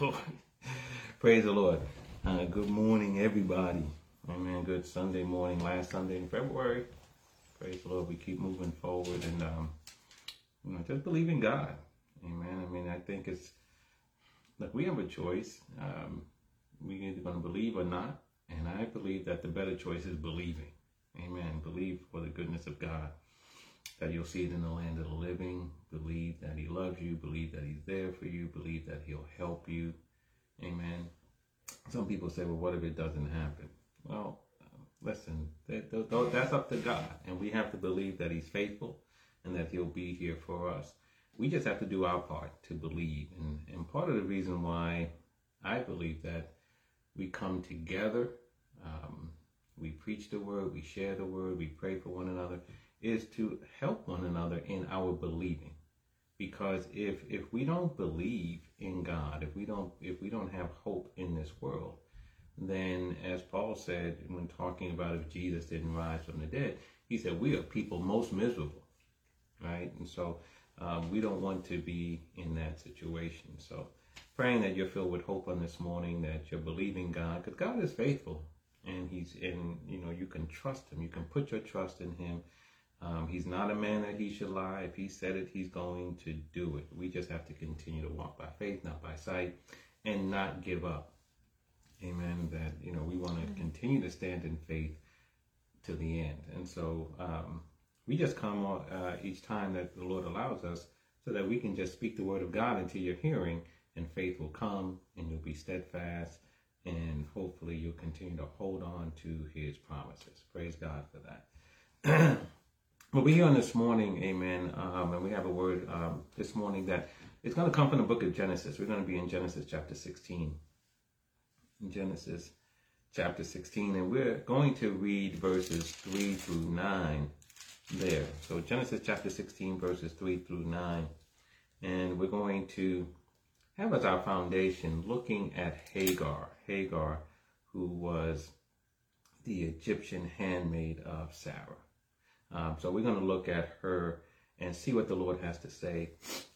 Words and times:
Lord. 0.00 0.16
Praise 1.20 1.44
the 1.44 1.52
Lord. 1.52 1.78
Uh, 2.26 2.44
good 2.46 2.68
morning, 2.68 3.20
everybody. 3.20 3.84
Amen. 4.28 4.64
Good 4.64 4.84
Sunday 4.84 5.22
morning, 5.22 5.60
last 5.60 5.90
Sunday 5.90 6.16
in 6.16 6.28
February. 6.28 6.84
Praise 7.60 7.80
the 7.82 7.90
Lord. 7.90 8.08
We 8.08 8.16
keep 8.16 8.40
moving 8.40 8.72
forward 8.72 9.22
and 9.22 9.42
um, 9.42 9.70
you 10.64 10.72
know, 10.72 10.80
just 10.86 11.04
believe 11.04 11.28
in 11.28 11.38
God. 11.38 11.76
Amen. 12.24 12.64
I 12.66 12.72
mean, 12.72 12.88
I 12.88 12.98
think 12.98 13.28
it's 13.28 13.50
like 14.58 14.74
we 14.74 14.84
have 14.84 14.98
a 14.98 15.06
choice. 15.06 15.60
Um, 15.80 16.22
we're 16.80 17.02
either 17.02 17.20
going 17.20 17.36
to 17.36 17.40
believe 17.40 17.76
or 17.76 17.84
not. 17.84 18.22
And 18.50 18.66
I 18.66 18.86
believe 18.86 19.24
that 19.26 19.42
the 19.42 19.48
better 19.48 19.76
choice 19.76 20.06
is 20.06 20.16
believing. 20.16 20.72
Amen. 21.24 21.60
Believe 21.62 22.00
for 22.10 22.20
the 22.20 22.28
goodness 22.28 22.66
of 22.66 22.78
God 22.80 23.10
that 24.00 24.12
you'll 24.12 24.24
see 24.24 24.44
it 24.44 24.52
in 24.52 24.62
the 24.62 24.68
land 24.68 24.98
of 24.98 25.04
the 25.04 25.14
living. 25.14 25.70
Believe 25.92 26.40
that 26.40 26.56
He 26.56 26.68
loves 26.68 27.00
you. 27.00 27.14
Believe 27.16 27.52
that 27.52 27.62
He's 27.64 27.82
there 27.86 28.12
for 28.12 28.26
you. 28.26 28.46
Believe 28.46 28.86
that 28.86 29.02
He'll 29.06 29.26
help 29.38 29.68
you. 29.68 29.92
Amen. 30.62 31.06
Some 31.90 32.06
people 32.06 32.30
say, 32.30 32.44
well, 32.44 32.56
what 32.56 32.74
if 32.74 32.82
it 32.82 32.96
doesn't 32.96 33.30
happen? 33.30 33.68
Well, 34.04 34.40
listen, 35.02 35.48
that's 35.68 36.52
up 36.52 36.68
to 36.70 36.76
God. 36.76 37.04
And 37.26 37.38
we 37.38 37.50
have 37.50 37.70
to 37.70 37.76
believe 37.76 38.18
that 38.18 38.30
He's 38.30 38.48
faithful 38.48 38.98
and 39.44 39.54
that 39.56 39.68
He'll 39.70 39.84
be 39.84 40.14
here 40.14 40.36
for 40.46 40.68
us. 40.70 40.92
We 41.36 41.48
just 41.48 41.66
have 41.66 41.80
to 41.80 41.86
do 41.86 42.04
our 42.04 42.20
part 42.20 42.62
to 42.68 42.74
believe. 42.74 43.28
And, 43.38 43.60
and 43.72 43.90
part 43.90 44.08
of 44.08 44.14
the 44.14 44.22
reason 44.22 44.62
why 44.62 45.10
I 45.64 45.78
believe 45.78 46.22
that 46.22 46.52
we 47.16 47.28
come 47.28 47.62
together, 47.62 48.30
um, 48.84 49.30
we 49.76 49.90
preach 49.90 50.30
the 50.30 50.38
word, 50.38 50.72
we 50.72 50.82
share 50.82 51.14
the 51.14 51.24
word, 51.24 51.58
we 51.58 51.66
pray 51.66 51.98
for 51.98 52.10
one 52.10 52.28
another 52.28 52.60
is 53.04 53.26
to 53.26 53.58
help 53.78 54.08
one 54.08 54.24
another 54.24 54.58
in 54.66 54.86
our 54.90 55.12
believing. 55.12 55.74
Because 56.38 56.88
if 56.92 57.22
if 57.28 57.52
we 57.52 57.64
don't 57.64 57.96
believe 57.96 58.60
in 58.80 59.02
God, 59.02 59.42
if 59.42 59.54
we 59.54 59.64
don't 59.64 59.92
if 60.00 60.20
we 60.20 60.30
don't 60.30 60.52
have 60.52 60.70
hope 60.82 61.12
in 61.16 61.34
this 61.34 61.50
world, 61.60 61.98
then 62.58 63.16
as 63.24 63.42
Paul 63.42 63.76
said 63.76 64.16
when 64.28 64.48
talking 64.48 64.90
about 64.90 65.16
if 65.16 65.28
Jesus 65.28 65.66
didn't 65.66 65.94
rise 65.94 66.24
from 66.24 66.40
the 66.40 66.46
dead, 66.46 66.78
he 67.08 67.18
said 67.18 67.40
we 67.40 67.56
are 67.56 67.62
people 67.62 68.00
most 68.00 68.32
miserable, 68.32 68.82
right? 69.62 69.92
And 69.98 70.08
so 70.08 70.40
um, 70.80 71.10
we 71.10 71.20
don't 71.20 71.40
want 71.40 71.64
to 71.66 71.78
be 71.78 72.24
in 72.36 72.54
that 72.56 72.80
situation. 72.80 73.50
So 73.58 73.88
praying 74.36 74.62
that 74.62 74.74
you're 74.74 74.88
filled 74.88 75.12
with 75.12 75.22
hope 75.22 75.46
on 75.46 75.60
this 75.60 75.78
morning, 75.78 76.20
that 76.22 76.50
you're 76.50 76.60
believing 76.60 77.12
God, 77.12 77.44
because 77.44 77.58
God 77.58 77.82
is 77.82 77.92
faithful, 77.92 78.44
and 78.84 79.08
He's 79.08 79.36
in. 79.36 79.78
You 79.86 79.98
know 79.98 80.10
you 80.10 80.26
can 80.26 80.46
trust 80.48 80.88
Him. 80.90 81.00
You 81.00 81.08
can 81.08 81.24
put 81.24 81.52
your 81.52 81.60
trust 81.60 82.00
in 82.00 82.12
Him 82.16 82.42
um, 83.04 83.28
he's 83.28 83.44
not 83.44 83.70
a 83.70 83.74
man 83.74 84.02
that 84.02 84.18
he 84.18 84.32
should 84.32 84.48
lie. 84.48 84.82
If 84.88 84.94
he 84.94 85.08
said 85.08 85.36
it, 85.36 85.48
he's 85.52 85.68
going 85.68 86.16
to 86.24 86.32
do 86.52 86.78
it. 86.78 86.86
We 86.96 87.08
just 87.08 87.28
have 87.28 87.46
to 87.46 87.52
continue 87.52 88.02
to 88.02 88.12
walk 88.12 88.38
by 88.38 88.48
faith, 88.58 88.82
not 88.82 89.02
by 89.02 89.16
sight, 89.16 89.56
and 90.04 90.30
not 90.30 90.62
give 90.62 90.84
up. 90.84 91.12
Amen. 92.02 92.48
That, 92.50 92.72
you 92.82 92.92
know, 92.92 93.02
we 93.02 93.16
want 93.16 93.46
to 93.46 93.54
continue 93.54 94.00
to 94.00 94.10
stand 94.10 94.44
in 94.44 94.56
faith 94.56 94.96
to 95.84 95.94
the 95.94 96.20
end. 96.20 96.38
And 96.54 96.66
so 96.66 97.14
um, 97.18 97.60
we 98.06 98.16
just 98.16 98.36
come 98.36 98.64
uh, 98.66 99.12
each 99.22 99.42
time 99.42 99.74
that 99.74 99.94
the 99.94 100.04
Lord 100.04 100.24
allows 100.24 100.64
us 100.64 100.86
so 101.24 101.32
that 101.32 101.46
we 101.46 101.58
can 101.58 101.76
just 101.76 101.92
speak 101.92 102.16
the 102.16 102.24
word 102.24 102.42
of 102.42 102.52
God 102.52 102.80
into 102.80 102.98
your 102.98 103.16
hearing, 103.16 103.62
and 103.96 104.10
faith 104.12 104.40
will 104.40 104.48
come, 104.48 104.98
and 105.16 105.30
you'll 105.30 105.40
be 105.40 105.54
steadfast, 105.54 106.38
and 106.84 107.26
hopefully 107.32 107.76
you'll 107.76 107.92
continue 107.92 108.36
to 108.36 108.46
hold 108.58 108.82
on 108.82 109.12
to 109.22 109.46
his 109.54 109.76
promises. 109.76 110.42
Praise 110.52 110.76
God 110.76 111.04
for 111.12 111.20
that. 111.26 112.38
Well, 113.14 113.22
we're 113.22 113.36
here 113.36 113.44
on 113.44 113.54
this 113.54 113.76
morning, 113.76 114.20
amen, 114.24 114.74
um, 114.76 115.12
and 115.12 115.22
we 115.22 115.30
have 115.30 115.46
a 115.46 115.48
word 115.48 115.88
um, 115.88 116.24
this 116.36 116.56
morning 116.56 116.84
that 116.86 117.10
it's 117.44 117.54
going 117.54 117.70
to 117.70 117.72
come 117.72 117.88
from 117.88 117.98
the 117.98 118.04
book 118.04 118.24
of 118.24 118.34
Genesis. 118.34 118.76
We're 118.76 118.86
going 118.86 119.02
to 119.02 119.06
be 119.06 119.16
in 119.16 119.28
Genesis 119.28 119.66
chapter 119.68 119.94
16. 119.94 120.52
In 121.80 121.92
Genesis 121.92 122.50
chapter 123.14 123.44
16, 123.44 123.94
and 123.94 124.10
we're 124.10 124.38
going 124.38 124.74
to 124.74 124.90
read 124.90 125.36
verses 125.36 125.92
3 125.92 126.34
through 126.34 126.68
9 126.72 127.30
there. 127.92 128.24
So, 128.48 128.58
Genesis 128.58 129.00
chapter 129.04 129.30
16, 129.30 129.78
verses 129.78 130.10
3 130.10 130.38
through 130.38 130.64
9. 130.64 131.06
And 131.82 132.18
we're 132.18 132.26
going 132.26 132.66
to 132.66 133.06
have 133.78 133.94
as 133.94 134.04
our 134.04 134.22
foundation 134.24 135.04
looking 135.06 135.54
at 135.54 135.76
Hagar. 135.92 136.48
Hagar, 136.66 137.20
who 137.72 137.86
was 137.86 138.48
the 139.44 139.62
Egyptian 139.62 140.28
handmaid 140.36 140.98
of 141.06 141.32
Sarah. 141.32 141.76
Um, 142.54 142.76
so 142.78 142.90
we're 142.90 143.02
going 143.02 143.18
to 143.18 143.24
look 143.24 143.48
at 143.48 143.76
her 143.82 144.22
and 144.60 144.74
see 144.74 144.92
what 144.92 145.08
the 145.08 145.14
Lord 145.14 145.40
has 145.40 145.58
to 145.58 145.70
say 145.70 146.10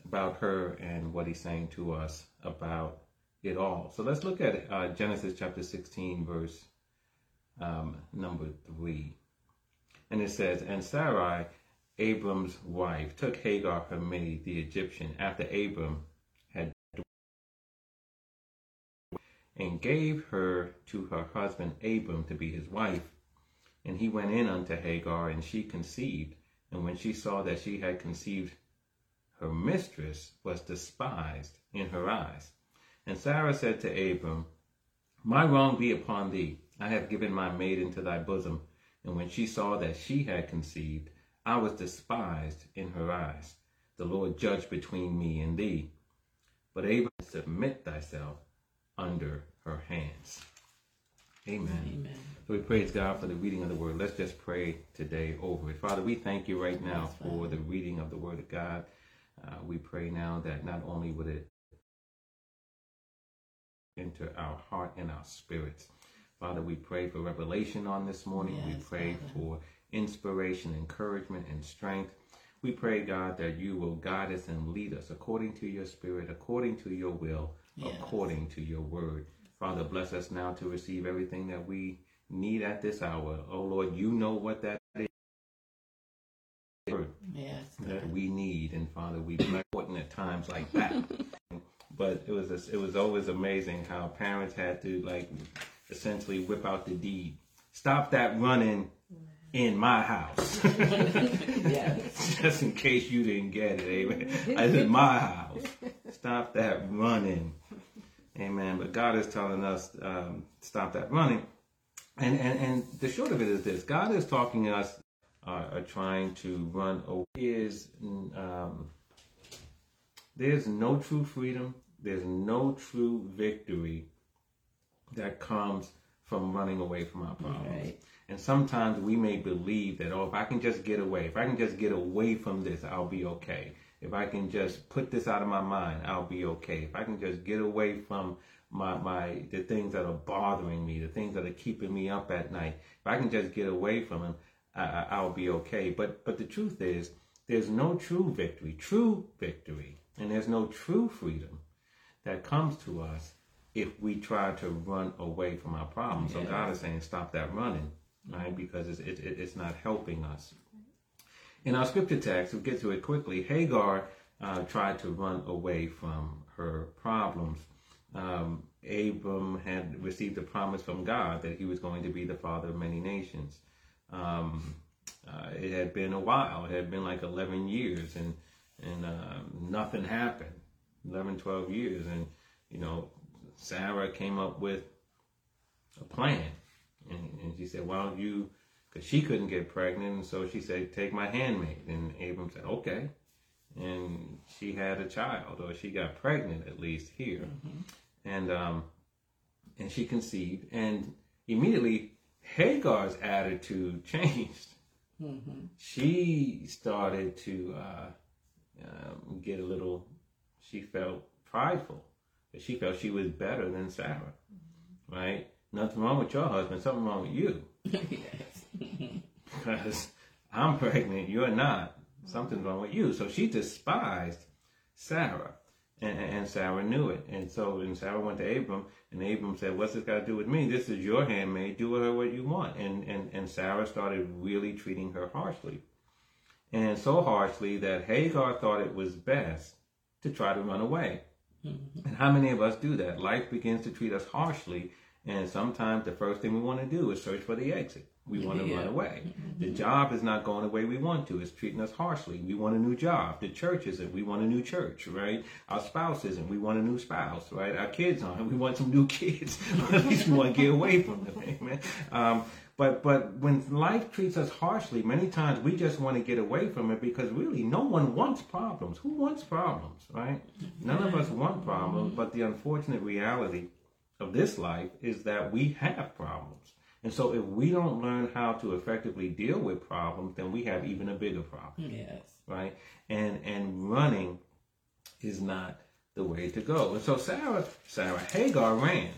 about 0.04 0.36
her 0.38 0.74
and 0.74 1.12
what 1.12 1.26
he's 1.26 1.40
saying 1.40 1.68
to 1.68 1.92
us 1.92 2.24
about 2.44 3.02
it 3.42 3.56
all. 3.56 3.92
So 3.94 4.02
let's 4.02 4.24
look 4.24 4.40
at 4.40 4.70
uh, 4.70 4.88
Genesis 4.88 5.34
chapter 5.36 5.62
16, 5.62 6.24
verse 6.24 6.66
um, 7.60 7.96
number 8.12 8.46
3. 8.76 9.14
And 10.10 10.22
it 10.22 10.30
says, 10.30 10.62
And 10.62 10.82
Sarai, 10.82 11.46
Abram's 11.98 12.56
wife, 12.64 13.16
took 13.16 13.36
Hagar, 13.36 13.84
her 13.90 14.00
maid, 14.00 14.44
the 14.44 14.60
Egyptian, 14.60 15.14
after 15.18 15.42
Abram 15.42 16.04
had 16.54 16.72
and 19.56 19.80
gave 19.80 20.24
her 20.26 20.76
to 20.86 21.06
her 21.06 21.26
husband 21.34 21.72
Abram 21.82 22.24
to 22.24 22.34
be 22.34 22.52
his 22.52 22.68
wife. 22.68 23.02
And 23.88 23.96
he 23.96 24.10
went 24.10 24.32
in 24.32 24.50
unto 24.50 24.76
Hagar, 24.76 25.30
and 25.30 25.42
she 25.42 25.62
conceived. 25.62 26.34
And 26.70 26.84
when 26.84 26.94
she 26.94 27.14
saw 27.14 27.42
that 27.44 27.58
she 27.58 27.80
had 27.80 27.98
conceived, 27.98 28.54
her 29.40 29.50
mistress 29.50 30.32
was 30.44 30.60
despised 30.60 31.56
in 31.72 31.88
her 31.88 32.10
eyes. 32.10 32.52
And 33.06 33.16
Sarah 33.16 33.54
said 33.54 33.80
to 33.80 34.12
Abram, 34.12 34.44
My 35.24 35.46
wrong 35.46 35.78
be 35.78 35.90
upon 35.90 36.30
thee. 36.30 36.58
I 36.78 36.88
have 36.88 37.08
given 37.08 37.32
my 37.32 37.50
maid 37.50 37.78
into 37.78 38.02
thy 38.02 38.18
bosom. 38.18 38.60
And 39.04 39.16
when 39.16 39.30
she 39.30 39.46
saw 39.46 39.78
that 39.78 39.96
she 39.96 40.22
had 40.22 40.48
conceived, 40.48 41.08
I 41.46 41.56
was 41.56 41.72
despised 41.72 42.66
in 42.74 42.90
her 42.90 43.10
eyes. 43.10 43.54
The 43.96 44.04
Lord 44.04 44.36
judge 44.36 44.68
between 44.68 45.18
me 45.18 45.40
and 45.40 45.58
thee. 45.58 45.92
But 46.74 46.84
Abram, 46.84 47.08
submit 47.22 47.86
thyself 47.86 48.36
under 48.98 49.44
her 49.64 49.78
hands. 49.88 50.44
Amen. 51.48 51.80
Amen. 51.94 52.14
So 52.46 52.52
we 52.52 52.58
praise 52.58 52.90
God 52.90 53.20
for 53.20 53.26
the 53.26 53.34
reading 53.34 53.62
of 53.62 53.70
the 53.70 53.74
word. 53.74 53.96
Let's 53.98 54.16
just 54.16 54.38
pray 54.38 54.76
today 54.92 55.36
over 55.40 55.70
it. 55.70 55.80
Father, 55.80 56.02
we 56.02 56.14
thank 56.14 56.46
you 56.46 56.62
right 56.62 56.82
now 56.84 57.04
yes, 57.04 57.14
for 57.22 57.48
the 57.48 57.56
reading 57.56 57.98
of 57.98 58.10
the 58.10 58.18
word 58.18 58.38
of 58.38 58.48
God. 58.50 58.84
Uh, 59.42 59.54
we 59.64 59.78
pray 59.78 60.10
now 60.10 60.42
that 60.44 60.66
not 60.66 60.82
only 60.86 61.10
would 61.10 61.26
it 61.26 61.48
enter 63.96 64.30
our 64.36 64.58
heart 64.68 64.92
and 64.98 65.10
our 65.10 65.24
spirits. 65.24 65.88
Father, 66.38 66.60
we 66.60 66.74
pray 66.74 67.08
for 67.08 67.20
revelation 67.20 67.86
on 67.86 68.04
this 68.04 68.26
morning. 68.26 68.56
Yes, 68.56 68.66
we 68.66 68.82
pray 68.82 69.12
Father. 69.14 69.32
for 69.34 69.58
inspiration, 69.92 70.74
encouragement, 70.74 71.46
and 71.50 71.64
strength. 71.64 72.12
We 72.60 72.72
pray, 72.72 73.04
God, 73.04 73.38
that 73.38 73.58
you 73.58 73.76
will 73.76 73.94
guide 73.96 74.32
us 74.32 74.48
and 74.48 74.74
lead 74.74 74.92
us 74.92 75.08
according 75.08 75.54
to 75.54 75.66
your 75.66 75.86
spirit, 75.86 76.28
according 76.28 76.76
to 76.80 76.90
your 76.90 77.12
will, 77.12 77.54
yes. 77.74 77.94
according 77.98 78.48
to 78.48 78.60
your 78.60 78.82
word. 78.82 79.26
Father, 79.60 79.82
bless 79.84 80.12
us 80.12 80.30
now 80.30 80.52
to 80.54 80.68
receive 80.68 81.06
everything 81.06 81.48
that 81.48 81.66
we 81.66 81.98
need 82.30 82.62
at 82.62 82.80
this 82.80 83.02
hour. 83.02 83.40
Oh 83.50 83.62
Lord, 83.62 83.96
you 83.96 84.12
know 84.12 84.34
what 84.34 84.62
that 84.62 84.78
is. 84.96 85.08
Yes. 87.32 87.64
That 87.80 88.08
we 88.10 88.28
need, 88.28 88.72
and 88.72 88.90
Father, 88.92 89.18
we 89.18 89.36
bless 89.36 89.64
important 89.72 89.98
at 89.98 90.10
times 90.10 90.48
like 90.48 90.70
that. 90.72 90.94
but 91.96 92.22
it 92.26 92.32
was 92.32 92.50
a, 92.50 92.72
it 92.72 92.80
was 92.80 92.96
always 92.96 93.28
amazing 93.28 93.84
how 93.84 94.08
parents 94.08 94.54
had 94.54 94.80
to 94.82 95.02
like 95.02 95.28
essentially 95.90 96.40
whip 96.40 96.64
out 96.64 96.86
the 96.86 96.94
deed. 96.94 97.36
Stop 97.72 98.12
that 98.12 98.40
running 98.40 98.90
in 99.52 99.76
my 99.76 100.02
house. 100.02 100.60
Just 102.40 102.62
in 102.62 102.72
case 102.72 103.10
you 103.10 103.24
didn't 103.24 103.50
get 103.50 103.80
it, 103.80 103.82
amen. 103.82 104.58
I 104.58 104.70
said 104.70 104.88
my 104.88 105.18
house. 105.18 105.62
Stop 106.12 106.54
that 106.54 106.90
running. 106.90 107.54
Amen. 108.40 108.78
But 108.78 108.92
God 108.92 109.16
is 109.16 109.26
telling 109.26 109.64
us 109.64 109.90
um, 110.00 110.44
stop 110.60 110.92
that 110.92 111.10
running. 111.10 111.46
And, 112.16 112.38
and 112.40 112.58
and 112.58 113.00
the 113.00 113.08
short 113.08 113.32
of 113.32 113.40
it 113.40 113.48
is 113.48 113.62
this: 113.62 113.82
God 113.82 114.14
is 114.14 114.26
talking 114.26 114.64
to 114.64 114.74
us 114.74 115.00
uh, 115.46 115.64
are 115.72 115.80
trying 115.80 116.34
to 116.36 116.68
run 116.72 117.02
away. 117.06 117.24
Is 117.36 117.88
um, 118.36 118.90
there's 120.36 120.66
no 120.66 120.96
true 120.96 121.24
freedom. 121.24 121.74
There's 122.00 122.24
no 122.24 122.72
true 122.72 123.28
victory 123.34 124.06
that 125.16 125.40
comes 125.40 125.90
from 126.24 126.52
running 126.52 126.80
away 126.80 127.04
from 127.04 127.22
our 127.22 127.34
problems. 127.34 127.68
Right. 127.68 128.00
And 128.28 128.38
sometimes 128.38 128.98
we 129.00 129.16
may 129.16 129.38
believe 129.38 129.98
that, 129.98 130.12
oh, 130.12 130.26
if 130.26 130.34
I 130.34 130.44
can 130.44 130.60
just 130.60 130.84
get 130.84 131.00
away, 131.00 131.26
if 131.26 131.36
I 131.36 131.46
can 131.46 131.56
just 131.56 131.78
get 131.78 131.92
away 131.92 132.34
from 132.34 132.62
this, 132.62 132.84
I'll 132.84 133.06
be 133.06 133.24
okay. 133.24 133.72
If 134.00 134.14
I 134.14 134.26
can 134.26 134.50
just 134.50 134.88
put 134.88 135.10
this 135.10 135.26
out 135.26 135.42
of 135.42 135.48
my 135.48 135.60
mind, 135.60 136.02
I'll 136.06 136.26
be 136.26 136.44
okay. 136.44 136.88
If 136.88 136.94
I 136.94 137.04
can 137.04 137.20
just 137.20 137.44
get 137.44 137.60
away 137.60 138.00
from 138.00 138.36
my, 138.70 138.96
my 138.96 139.44
the 139.50 139.62
things 139.62 139.92
that 139.92 140.04
are 140.04 140.12
bothering 140.12 140.86
me, 140.86 141.00
the 141.00 141.08
things 141.08 141.34
that 141.34 141.46
are 141.46 141.50
keeping 141.50 141.92
me 141.92 142.08
up 142.08 142.30
at 142.30 142.52
night, 142.52 142.78
if 143.00 143.06
I 143.06 143.18
can 143.18 143.30
just 143.30 143.54
get 143.54 143.68
away 143.68 144.04
from 144.04 144.22
them, 144.22 144.34
I, 144.74 145.06
I'll 145.10 145.32
be 145.32 145.48
okay. 145.50 145.90
But 145.90 146.24
but 146.24 146.38
the 146.38 146.44
truth 146.44 146.80
is, 146.80 147.10
there's 147.48 147.68
no 147.68 147.94
true 147.94 148.32
victory, 148.32 148.76
true 148.78 149.26
victory, 149.40 149.98
and 150.18 150.30
there's 150.30 150.48
no 150.48 150.66
true 150.66 151.08
freedom 151.08 151.60
that 152.24 152.44
comes 152.44 152.76
to 152.84 153.00
us 153.02 153.32
if 153.74 154.00
we 154.00 154.16
try 154.16 154.52
to 154.52 154.68
run 154.68 155.12
away 155.18 155.56
from 155.56 155.74
our 155.74 155.86
problems. 155.86 156.32
So 156.32 156.42
God 156.42 156.70
is 156.70 156.80
saying, 156.80 157.00
stop 157.00 157.32
that 157.32 157.54
running, 157.54 157.90
right? 158.28 158.54
Because 158.54 158.88
it's, 158.88 159.00
it, 159.00 159.20
it, 159.20 159.38
it's 159.38 159.56
not 159.56 159.74
helping 159.82 160.24
us. 160.24 160.54
In 161.68 161.74
our 161.74 161.84
scripture 161.84 162.18
text, 162.18 162.54
we'll 162.54 162.62
get 162.62 162.80
to 162.80 162.92
it 162.92 163.02
quickly. 163.02 163.42
Hagar 163.42 164.08
uh, 164.40 164.60
tried 164.62 164.98
to 165.00 165.10
run 165.10 165.42
away 165.46 165.86
from 165.86 166.42
her 166.56 166.88
problems. 166.96 167.58
Um, 168.14 168.62
Abram 168.88 169.60
had 169.66 170.02
received 170.02 170.38
a 170.38 170.42
promise 170.42 170.80
from 170.80 171.04
God 171.04 171.42
that 171.42 171.58
he 171.58 171.66
was 171.66 171.78
going 171.78 172.02
to 172.04 172.08
be 172.08 172.24
the 172.24 172.36
father 172.36 172.68
of 172.68 172.76
many 172.76 173.00
nations. 173.00 173.58
Um, 174.10 174.76
uh, 175.30 175.50
it 175.60 175.70
had 175.72 175.92
been 175.92 176.14
a 176.14 176.18
while. 176.18 176.64
It 176.64 176.70
had 176.70 176.90
been 176.90 177.04
like 177.04 177.22
11 177.22 177.68
years, 177.68 178.16
and 178.16 178.34
and 178.82 179.04
uh, 179.04 179.40
nothing 179.60 180.04
happened. 180.04 180.58
11, 181.06 181.36
12 181.36 181.70
years, 181.70 182.06
and 182.06 182.26
you 182.70 182.78
know, 182.78 183.10
Sarah 183.56 184.10
came 184.10 184.38
up 184.38 184.58
with 184.58 184.84
a 186.00 186.04
plan, 186.04 186.50
and, 187.10 187.38
and 187.42 187.54
she 187.58 187.66
said, 187.66 187.86
"Why 187.86 188.04
don't 188.04 188.18
you?" 188.18 188.48
Because 188.98 189.08
she 189.08 189.22
couldn't 189.22 189.48
get 189.48 189.68
pregnant, 189.68 190.14
and 190.14 190.26
so 190.26 190.46
she 190.48 190.60
said, 190.60 190.92
"Take 190.92 191.12
my 191.12 191.26
handmaid." 191.26 191.86
And 191.86 192.14
Abram 192.20 192.50
said, 192.50 192.64
"Okay." 192.64 193.08
And 193.76 194.38
she 194.58 194.72
had 194.72 195.00
a 195.00 195.08
child, 195.08 195.60
or 195.60 195.74
she 195.74 195.90
got 195.90 196.20
pregnant 196.20 196.66
at 196.66 196.80
least 196.80 197.12
here, 197.16 197.46
mm-hmm. 197.46 197.78
and 198.24 198.50
um, 198.50 198.84
and 199.78 199.90
she 199.90 200.04
conceived, 200.04 200.66
and 200.72 201.14
immediately 201.46 202.12
Hagar's 202.40 203.16
attitude 203.22 204.04
changed. 204.14 204.68
Mm-hmm. 205.22 205.66
She 205.76 206.64
started 206.66 207.36
to 207.38 207.74
uh, 207.76 208.06
um, 208.84 209.40
get 209.42 209.60
a 209.60 209.64
little. 209.64 210.06
She 210.60 210.82
felt 210.82 211.22
prideful 211.44 212.04
she 212.58 212.76
felt 212.76 212.98
she 212.98 213.10
was 213.10 213.28
better 213.28 213.68
than 213.68 213.90
Sarah, 213.90 214.32
mm-hmm. 214.52 215.14
right? 215.14 215.46
Nothing 215.72 216.02
wrong 216.02 216.18
with 216.18 216.32
your 216.32 216.48
husband, 216.48 216.82
something 216.82 217.04
wrong 217.04 217.22
with 217.22 217.32
you. 217.32 217.62
because 218.76 220.08
I'm 220.52 220.78
pregnant, 220.78 221.28
you're 221.28 221.48
not. 221.48 221.98
Something's 222.26 222.64
wrong 222.64 222.80
with 222.80 222.94
you. 222.94 223.12
So 223.12 223.28
she 223.28 223.46
despised 223.46 224.40
Sarah. 224.94 225.54
And, 226.00 226.16
and, 226.16 226.46
Sarah 226.46 226.84
knew 226.84 227.08
it. 227.08 227.26
And 227.28 227.50
so 227.50 227.80
and 227.80 227.98
Sarah 227.98 228.20
went 228.20 228.38
to 228.38 228.58
Abram, 228.58 228.86
and 229.10 229.20
Abram 229.20 229.56
said, 229.56 229.76
What's 229.76 229.94
this 229.94 230.04
got 230.04 230.20
to 230.20 230.26
do 230.26 230.36
with 230.36 230.46
me? 230.46 230.70
This 230.70 230.88
is 230.88 231.04
your 231.04 231.24
handmaid. 231.24 231.76
Do 231.76 231.90
with 231.90 232.02
her 232.02 232.12
what 232.12 232.32
you 232.32 232.44
want. 232.44 232.76
And, 232.76 233.02
and, 233.02 233.30
and 233.32 233.48
Sarah 233.48 233.84
started 233.84 234.28
really 234.36 234.74
treating 234.74 235.12
her 235.14 235.28
harshly. 235.32 235.82
And 236.72 236.96
so 236.96 237.22
harshly 237.22 237.78
that 237.78 238.04
Hagar 238.04 238.58
thought 238.60 238.80
it 238.80 238.94
was 238.94 239.16
best 239.16 239.74
to 240.22 240.30
try 240.30 240.52
to 240.52 240.60
run 240.60 240.80
away. 240.80 241.22
Mm-hmm. 241.64 242.06
And 242.06 242.16
how 242.16 242.30
many 242.30 242.50
of 242.50 242.60
us 242.62 242.76
do 242.76 242.96
that? 242.96 243.20
Life 243.20 243.50
begins 243.50 243.82
to 243.84 243.90
treat 243.90 244.12
us 244.12 244.26
harshly, 244.26 244.92
and 245.26 245.48
sometimes 245.48 246.04
the 246.04 246.12
first 246.12 246.40
thing 246.40 246.54
we 246.54 246.60
want 246.60 246.80
to 246.80 246.86
do 246.86 247.10
is 247.10 247.22
search 247.22 247.40
for 247.40 247.56
the 247.56 247.72
exit. 247.72 248.06
We 248.28 248.46
want 248.46 248.60
to 248.60 248.66
yeah. 248.66 248.76
run 248.76 248.88
away. 248.88 249.22
Mm-hmm. 249.26 249.60
The 249.60 249.70
job 249.70 250.12
is 250.12 250.22
not 250.22 250.44
going 250.44 250.62
the 250.62 250.68
way 250.68 250.84
we 250.84 250.98
want 250.98 251.26
to. 251.28 251.40
It's 251.40 251.50
treating 251.50 251.80
us 251.80 251.90
harshly. 251.90 252.38
We 252.38 252.54
want 252.54 252.76
a 252.76 252.78
new 252.78 252.94
job. 252.94 253.40
The 253.40 253.48
church 253.48 253.86
isn't. 253.86 254.12
We 254.12 254.22
want 254.22 254.42
a 254.42 254.46
new 254.46 254.62
church, 254.62 255.06
right? 255.08 255.44
Our 255.68 255.80
spouse 255.80 256.24
isn't. 256.24 256.48
We 256.48 256.58
want 256.58 256.78
a 256.78 256.82
new 256.82 256.98
spouse, 256.98 257.50
right? 257.50 257.76
Our 257.76 257.88
kids 257.88 258.22
aren't. 258.22 258.50
We 258.50 258.56
want 258.56 258.76
some 258.76 258.90
new 258.90 259.06
kids. 259.20 259.58
At 259.92 260.06
least 260.06 260.28
we 260.28 260.34
want 260.34 260.54
to 260.54 260.60
get 260.60 260.70
away 260.70 261.02
from 261.02 261.24
them, 261.24 261.42
amen. 261.46 261.80
Um, 262.12 262.44
but 262.76 263.02
but 263.02 263.34
when 263.38 263.68
life 263.70 264.12
treats 264.12 264.36
us 264.36 264.48
harshly, 264.48 265.02
many 265.02 265.26
times 265.26 265.58
we 265.64 265.74
just 265.74 265.98
want 265.98 266.16
to 266.16 266.22
get 266.22 266.38
away 266.38 266.68
from 266.68 266.92
it 266.92 267.00
because 267.00 267.30
really 267.32 267.64
no 267.64 267.80
one 267.80 268.14
wants 268.14 268.40
problems. 268.40 268.98
Who 268.98 269.14
wants 269.14 269.42
problems, 269.42 270.04
right? 270.12 270.40
None 270.80 271.02
of 271.02 271.14
us 271.16 271.28
want 271.28 271.64
problems, 271.64 272.14
but 272.14 272.32
the 272.32 272.42
unfortunate 272.42 273.02
reality 273.02 273.66
of 274.20 274.32
this 274.32 274.58
life 274.58 274.90
is 275.02 275.24
that 275.24 275.52
we 275.52 275.76
have 275.80 276.14
problems. 276.16 276.72
And 277.04 277.12
so 277.12 277.32
if 277.32 277.44
we 277.44 277.70
don't 277.70 278.02
learn 278.02 278.30
how 278.34 278.54
to 278.54 278.74
effectively 278.74 279.28
deal 279.28 279.58
with 279.58 279.86
problems, 279.86 280.34
then 280.36 280.50
we 280.50 280.64
have 280.64 280.84
even 280.84 281.08
a 281.08 281.14
bigger 281.14 281.42
problem. 281.42 281.90
Yes. 281.90 282.22
Right? 282.46 282.76
And 283.08 283.40
and 283.44 283.90
running 283.90 284.38
is 285.22 285.40
not 285.40 285.80
the 286.14 286.24
way 286.24 286.50
to 286.50 286.60
go. 286.60 286.94
And 286.94 287.02
so 287.02 287.16
Sarah 287.16 287.64
Sarah 287.86 288.18
Hagar 288.18 288.74
ran 288.74 289.10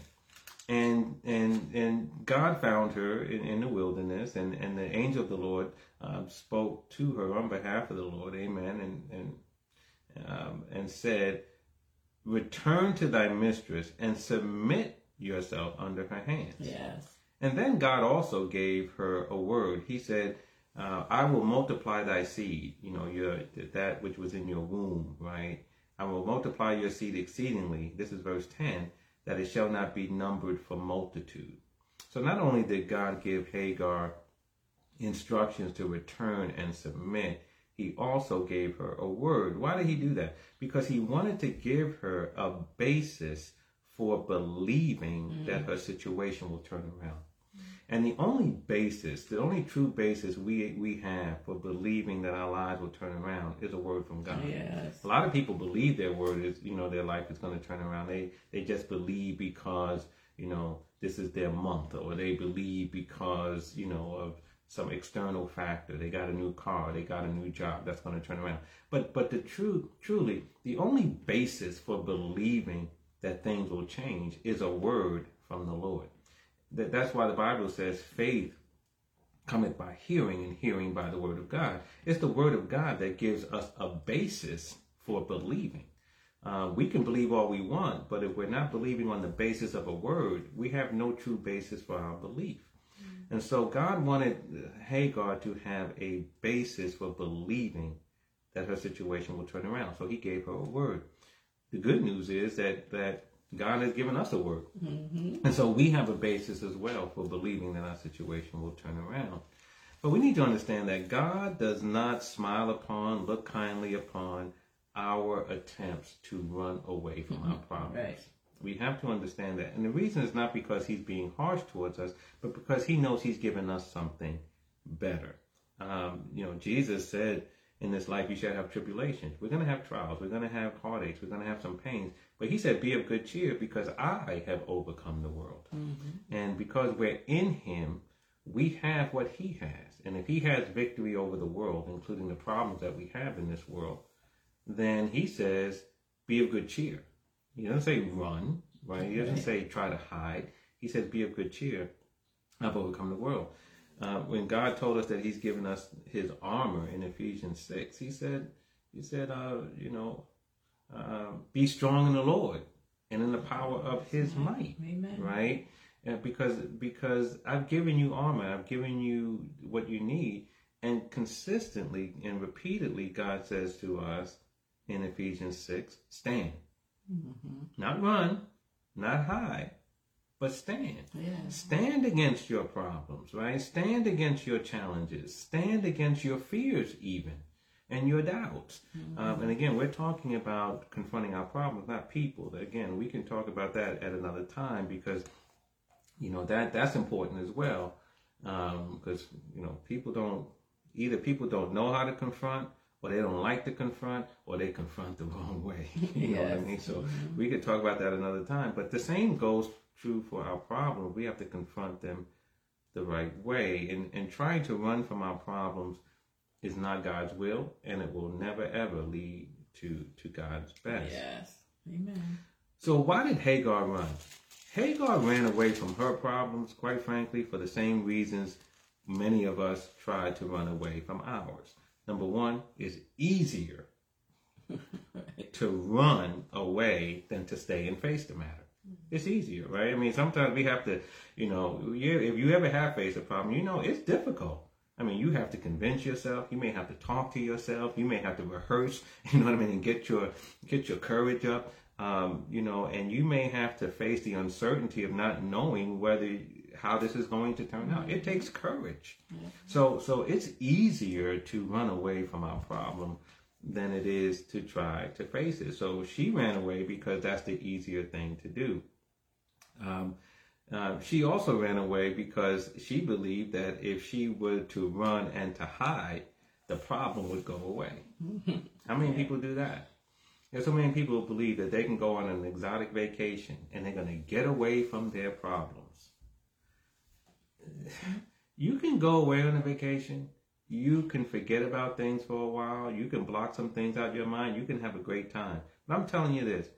and 0.71 1.17
and 1.25 1.71
and 1.75 2.11
God 2.25 2.61
found 2.61 2.93
her 2.93 3.25
in, 3.25 3.45
in 3.45 3.61
the 3.61 3.69
wilderness, 3.69 4.37
and, 4.37 4.55
and 4.55 4.79
the 4.79 4.97
angel 4.97 5.23
of 5.23 5.29
the 5.29 5.37
Lord 5.37 5.73
um, 6.01 6.31
spoke 6.31 6.89
to 6.91 7.13
her 7.17 7.37
on 7.37 7.49
behalf 7.49 7.91
of 7.91 7.97
the 7.97 8.05
Lord, 8.05 8.37
Amen, 8.37 8.81
and 8.81 9.11
and 9.11 10.27
um, 10.27 10.65
and 10.71 10.89
said, 10.89 11.43
"Return 12.25 12.95
to 12.95 13.09
thy 13.09 13.29
mistress 13.29 13.91
and 13.99 14.17
submit 14.17 15.03
yourself 15.19 15.75
under 15.77 16.07
her 16.07 16.23
hands." 16.25 16.55
Yes. 16.61 17.05
And 17.41 17.57
then 17.57 17.79
God 17.79 18.03
also 18.03 18.47
gave 18.47 18.93
her 18.93 19.25
a 19.27 19.37
word. 19.37 19.85
He 19.87 19.99
said, 19.99 20.37
uh, 20.79 21.05
"I 21.09 21.25
will 21.25 21.45
multiply 21.45 22.05
thy 22.05 22.23
seed." 22.23 22.75
You 22.83 22.91
know, 22.91 23.07
your 23.07 23.39
that 23.73 24.03
which 24.03 24.19
was 24.19 24.35
in 24.35 24.47
your 24.47 24.61
womb, 24.61 25.17
right? 25.19 25.65
I 25.99 26.05
will 26.05 26.25
multiply 26.25 26.75
your 26.75 26.91
seed 26.91 27.17
exceedingly. 27.17 27.93
This 27.97 28.13
is 28.13 28.21
verse 28.21 28.47
ten 28.47 28.91
that 29.25 29.41
it 29.41 29.47
shall 29.47 29.69
not 29.69 29.95
be 29.95 30.09
numbered 30.09 30.61
for 30.61 30.77
multitude. 30.77 31.57
So 32.09 32.21
not 32.21 32.39
only 32.39 32.63
did 32.63 32.89
God 32.89 33.23
give 33.23 33.49
Hagar 33.49 34.15
instructions 34.99 35.73
to 35.77 35.87
return 35.87 36.53
and 36.57 36.75
submit, 36.75 37.47
he 37.77 37.95
also 37.97 38.45
gave 38.45 38.77
her 38.77 38.95
a 38.99 39.09
word. 39.09 39.59
Why 39.59 39.77
did 39.77 39.87
he 39.87 39.95
do 39.95 40.15
that? 40.15 40.37
Because 40.59 40.89
he 40.89 41.01
wanted 41.01 41.39
to 41.41 41.49
give 41.49 41.97
her 41.97 42.33
a 42.37 42.51
basis 42.77 43.53
for 43.97 44.27
believing 44.27 45.31
mm. 45.31 45.47
that 45.47 45.63
her 45.63 45.77
situation 45.77 46.51
will 46.51 46.59
turn 46.59 46.91
around. 47.01 47.21
And 47.93 48.07
the 48.07 48.15
only 48.21 48.51
basis, 48.51 49.25
the 49.25 49.41
only 49.41 49.65
true 49.65 49.89
basis 49.89 50.39
we 50.39 50.77
we 50.79 51.01
have 51.01 51.43
for 51.45 51.57
believing 51.57 52.23
that 52.23 52.35
our 52.35 52.49
lives 52.49 52.81
will 52.81 52.89
turn 52.91 53.13
around 53.13 53.57
is 53.61 53.73
a 53.73 53.77
word 53.77 54.07
from 54.07 54.23
God. 54.23 54.45
Yes. 54.49 55.03
A 55.03 55.09
lot 55.09 55.27
of 55.27 55.33
people 55.33 55.57
believe 55.57 55.97
their 55.97 56.13
word 56.13 56.45
is, 56.45 56.63
you 56.63 56.77
know, 56.77 56.89
their 56.89 57.03
life 57.03 57.29
is 57.33 57.39
going 57.39 57.59
to 57.59 57.67
turn 57.67 57.81
around. 57.81 58.07
They 58.07 58.31
they 58.53 58.63
just 58.63 58.89
believe 58.89 59.39
because, 59.39 60.07
you 60.37 60.47
know, 60.47 60.79
this 61.01 61.19
is 61.19 61.33
their 61.33 61.51
month 61.51 61.97
or 61.97 62.15
they 62.15 62.35
believe 62.37 62.93
because, 62.93 63.77
you 63.77 63.87
know, 63.87 64.15
of 64.15 64.41
some 64.69 64.93
external 64.93 65.49
factor. 65.49 65.97
They 65.97 66.11
got 66.11 66.29
a 66.29 66.33
new 66.33 66.53
car, 66.55 66.93
they 66.93 67.03
got 67.03 67.25
a 67.25 67.35
new 67.35 67.51
job 67.51 67.85
that's 67.85 68.03
going 68.03 68.21
to 68.21 68.25
turn 68.25 68.39
around. 68.39 68.61
But 68.91 69.13
but 69.13 69.31
the 69.31 69.39
true 69.39 69.91
truly, 70.01 70.45
the 70.63 70.77
only 70.77 71.07
basis 71.07 71.81
for 71.81 72.05
believing 72.05 72.89
that 73.21 73.43
things 73.43 73.69
will 73.69 73.87
change 73.87 74.39
is 74.45 74.61
a 74.61 74.71
word 74.71 75.27
from 75.49 75.67
the 75.67 75.75
Lord. 75.75 76.07
That, 76.73 76.93
that's 76.93 77.15
why 77.15 77.27
the 77.27 77.33
Bible 77.33 77.69
says 77.69 78.01
faith 78.01 78.55
cometh 79.47 79.77
by 79.77 79.97
hearing 80.07 80.45
and 80.45 80.57
hearing 80.57 80.93
by 80.93 81.11
the 81.11 81.19
word 81.19 81.39
of 81.39 81.49
God. 81.49 81.81
It's 82.05 82.21
the 82.21 82.29
word 82.29 82.55
of 82.55 82.69
God 82.69 83.01
that 83.01 83.19
gives 83.19 83.45
us 83.45 83.71
a 83.79 83.89
basis 83.89 84.77
for 85.05 85.21
believing. 85.23 85.87
Uh, 86.45 86.71
we 86.75 86.89
can 86.89 87.03
believe 87.03 87.33
all 87.33 87.49
we 87.49 87.61
want, 87.61 88.09
but 88.09 88.25
if 88.25 88.37
we're 88.37 88.49
not 88.49 88.71
believing 88.71 89.11
on 89.11 89.21
the 89.21 89.29
basis 89.29 89.75
of 89.75 89.89
a 89.89 89.93
word, 89.93 90.49
we 90.57 90.71
have 90.71 90.95
no 90.95 91.13
true 91.13 91.37
basis 91.37 91.83
for 91.83 91.99
our 91.99 92.17
belief. 92.17 92.59
Mm-hmm. 93.03 93.35
And 93.35 93.43
so 93.43 93.67
God 93.67 94.05
wanted 94.07 94.71
Hagar 94.87 95.37
to 95.41 95.55
have 95.65 95.93
a 96.01 96.25
basis 96.41 96.95
for 96.95 97.11
believing 97.11 97.97
that 98.55 98.69
her 98.69 98.77
situation 98.77 99.37
will 99.37 99.45
turn 99.45 99.67
around. 99.67 99.97
So 99.99 100.09
he 100.09 100.17
gave 100.17 100.47
her 100.47 100.53
a 100.53 100.65
word. 100.65 101.03
The 101.73 101.79
good 101.79 102.03
news 102.03 102.31
is 102.31 102.57
that 102.57 102.91
that 102.91 103.27
God 103.57 103.83
has 103.83 103.93
given 103.93 104.17
us 104.17 104.33
a 104.33 104.39
word. 104.39 104.65
Mm-hmm. 104.83 105.45
And 105.45 105.55
so 105.55 105.69
we 105.69 105.91
have 105.91 106.09
a 106.09 106.15
basis 106.15 106.63
as 106.63 106.77
well 106.77 107.11
for 107.15 107.25
believing 107.25 107.75
that 107.75 107.85
our 107.85 107.97
situation 107.97 108.63
will 108.63 108.73
turn 108.73 108.97
around. 108.99 109.41
But 110.03 110.11
we 110.11 110.19
need 110.19 110.37
to 110.37 110.43
understand 110.43 110.89
that 110.89 111.09
God 111.09 111.59
does 111.59 111.83
not 111.83 112.23
smile 112.23 112.71
upon, 112.71 113.27
look 113.27 113.45
kindly 113.45 113.95
upon 113.95 114.53
our 114.97 115.43
attempts 115.51 116.15
to 116.25 116.39
run 116.39 116.81
away 116.87 117.23
from 117.23 117.39
mm-hmm. 117.39 117.53
our 117.53 117.59
problems. 117.59 117.97
Right. 117.97 118.19
We 118.63 118.75
have 118.75 119.01
to 119.01 119.09
understand 119.09 119.59
that. 119.59 119.75
And 119.75 119.85
the 119.85 119.91
reason 119.91 120.23
is 120.23 120.35
not 120.35 120.55
because 120.55 120.87
he's 120.87 121.01
being 121.01 121.33
harsh 121.37 121.63
towards 121.73 121.99
us, 121.99 122.13
but 122.41 122.55
because 122.55 122.85
he 122.85 122.97
knows 122.97 123.23
he's 123.23 123.39
given 123.39 123.71
us 123.71 123.91
something 123.91 124.39
better. 124.87 125.37
Um, 125.81 126.25
you 126.35 126.45
know, 126.45 126.55
Jesus 126.55 127.09
said, 127.09 127.45
in 127.81 127.91
this 127.91 128.09
life 128.09 128.29
you 128.29 128.37
shall 128.37 128.55
have 128.55 128.71
tribulations. 128.71 129.41
We're 129.41 129.49
going 129.49 129.65
to 129.65 129.69
have 129.69 129.89
trials. 129.89 130.21
We're 130.21 130.29
going 130.29 130.43
to 130.43 130.49
have 130.49 130.73
heartaches. 130.83 131.23
We're 131.23 131.29
going 131.29 131.41
to 131.41 131.47
have 131.47 131.63
some 131.63 131.79
pains. 131.79 132.13
But 132.39 132.49
he 132.49 132.59
said, 132.59 132.81
Be 132.81 132.93
of 132.93 133.07
good 133.07 133.27
cheer 133.27 133.55
because 133.55 133.89
I 133.99 134.43
have 134.47 134.61
overcome 134.69 135.23
the 135.23 135.29
world. 135.29 135.67
Mm-hmm. 135.75 136.35
And 136.35 136.59
because 136.59 136.95
we're 136.97 137.21
in 137.27 137.55
him, 137.55 138.03
we 138.45 138.79
have 138.83 139.13
what 139.15 139.29
he 139.29 139.59
has. 139.61 139.95
And 140.05 140.17
if 140.17 140.27
he 140.27 140.41
has 140.41 140.69
victory 140.75 141.17
over 141.17 141.37
the 141.37 141.47
world, 141.47 141.89
including 141.89 142.29
the 142.29 142.35
problems 142.35 142.81
that 142.81 142.97
we 142.97 143.11
have 143.15 143.39
in 143.39 143.49
this 143.49 143.67
world, 143.69 143.99
then 144.67 145.09
he 145.09 145.27
says, 145.27 145.83
Be 146.27 146.45
of 146.45 146.51
good 146.51 146.69
cheer. 146.69 147.03
He 147.57 147.67
doesn't 147.67 147.83
say 147.83 148.01
run, 148.01 148.63
right? 148.85 149.11
He 149.11 149.17
doesn't 149.17 149.39
say 149.39 149.65
try 149.65 149.89
to 149.89 149.97
hide. 149.97 150.49
He 150.81 150.89
says, 150.89 151.07
Be 151.07 151.23
of 151.23 151.35
good 151.35 151.51
cheer. 151.51 151.91
I've 152.61 152.77
overcome 152.77 153.09
the 153.09 153.17
world 153.17 153.49
uh, 154.01 154.21
when 154.21 154.47
God 154.47 154.77
told 154.77 154.99
us 154.99 155.07
that 155.07 155.21
He's 155.25 155.39
given 155.39 155.67
us 155.67 155.89
His 156.11 156.31
armor 156.43 156.89
in 156.89 157.03
Ephesians 157.03 157.61
six, 157.61 157.99
He 157.99 158.11
said, 158.11 158.49
He 158.95 159.03
said, 159.03 159.31
uh, 159.31 159.59
you 159.77 159.91
know, 159.91 160.25
uh, 160.95 161.33
be 161.53 161.67
strong 161.67 162.07
in 162.09 162.15
the 162.15 162.23
Lord 162.23 162.63
and 163.11 163.23
in 163.23 163.33
the 163.33 163.39
power 163.39 163.79
of 163.79 164.07
his 164.11 164.35
might. 164.35 164.77
Amen. 164.85 165.17
Right? 165.19 165.69
And 166.05 166.23
because 166.23 166.55
because 166.57 167.39
I've 167.45 167.69
given 167.69 167.99
you 167.99 168.15
armor, 168.15 168.55
I've 168.55 168.67
given 168.67 169.01
you 169.01 169.49
what 169.61 169.89
you 169.89 170.01
need, 170.01 170.49
and 170.83 171.11
consistently 171.11 172.15
and 172.25 172.41
repeatedly 172.41 173.09
God 173.09 173.45
says 173.45 173.77
to 173.79 174.01
us 174.01 174.37
in 174.89 175.03
Ephesians 175.05 175.59
six, 175.59 175.97
stand, 176.09 176.53
Mm-hmm. 177.13 177.65
not 177.77 178.01
run, 178.01 178.43
not 178.95 179.25
hide, 179.25 179.73
but 180.41 180.53
stand. 180.53 181.05
Yes. 181.15 181.55
Stand 181.55 182.07
against 182.07 182.49
your 182.49 182.65
problems, 182.65 183.35
right? 183.35 183.61
Stand 183.61 184.07
against 184.07 184.47
your 184.47 184.59
challenges. 184.59 185.39
Stand 185.39 185.85
against 185.85 186.25
your 186.25 186.39
fears, 186.39 186.97
even, 187.01 187.35
and 187.91 188.09
your 188.09 188.23
doubts. 188.23 188.81
Mm-hmm. 188.97 189.19
Um, 189.19 189.43
and 189.43 189.51
again, 189.51 189.77
we're 189.77 189.93
talking 189.93 190.35
about 190.35 190.91
confronting 190.91 191.35
our 191.35 191.45
problems, 191.45 191.87
not 191.87 192.11
people. 192.11 192.55
Again, 192.57 192.97
we 192.97 193.07
can 193.07 193.23
talk 193.25 193.49
about 193.49 193.75
that 193.75 194.03
at 194.03 194.13
another 194.13 194.45
time 194.45 194.87
because, 194.87 195.23
you 196.19 196.31
know, 196.31 196.45
that 196.47 196.73
that's 196.73 196.97
important 196.97 197.45
as 197.45 197.51
well. 197.51 197.95
Um, 198.45 198.99
because 198.99 199.27
you 199.55 199.61
know, 199.63 199.77
people 199.87 200.11
don't 200.13 200.47
either 200.95 201.19
people 201.19 201.47
don't 201.47 201.75
know 201.75 201.93
how 201.93 202.05
to 202.05 202.13
confront, 202.13 202.71
or 203.03 203.11
they 203.11 203.17
don't 203.19 203.43
like 203.43 203.67
to 203.67 203.73
confront, 203.73 204.25
or 204.47 204.57
they 204.57 204.69
confront 204.69 205.19
the 205.19 205.25
wrong 205.35 205.63
way. 205.63 205.91
you 206.15 206.29
know 206.37 206.43
what 206.45 206.53
I 206.53 206.55
Yes. 206.57 206.67
mean? 206.67 206.81
So 206.81 206.93
mm-hmm. 206.95 207.37
we 207.37 207.51
could 207.51 207.63
talk 207.63 207.83
about 207.83 207.99
that 207.99 208.15
another 208.15 208.43
time. 208.45 208.73
But 208.75 208.91
the 208.91 208.99
same 208.99 209.37
goes 209.37 209.69
true 210.01 210.25
for 210.29 210.45
our 210.45 210.57
problems. 210.57 211.15
We 211.15 211.25
have 211.25 211.39
to 211.39 211.45
confront 211.45 212.01
them 212.01 212.27
the 212.95 213.03
right 213.03 213.33
way. 213.45 213.89
And, 213.91 214.11
and 214.13 214.31
trying 214.31 214.63
to 214.65 214.77
run 214.77 215.05
from 215.05 215.23
our 215.23 215.37
problems 215.37 215.99
is 216.63 216.77
not 216.77 217.05
God's 217.05 217.35
will, 217.35 217.73
and 217.85 218.03
it 218.03 218.13
will 218.13 218.29
never 218.29 218.65
ever 218.65 219.03
lead 219.03 219.49
to, 219.81 220.05
to 220.23 220.29
God's 220.29 220.73
best. 220.85 221.13
Yes. 221.13 221.53
Amen. 221.89 222.39
So 222.79 222.97
why 222.97 223.25
did 223.25 223.39
Hagar 223.39 223.87
run? 223.87 224.09
Hagar 224.73 225.19
ran 225.19 225.47
away 225.47 225.73
from 225.73 225.95
her 225.97 226.13
problems, 226.13 226.73
quite 226.73 227.03
frankly, 227.03 227.43
for 227.43 227.59
the 227.59 227.67
same 227.67 228.05
reasons 228.05 228.57
many 229.07 229.45
of 229.45 229.59
us 229.59 229.89
try 230.03 230.31
to 230.31 230.47
run 230.47 230.69
away 230.69 231.01
from 231.01 231.23
ours. 231.25 231.75
Number 232.07 232.25
one, 232.25 232.63
it's 232.79 232.97
easier 233.19 233.87
to 235.53 235.69
run 235.69 236.45
away 236.53 237.25
than 237.29 237.45
to 237.47 237.57
stay 237.57 237.89
and 237.89 237.99
face 237.99 238.25
the 238.25 238.35
matter. 238.35 238.67
It's 239.11 239.27
easier, 239.27 239.67
right? 239.69 239.93
I 239.93 239.97
mean, 239.97 240.13
sometimes 240.13 240.55
we 240.55 240.65
have 240.65 240.85
to, 240.85 241.01
you 241.37 241.49
know, 241.49 241.81
you- 241.93 242.19
if 242.21 242.37
you 242.39 242.53
ever 242.53 242.69
have 242.69 242.95
faced 242.95 243.17
a 243.17 243.21
problem, 243.21 243.55
you 243.55 243.63
know, 243.63 243.81
it's 243.81 244.01
difficult. 244.01 244.67
I 244.99 245.03
mean, 245.03 245.19
you 245.19 245.31
have 245.33 245.51
to 245.51 245.57
convince 245.57 246.05
yourself. 246.05 246.49
You 246.51 246.59
may 246.59 246.71
have 246.71 246.89
to 246.89 246.95
talk 246.95 247.33
to 247.35 247.41
yourself. 247.41 247.97
You 247.97 248.05
may 248.05 248.19
have 248.19 248.37
to 248.37 248.45
rehearse. 248.45 249.03
You 249.33 249.39
know 249.41 249.47
what 249.47 249.55
I 249.55 249.57
mean, 249.57 249.71
and 249.71 249.83
get 249.83 250.09
your 250.09 250.31
get 250.67 250.89
your 250.89 250.99
courage 250.99 251.45
up. 251.45 251.73
Um, 251.99 252.47
you 252.51 252.63
know, 252.63 252.87
and 252.87 253.13
you 253.13 253.25
may 253.25 253.49
have 253.49 253.77
to 253.79 253.89
face 253.89 254.23
the 254.23 254.35
uncertainty 254.35 255.05
of 255.05 255.13
not 255.13 255.43
knowing 255.43 256.01
whether 256.01 256.39
how 256.83 256.97
this 256.99 257.15
is 257.15 257.27
going 257.27 257.55
to 257.55 257.65
turn 257.65 257.91
out. 257.91 258.09
It 258.11 258.25
takes 258.25 258.49
courage. 258.49 259.19
So 259.67 259.99
so 259.99 260.23
it's 260.23 260.49
easier 260.61 261.39
to 261.39 261.65
run 261.65 261.89
away 261.91 262.23
from 262.25 262.45
our 262.45 262.59
problem 262.61 263.19
than 263.63 263.93
it 263.93 264.07
is 264.07 264.43
to 264.47 264.63
try 264.63 265.09
to 265.17 265.25
face 265.25 265.61
it. 265.61 265.75
So 265.75 266.05
she 266.05 266.31
ran 266.31 266.57
away 266.57 266.83
because 266.83 267.23
that's 267.23 267.43
the 267.43 267.61
easier 267.61 268.03
thing 268.03 268.37
to 268.43 268.49
do. 268.49 268.83
Um, 269.81 270.15
uh, 270.73 271.01
she 271.01 271.25
also 271.25 271.59
ran 271.59 271.79
away 271.79 272.11
because 272.11 272.71
she 272.79 273.01
believed 273.01 273.53
that 273.53 273.83
if 273.83 274.07
she 274.07 274.29
were 274.29 274.61
to 274.61 274.89
run 274.89 275.29
and 275.35 275.55
to 275.57 275.65
hide, 275.65 276.23
the 276.69 276.77
problem 276.77 277.29
would 277.31 277.45
go 277.45 277.57
away. 277.57 277.93
How 278.87 278.97
many 278.97 279.13
people 279.13 279.37
do 279.37 279.57
that? 279.57 279.89
There's 280.53 280.65
so 280.65 280.73
many 280.73 280.93
people 280.93 281.21
who 281.21 281.27
believe 281.27 281.57
that 281.59 281.71
they 281.71 281.85
can 281.85 281.97
go 281.97 282.17
on 282.17 282.29
an 282.29 282.45
exotic 282.45 282.93
vacation 282.93 283.57
and 283.73 283.85
they're 283.85 283.93
going 283.93 284.07
to 284.07 284.15
get 284.15 284.47
away 284.47 284.83
from 284.83 285.11
their 285.11 285.31
problems. 285.31 286.11
You 288.57 288.79
can 288.79 288.99
go 288.99 289.23
away 289.23 289.41
on 289.41 289.57
a 289.57 289.61
vacation. 289.63 290.29
You 290.71 291.03
can 291.03 291.25
forget 291.25 291.63
about 291.63 291.97
things 291.97 292.23
for 292.23 292.41
a 292.45 292.49
while. 292.49 292.93
You 292.93 293.07
can 293.09 293.25
block 293.25 293.57
some 293.57 293.71
things 293.71 293.97
out 293.97 294.11
of 294.11 294.15
your 294.15 294.27
mind. 294.27 294.57
You 294.57 294.65
can 294.65 294.81
have 294.81 294.95
a 294.95 295.01
great 295.01 295.33
time. 295.33 295.61
But 295.87 295.97
I'm 295.97 296.07
telling 296.07 296.33
you 296.33 296.45
this 296.45 296.69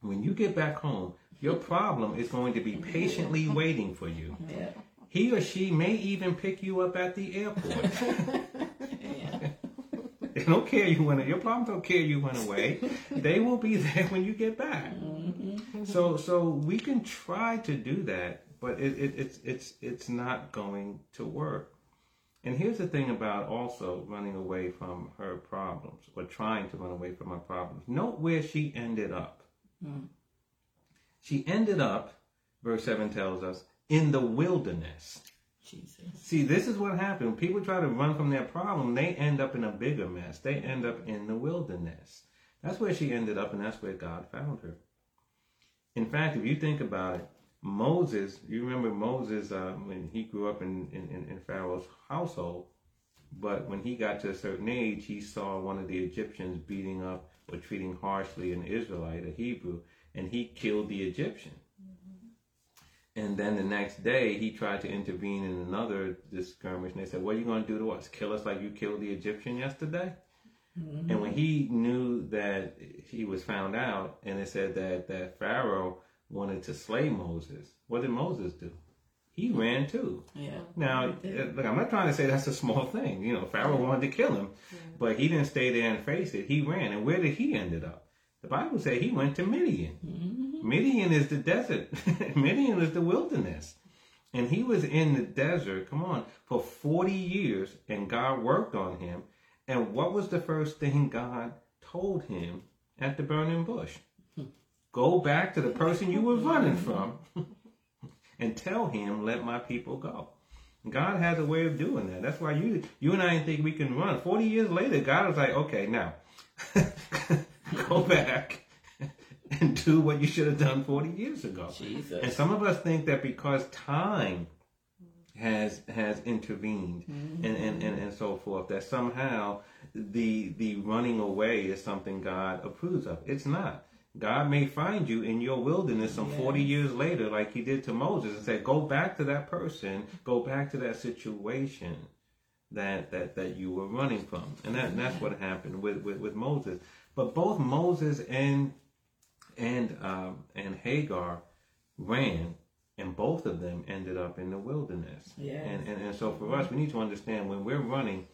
when 0.00 0.22
you 0.22 0.32
get 0.34 0.54
back 0.54 0.76
home, 0.80 1.14
your 1.40 1.54
problem 1.54 2.18
is 2.18 2.28
going 2.28 2.54
to 2.54 2.60
be 2.60 2.76
patiently 2.76 3.48
waiting 3.60 3.94
for 3.94 4.08
you. 4.08 4.36
Yeah. 4.48 4.70
He 5.08 5.32
or 5.32 5.40
she 5.40 5.70
may 5.70 5.92
even 5.92 6.34
pick 6.34 6.60
you 6.60 6.80
up 6.80 6.96
at 6.96 7.14
the 7.14 7.36
airport. 7.36 7.90
Yeah. 9.00 9.50
They 10.34 10.42
don't 10.42 10.66
care 10.66 10.88
you 10.88 11.04
went. 11.04 11.24
Your 11.28 11.38
problems 11.38 11.68
don't 11.68 11.84
care 11.84 12.00
you 12.00 12.18
went 12.18 12.36
away. 12.38 12.80
They 13.08 13.38
will 13.38 13.56
be 13.56 13.76
there 13.76 14.08
when 14.08 14.24
you 14.24 14.34
get 14.34 14.58
back. 14.58 14.92
Mm-hmm. 14.96 15.84
So 15.84 16.16
so 16.16 16.48
we 16.48 16.78
can 16.78 17.04
try 17.04 17.58
to 17.58 17.74
do 17.76 18.02
that, 18.02 18.42
but 18.60 18.80
it, 18.80 18.98
it, 18.98 19.14
it's 19.16 19.38
it's 19.44 19.74
it's 19.80 20.08
not 20.08 20.50
going 20.50 20.98
to 21.12 21.24
work. 21.24 21.73
And 22.44 22.58
here's 22.58 22.76
the 22.76 22.86
thing 22.86 23.10
about 23.10 23.48
also 23.48 24.04
running 24.06 24.36
away 24.36 24.70
from 24.70 25.10
her 25.16 25.36
problems 25.36 26.04
or 26.14 26.24
trying 26.24 26.68
to 26.70 26.76
run 26.76 26.90
away 26.90 27.12
from 27.12 27.30
her 27.30 27.38
problems. 27.38 27.82
Note 27.86 28.20
where 28.20 28.42
she 28.42 28.72
ended 28.76 29.12
up. 29.12 29.42
Mm-hmm. 29.84 30.06
She 31.22 31.42
ended 31.46 31.80
up, 31.80 32.20
verse 32.62 32.84
7 32.84 33.08
tells 33.08 33.42
us, 33.42 33.64
in 33.88 34.12
the 34.12 34.20
wilderness. 34.20 35.20
Jesus. 35.64 35.96
See, 36.16 36.42
this 36.42 36.68
is 36.68 36.76
what 36.76 36.98
happened. 36.98 37.30
When 37.30 37.38
people 37.38 37.64
try 37.64 37.80
to 37.80 37.88
run 37.88 38.14
from 38.14 38.28
their 38.28 38.44
problem, 38.44 38.94
they 38.94 39.14
end 39.14 39.40
up 39.40 39.54
in 39.54 39.64
a 39.64 39.70
bigger 39.70 40.06
mess. 40.06 40.38
They 40.38 40.56
end 40.56 40.84
up 40.84 41.08
in 41.08 41.26
the 41.26 41.34
wilderness. 41.34 42.24
That's 42.62 42.78
where 42.78 42.94
she 42.94 43.12
ended 43.12 43.38
up, 43.38 43.54
and 43.54 43.64
that's 43.64 43.80
where 43.80 43.94
God 43.94 44.26
found 44.30 44.60
her. 44.60 44.76
In 45.96 46.04
fact, 46.06 46.36
if 46.36 46.44
you 46.44 46.56
think 46.56 46.82
about 46.82 47.16
it, 47.16 47.28
Moses, 47.64 48.40
you 48.46 48.62
remember 48.64 48.90
Moses 48.90 49.50
uh, 49.50 49.72
when 49.86 50.10
he 50.12 50.24
grew 50.24 50.50
up 50.50 50.60
in, 50.60 50.86
in, 50.92 51.26
in 51.30 51.40
Pharaoh's 51.46 51.86
household, 52.10 52.66
but 53.32 53.66
when 53.68 53.82
he 53.82 53.96
got 53.96 54.20
to 54.20 54.30
a 54.30 54.34
certain 54.34 54.68
age, 54.68 55.06
he 55.06 55.20
saw 55.20 55.58
one 55.58 55.78
of 55.78 55.88
the 55.88 55.98
Egyptians 55.98 56.58
beating 56.58 57.02
up 57.02 57.30
or 57.50 57.56
treating 57.56 57.96
harshly 57.96 58.52
an 58.52 58.64
Israelite, 58.64 59.26
a 59.26 59.30
Hebrew, 59.30 59.80
and 60.14 60.28
he 60.28 60.44
killed 60.44 60.90
the 60.90 61.02
Egyptian. 61.02 61.52
And 63.16 63.36
then 63.36 63.56
the 63.56 63.64
next 63.64 64.04
day, 64.04 64.36
he 64.36 64.50
tried 64.50 64.82
to 64.82 64.90
intervene 64.90 65.44
in 65.44 65.62
another 65.62 66.18
skirmish, 66.42 66.92
and 66.92 67.00
they 67.00 67.08
said, 67.08 67.22
"What 67.22 67.36
are 67.36 67.38
you 67.38 67.44
going 67.44 67.64
to 67.64 67.72
do 67.72 67.78
to 67.78 67.92
us? 67.92 68.08
Kill 68.08 68.32
us 68.32 68.44
like 68.44 68.60
you 68.60 68.70
killed 68.70 69.00
the 69.00 69.10
Egyptian 69.10 69.56
yesterday?" 69.56 70.12
And 70.76 71.20
when 71.20 71.32
he 71.32 71.68
knew 71.70 72.28
that 72.28 72.76
he 73.08 73.24
was 73.24 73.42
found 73.44 73.76
out, 73.76 74.18
and 74.24 74.38
it 74.40 74.48
said 74.48 74.74
that 74.74 75.06
that 75.08 75.38
Pharaoh 75.38 76.02
wanted 76.34 76.62
to 76.64 76.74
slay 76.74 77.08
Moses, 77.08 77.68
what 77.86 78.02
did 78.02 78.10
Moses 78.10 78.52
do? 78.54 78.70
He 79.30 79.50
ran 79.50 79.86
too. 79.88 80.24
Yeah. 80.34 80.60
Now, 80.76 81.08
uh, 81.08 81.44
look, 81.54 81.64
I'm 81.64 81.76
not 81.76 81.90
trying 81.90 82.06
to 82.06 82.14
say 82.14 82.26
that's 82.26 82.46
a 82.46 82.52
small 82.54 82.84
thing. 82.86 83.22
You 83.22 83.34
know, 83.34 83.46
Pharaoh 83.46 83.76
wanted 83.76 84.02
to 84.02 84.16
kill 84.16 84.34
him, 84.34 84.50
but 84.98 85.18
he 85.18 85.28
didn't 85.28 85.46
stay 85.46 85.72
there 85.72 85.90
and 85.90 86.04
face 86.04 86.34
it. 86.34 86.46
He 86.46 86.60
ran, 86.60 86.92
and 86.92 87.04
where 87.04 87.20
did 87.20 87.34
he 87.34 87.54
ended 87.54 87.84
up? 87.84 88.06
The 88.42 88.48
Bible 88.48 88.78
said 88.78 89.00
he 89.00 89.10
went 89.10 89.36
to 89.36 89.46
Midian. 89.46 89.96
Midian 90.62 91.12
is 91.12 91.28
the 91.28 91.36
desert. 91.36 91.88
Midian 92.36 92.80
is 92.80 92.92
the 92.92 93.00
wilderness. 93.00 93.74
And 94.32 94.50
he 94.50 94.62
was 94.62 94.84
in 94.84 95.14
the 95.14 95.22
desert, 95.22 95.88
come 95.88 96.04
on, 96.04 96.26
for 96.44 96.60
40 96.60 97.12
years, 97.12 97.70
and 97.88 98.10
God 98.10 98.42
worked 98.42 98.74
on 98.74 98.98
him. 98.98 99.22
And 99.66 99.94
what 99.94 100.12
was 100.12 100.28
the 100.28 100.40
first 100.40 100.78
thing 100.78 101.08
God 101.08 101.54
told 101.80 102.24
him 102.24 102.62
at 103.00 103.16
the 103.16 103.22
burning 103.22 103.64
bush? 103.64 103.96
Go 104.94 105.18
back 105.18 105.54
to 105.54 105.60
the 105.60 105.70
person 105.70 106.12
you 106.12 106.20
were 106.20 106.36
running 106.36 106.76
from 106.76 107.18
and 108.38 108.56
tell 108.56 108.86
him, 108.86 109.24
let 109.24 109.44
my 109.44 109.58
people 109.58 109.96
go. 109.96 110.28
God 110.88 111.20
has 111.20 111.40
a 111.40 111.44
way 111.44 111.66
of 111.66 111.76
doing 111.76 112.06
that. 112.12 112.22
That's 112.22 112.40
why 112.40 112.52
you 112.52 112.84
you 113.00 113.12
and 113.12 113.20
I 113.20 113.40
think 113.40 113.64
we 113.64 113.72
can 113.72 113.96
run. 113.96 114.20
40 114.20 114.44
years 114.44 114.70
later, 114.70 115.00
God 115.00 115.26
was 115.26 115.36
like, 115.36 115.50
okay, 115.50 115.88
now 115.88 116.14
go 117.88 118.02
back 118.02 118.66
and 119.60 119.84
do 119.84 120.00
what 120.00 120.20
you 120.20 120.28
should 120.28 120.46
have 120.46 120.58
done 120.58 120.84
40 120.84 121.10
years 121.10 121.44
ago. 121.44 121.72
Jesus. 121.76 122.22
And 122.22 122.32
some 122.32 122.52
of 122.52 122.62
us 122.62 122.78
think 122.80 123.06
that 123.06 123.20
because 123.20 123.66
time 123.70 124.46
has 125.36 125.80
has 125.92 126.20
intervened 126.20 127.02
mm-hmm. 127.10 127.44
and, 127.44 127.56
and, 127.56 127.82
and, 127.82 127.98
and 127.98 128.14
so 128.14 128.36
forth, 128.36 128.68
that 128.68 128.84
somehow 128.84 129.62
the 129.92 130.50
the 130.50 130.76
running 130.76 131.18
away 131.18 131.62
is 131.62 131.82
something 131.82 132.20
God 132.20 132.64
approves 132.64 133.08
of. 133.08 133.18
It's 133.26 133.44
not. 133.44 133.86
God 134.16 134.48
may 134.48 134.66
find 134.66 135.08
you 135.08 135.22
in 135.22 135.40
your 135.40 135.60
wilderness 135.60 136.14
some 136.14 136.30
40 136.30 136.62
years 136.62 136.92
later, 136.92 137.28
like 137.28 137.52
he 137.52 137.62
did 137.62 137.82
to 137.84 137.92
Moses, 137.92 138.36
and 138.36 138.44
say, 138.44 138.58
Go 138.58 138.80
back 138.80 139.16
to 139.16 139.24
that 139.24 139.50
person, 139.50 140.04
go 140.22 140.40
back 140.40 140.70
to 140.70 140.76
that 140.78 140.96
situation 140.96 141.96
that 142.70 143.10
that, 143.10 143.34
that 143.34 143.56
you 143.56 143.72
were 143.72 143.86
running 143.86 144.24
from. 144.24 144.54
And 144.64 144.74
that, 144.74 144.86
and 144.86 144.98
that's 144.98 145.20
what 145.20 145.38
happened 145.38 145.82
with, 145.82 146.02
with, 146.02 146.18
with 146.18 146.34
Moses. 146.34 146.78
But 147.14 147.34
both 147.34 147.58
Moses 147.58 148.20
and 148.20 148.72
and 149.56 149.96
um, 150.02 150.44
and 150.54 150.76
Hagar 150.76 151.42
ran, 151.98 152.54
and 152.98 153.16
both 153.16 153.46
of 153.46 153.60
them 153.60 153.84
ended 153.88 154.16
up 154.16 154.38
in 154.38 154.50
the 154.50 154.58
wilderness. 154.58 155.32
Yes. 155.36 155.64
And, 155.66 155.88
and 155.88 156.02
and 156.02 156.14
so 156.14 156.32
for 156.32 156.54
us, 156.54 156.70
we 156.70 156.76
need 156.76 156.90
to 156.90 157.00
understand 157.00 157.48
when 157.48 157.64
we're 157.64 157.80
running. 157.80 158.26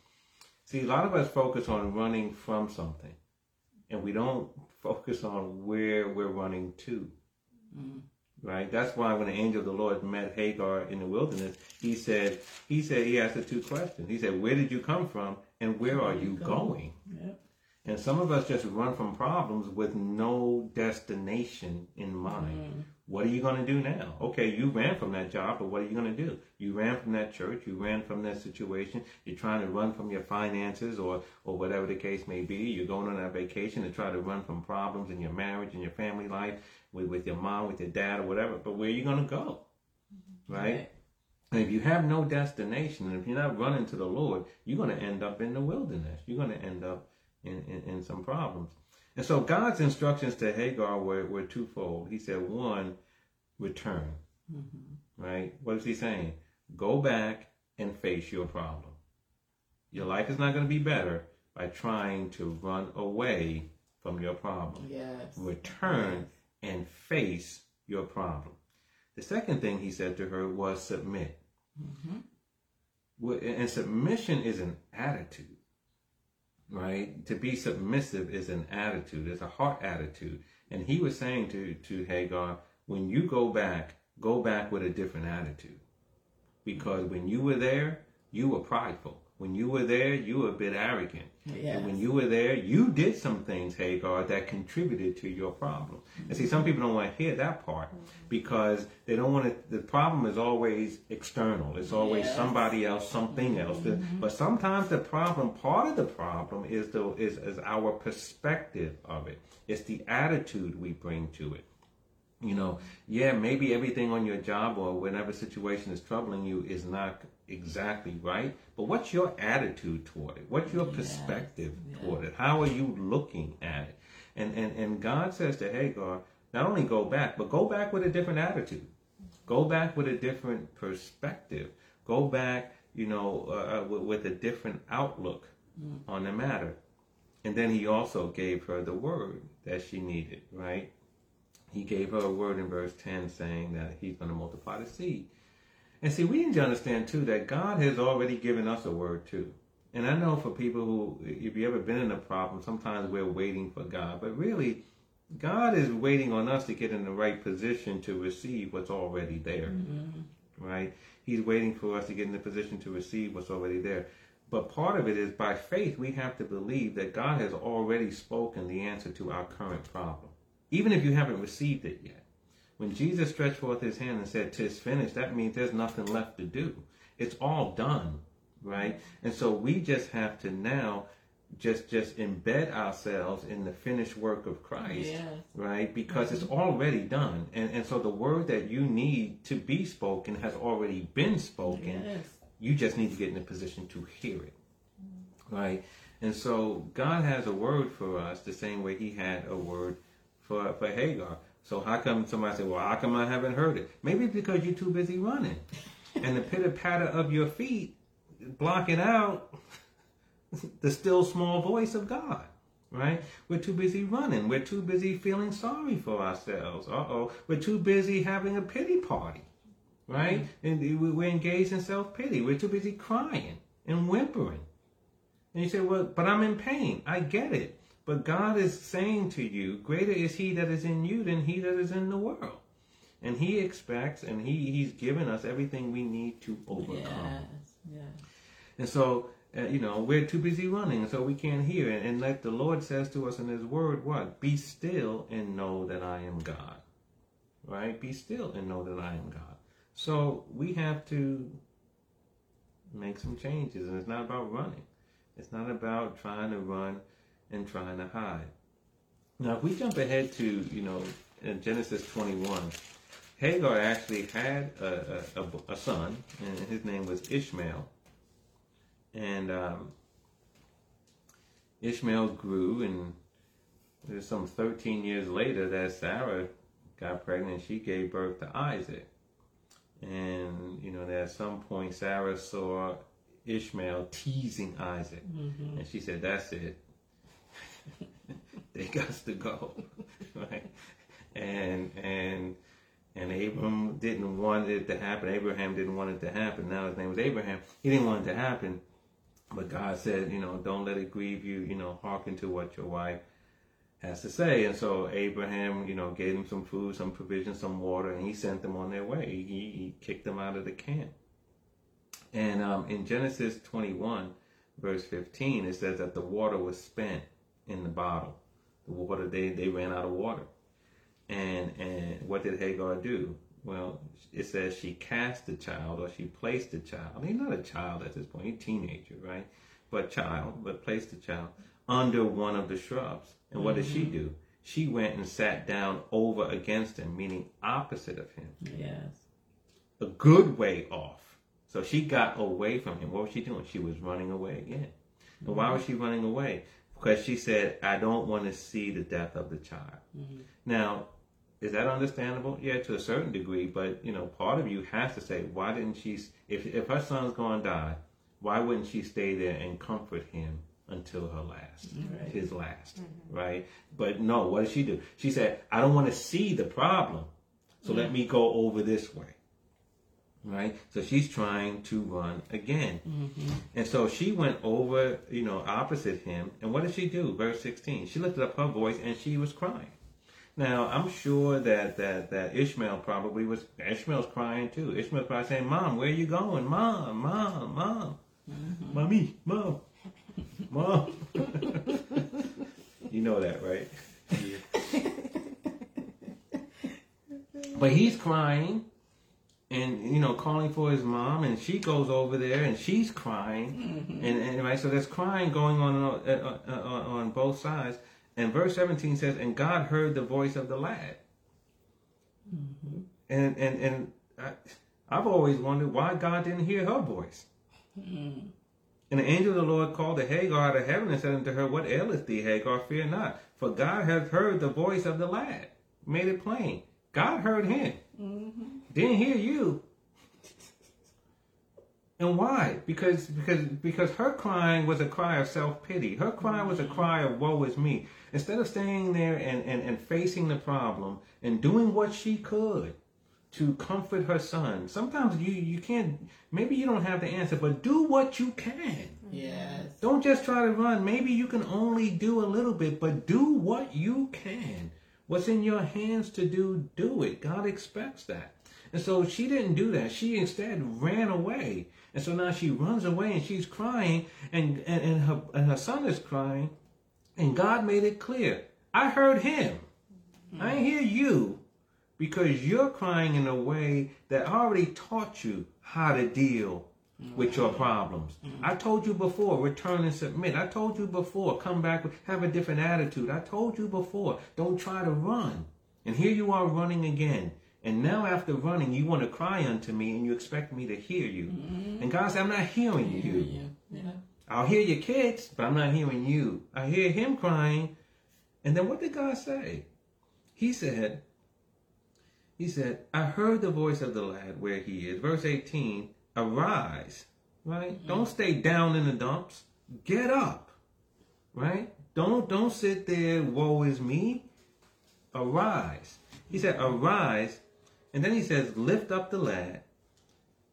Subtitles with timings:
[0.65, 3.15] See, a lot of us focus on running from something,
[3.91, 4.49] and we don't
[4.83, 7.11] focus on where we're running to.
[7.77, 8.01] Mm.
[8.43, 8.71] Right?
[8.71, 12.41] That's why when the angel of the Lord met Hagar in the wilderness, he said,
[12.69, 14.09] he said, he asked her two questions.
[14.09, 16.95] He said, Where did you come from and where are you going?
[17.13, 17.41] Yep.
[17.85, 22.85] And some of us just run from problems with no destination in mind.
[23.11, 24.15] What are you going to do now?
[24.21, 26.39] Okay, you ran from that job, but what are you going to do?
[26.59, 29.03] You ran from that church, you ran from that situation.
[29.25, 32.55] You're trying to run from your finances or or whatever the case may be.
[32.55, 35.83] You're going on that vacation to try to run from problems in your marriage and
[35.83, 36.61] your family life
[36.93, 38.55] with, with your mom, with your dad, or whatever.
[38.59, 39.59] But where are you going to go?
[40.15, 40.55] Mm-hmm.
[40.55, 40.93] Right?
[41.51, 44.77] And if you have no destination, and if you're not running to the Lord, you're
[44.77, 46.21] going to end up in the wilderness.
[46.27, 47.09] You're going to end up
[47.43, 48.71] in, in, in some problems.
[49.21, 52.09] And so God's instructions to Hagar were, were twofold.
[52.09, 52.97] He said, one,
[53.59, 54.15] return.
[54.51, 55.23] Mm-hmm.
[55.23, 55.53] Right?
[55.63, 56.33] What is he saying?
[56.75, 58.95] Go back and face your problem.
[59.93, 63.73] Your life is not going to be better by trying to run away
[64.03, 64.87] from your problem.
[64.89, 65.37] Yes.
[65.37, 66.27] Return
[66.63, 68.55] and face your problem.
[69.17, 71.43] The second thing he said to her was submit.
[71.79, 72.21] Mm-hmm.
[73.21, 75.59] Well, And submission is an attitude,
[76.71, 77.25] right?
[77.27, 80.43] To be submissive is an attitude, it's a heart attitude.
[80.71, 84.91] And he was saying to, to Hagar, when you go back, go back with a
[84.91, 85.81] different attitude.
[86.65, 88.01] Because when you were there,
[88.31, 89.23] you were prideful.
[89.41, 91.25] When you were there, you were a bit arrogant.
[91.47, 91.77] Yes.
[91.77, 96.03] And when you were there, you did some things, Hagar, that contributed to your problem.
[96.29, 98.05] And see, some people don't want to hear that part mm-hmm.
[98.29, 99.55] because they don't want to.
[99.75, 101.79] The problem is always external.
[101.79, 102.37] It's always Yes.
[102.37, 103.79] somebody else, something else.
[103.79, 104.21] Mm-hmm.
[104.21, 109.27] But sometimes the problem, part of the problem, is the is, is our perspective of
[109.27, 109.41] it.
[109.69, 111.65] It's the attitude we bring to it.
[112.43, 112.79] You know,
[113.09, 118.19] yeah, maybe everything on your job or whatever situation is troubling you is not exactly
[118.23, 120.47] right, but what's your attitude toward it?
[120.49, 122.35] What's your perspective toward it?
[122.37, 123.99] How are you looking at it?
[124.37, 126.21] And, and and God says to Hagar,
[126.53, 128.87] not only go back, but go back with a different attitude.
[129.47, 131.71] Go back with a different perspective.
[132.07, 135.49] Go back, you know, uh, with, with a different outlook
[136.09, 136.75] on the matter.
[137.45, 140.93] And then he also gave her the word that she needed, right?
[141.73, 144.89] He gave her a word in verse 10 saying that he's going to multiply the
[144.89, 145.27] seed.
[146.03, 149.27] And see, we need to understand too that God has already given us a word
[149.27, 149.53] too.
[149.93, 153.27] And I know for people who, if you ever been in a problem, sometimes we're
[153.27, 154.21] waiting for God.
[154.21, 154.85] But really,
[155.39, 159.39] God is waiting on us to get in the right position to receive what's already
[159.39, 159.69] there.
[159.69, 160.21] Mm-hmm.
[160.59, 160.95] Right?
[161.27, 164.07] He's waiting for us to get in the position to receive what's already there.
[164.51, 168.11] But part of it is by faith, we have to believe that God has already
[168.11, 170.31] spoken the answer to our current problem,
[170.71, 172.20] even if you haven't received it yet.
[172.81, 176.39] When Jesus stretched forth his hand and said, Tis finished, that means there's nothing left
[176.39, 176.75] to do.
[177.19, 178.21] It's all done,
[178.63, 178.99] right?
[179.23, 181.05] And so we just have to now
[181.59, 185.25] just just embed ourselves in the finished work of Christ, Yes.
[185.55, 185.93] right?
[185.95, 186.55] Because it's mm-hmm.
[186.55, 187.49] already done.
[187.53, 192.03] And and so the word that you need to be spoken has already been spoken.
[192.03, 192.27] Yes.
[192.61, 194.55] You just need to get in a position to hear it.
[194.55, 195.55] Mm-hmm.
[195.55, 195.85] Right?
[196.23, 199.99] And so God has a word for us the same way he had a word
[200.41, 201.37] for, for Hagar.
[201.63, 203.91] So how come somebody say, well, how come I haven't heard it?
[204.03, 205.57] Maybe it's because you're too busy running.
[206.15, 207.97] and the pitter patter of your feet
[208.59, 209.55] blocking out
[210.81, 212.43] the still small voice of God.
[212.93, 213.23] Right?
[213.49, 214.49] We're too busy running.
[214.49, 216.89] We're too busy feeling sorry for ourselves.
[216.89, 217.33] Uh oh.
[217.47, 219.43] We're too busy having a pity party
[220.11, 220.47] right?
[220.63, 222.41] And we- we're engaged in self pity.
[222.41, 224.61] We're too busy crying and whimpering.
[225.55, 227.03] And you say, well, but I'm in pain.
[227.07, 227.80] I get it.
[228.05, 231.61] But God is saying to you, greater is He that is in you than He
[231.61, 232.59] that is in the world.
[233.23, 237.05] And He expects and He He's given us everything we need to overcome.
[237.05, 237.73] Yes.
[237.93, 238.27] Yes.
[238.79, 241.91] And so, uh, you know, we're too busy running, so we can't hear.
[241.91, 244.41] And, and like the Lord says to us in His Word, what?
[244.41, 246.77] Be still and know that I am God.
[247.67, 248.01] Right?
[248.01, 249.57] Be still and know that I am God.
[249.95, 251.51] So we have to
[252.93, 254.83] make some changes, and it's not about running.
[255.37, 257.01] It's not about trying to run
[257.53, 258.49] and trying to hide.
[259.39, 261.03] Now, if we jump ahead to, you know,
[261.43, 262.71] in Genesis 21,
[263.39, 267.89] Hagar actually had a, a, a, son, and his name was Ishmael.
[269.15, 269.93] And um,
[271.81, 273.15] Ishmael grew, and
[274.07, 276.49] there's some 13 years later that Sarah
[276.99, 277.63] got pregnant.
[277.67, 279.09] She gave birth to Isaac.
[280.03, 282.95] And, you know, at some point, Sarah saw
[283.47, 285.23] Ishmael teasing Isaac.
[285.79, 286.79] And she said, That's it.
[288.75, 289.75] they got to go.
[290.35, 290.67] right?
[291.35, 292.57] And, and,
[293.15, 295.29] and Abram didn't want it to happen.
[295.29, 296.69] Abraham didn't want it to happen.
[296.69, 297.61] Now his name was Abraham.
[297.83, 298.81] He didn't want it to happen.
[299.53, 301.61] But God said, you know, don't let it grieve you.
[301.61, 303.21] You know, hearken to what your wife
[304.01, 304.65] has to say.
[304.65, 308.33] And so Abraham, you know, gave them some food, some provision, some water, and he
[308.33, 309.27] sent them on their way.
[309.27, 311.11] He, he kicked them out of the camp.
[312.33, 314.33] And um, in Genesis 21,
[314.81, 317.23] verse 15, it says that the water was spent
[317.71, 318.37] in the bottle.
[318.87, 320.43] The water, they, they ran out of water.
[321.29, 323.37] And, and what did Hagar do?
[323.65, 324.01] Well,
[324.33, 327.25] it says she cast the child or she placed the child.
[327.25, 329.47] He's not a child at this point, he's a teenager, right?
[329.91, 331.49] But child, but placed the child
[331.89, 333.35] under one of the shrubs.
[333.53, 333.83] And what mm-hmm.
[333.83, 334.13] did she mm-hmm.
[334.13, 334.35] do?
[334.63, 338.49] She went and sat down over against him, meaning opposite of him.
[338.79, 339.27] Yes.
[340.01, 341.39] A good way off.
[341.69, 343.13] So she got away from him.
[343.13, 343.65] What was she doing?
[343.71, 344.89] She was running away again.
[345.41, 345.55] And mm-hmm.
[345.55, 346.65] why was she running away?
[347.01, 349.99] Because she said, I don't want to see the death of the child.
[350.17, 350.41] Mm-hmm.
[350.67, 351.07] Now,
[351.61, 352.59] is that understandable?
[352.61, 355.75] Yeah, to a certain degree, but you know, part of you has to say, why
[355.75, 356.19] didn't she?
[356.49, 357.97] If if her son's going to die,
[358.41, 362.33] why wouldn't she stay there and comfort him until her last, right.
[362.33, 363.37] his last, mm-hmm.
[363.37, 363.69] right?
[363.97, 365.01] But no, what did she do?
[365.17, 367.25] She said, I don't want to see the problem,
[367.83, 367.99] so mm-hmm.
[368.01, 369.35] let me go over this way.
[370.43, 373.53] Right, so she's trying to run again, mm-hmm.
[373.75, 376.51] and so she went over, you know, opposite him.
[376.63, 377.35] And what did she do?
[377.35, 378.07] Verse sixteen.
[378.07, 379.93] She lifted up her voice and she was crying.
[380.57, 383.67] Now I'm sure that that that Ishmael probably was.
[383.79, 384.97] Ishmael's crying too.
[384.97, 386.67] Ishmael's probably saying, "Mom, where are you going?
[386.67, 388.19] Mom, mom, mom,
[388.51, 388.95] mm-hmm.
[388.95, 389.81] mommy, mom."
[390.71, 391.13] Mom.
[393.11, 393.89] you know that, right?
[394.31, 394.57] Yeah.
[397.79, 398.85] but he's crying
[399.71, 404.07] and you know calling for his mom and she goes over there and she's crying
[404.09, 404.25] mm-hmm.
[404.25, 407.99] and, and right so there's crying going on on, uh, uh, uh, on both sides
[408.37, 411.17] and verse 17 says and god heard the voice of the lad
[412.55, 413.01] mm-hmm.
[413.29, 414.53] and and and I,
[415.09, 417.47] i've always wondered why god didn't hear her voice
[417.99, 418.49] mm-hmm.
[419.13, 421.53] And the angel of the Lord called to Hagar out of heaven and said unto
[421.53, 422.79] her, What aileth thee, Hagar?
[422.89, 425.67] Fear not, for God hath heard the voice of the lad.
[426.07, 426.85] Made it plain.
[427.11, 427.95] God heard him.
[428.93, 429.83] Didn't hear you.
[432.19, 432.81] And why?
[432.85, 436.17] Because because because her crying was a cry of self pity.
[436.17, 438.09] Her cry was a cry of woe is me.
[438.33, 442.95] Instead of staying there and, and, and facing the problem and doing what she could,
[443.53, 444.89] to comfort her son.
[444.89, 446.29] Sometimes you you can't.
[446.53, 449.09] Maybe you don't have the answer, but do what you can.
[449.33, 449.87] Yes.
[450.01, 451.05] Don't just try to run.
[451.05, 454.91] Maybe you can only do a little bit, but do what you can.
[455.27, 457.41] What's in your hands to do, do it.
[457.41, 458.53] God expects that.
[458.93, 460.11] And so she didn't do that.
[460.11, 461.89] She instead ran away.
[462.13, 465.77] And so now she runs away and she's crying and, and, and her and her
[465.77, 466.71] son is crying.
[467.37, 468.65] And God made it clear.
[468.93, 469.79] I heard him.
[470.59, 471.61] I hear you
[472.19, 476.87] because you're crying in a way that already taught you how to deal
[477.37, 478.35] with your problems.
[478.45, 478.65] Mm-hmm.
[478.65, 480.57] I told you before, return and submit.
[480.57, 483.31] I told you before, come back, with, have a different attitude.
[483.31, 485.67] I told you before, don't try to run.
[486.07, 487.53] And here you are running again.
[487.83, 490.97] And now after running, you want to cry unto me and you expect me to
[490.97, 491.47] hear you.
[491.47, 492.03] Mm-hmm.
[492.03, 493.33] And God said, I'm not hearing you.
[493.33, 493.71] you.
[493.91, 494.13] Yeah.
[494.49, 496.65] I'll hear your kids, but I'm not hearing you.
[496.75, 497.97] I hear him crying.
[498.65, 499.87] And then what did God say?
[500.53, 501.23] He said,
[502.59, 505.21] he said, I heard the voice of the lad where he is.
[505.21, 507.25] Verse 18, arise,
[507.65, 507.93] right?
[507.93, 508.09] Mm-hmm.
[508.09, 509.63] Don't stay down in the dumps.
[510.05, 510.71] Get up,
[511.55, 511.91] right?
[512.15, 514.51] Don't don't sit there, woe is me.
[515.35, 516.19] Arise.
[516.51, 517.61] He said, arise.
[518.13, 519.83] And then he says, lift up the lad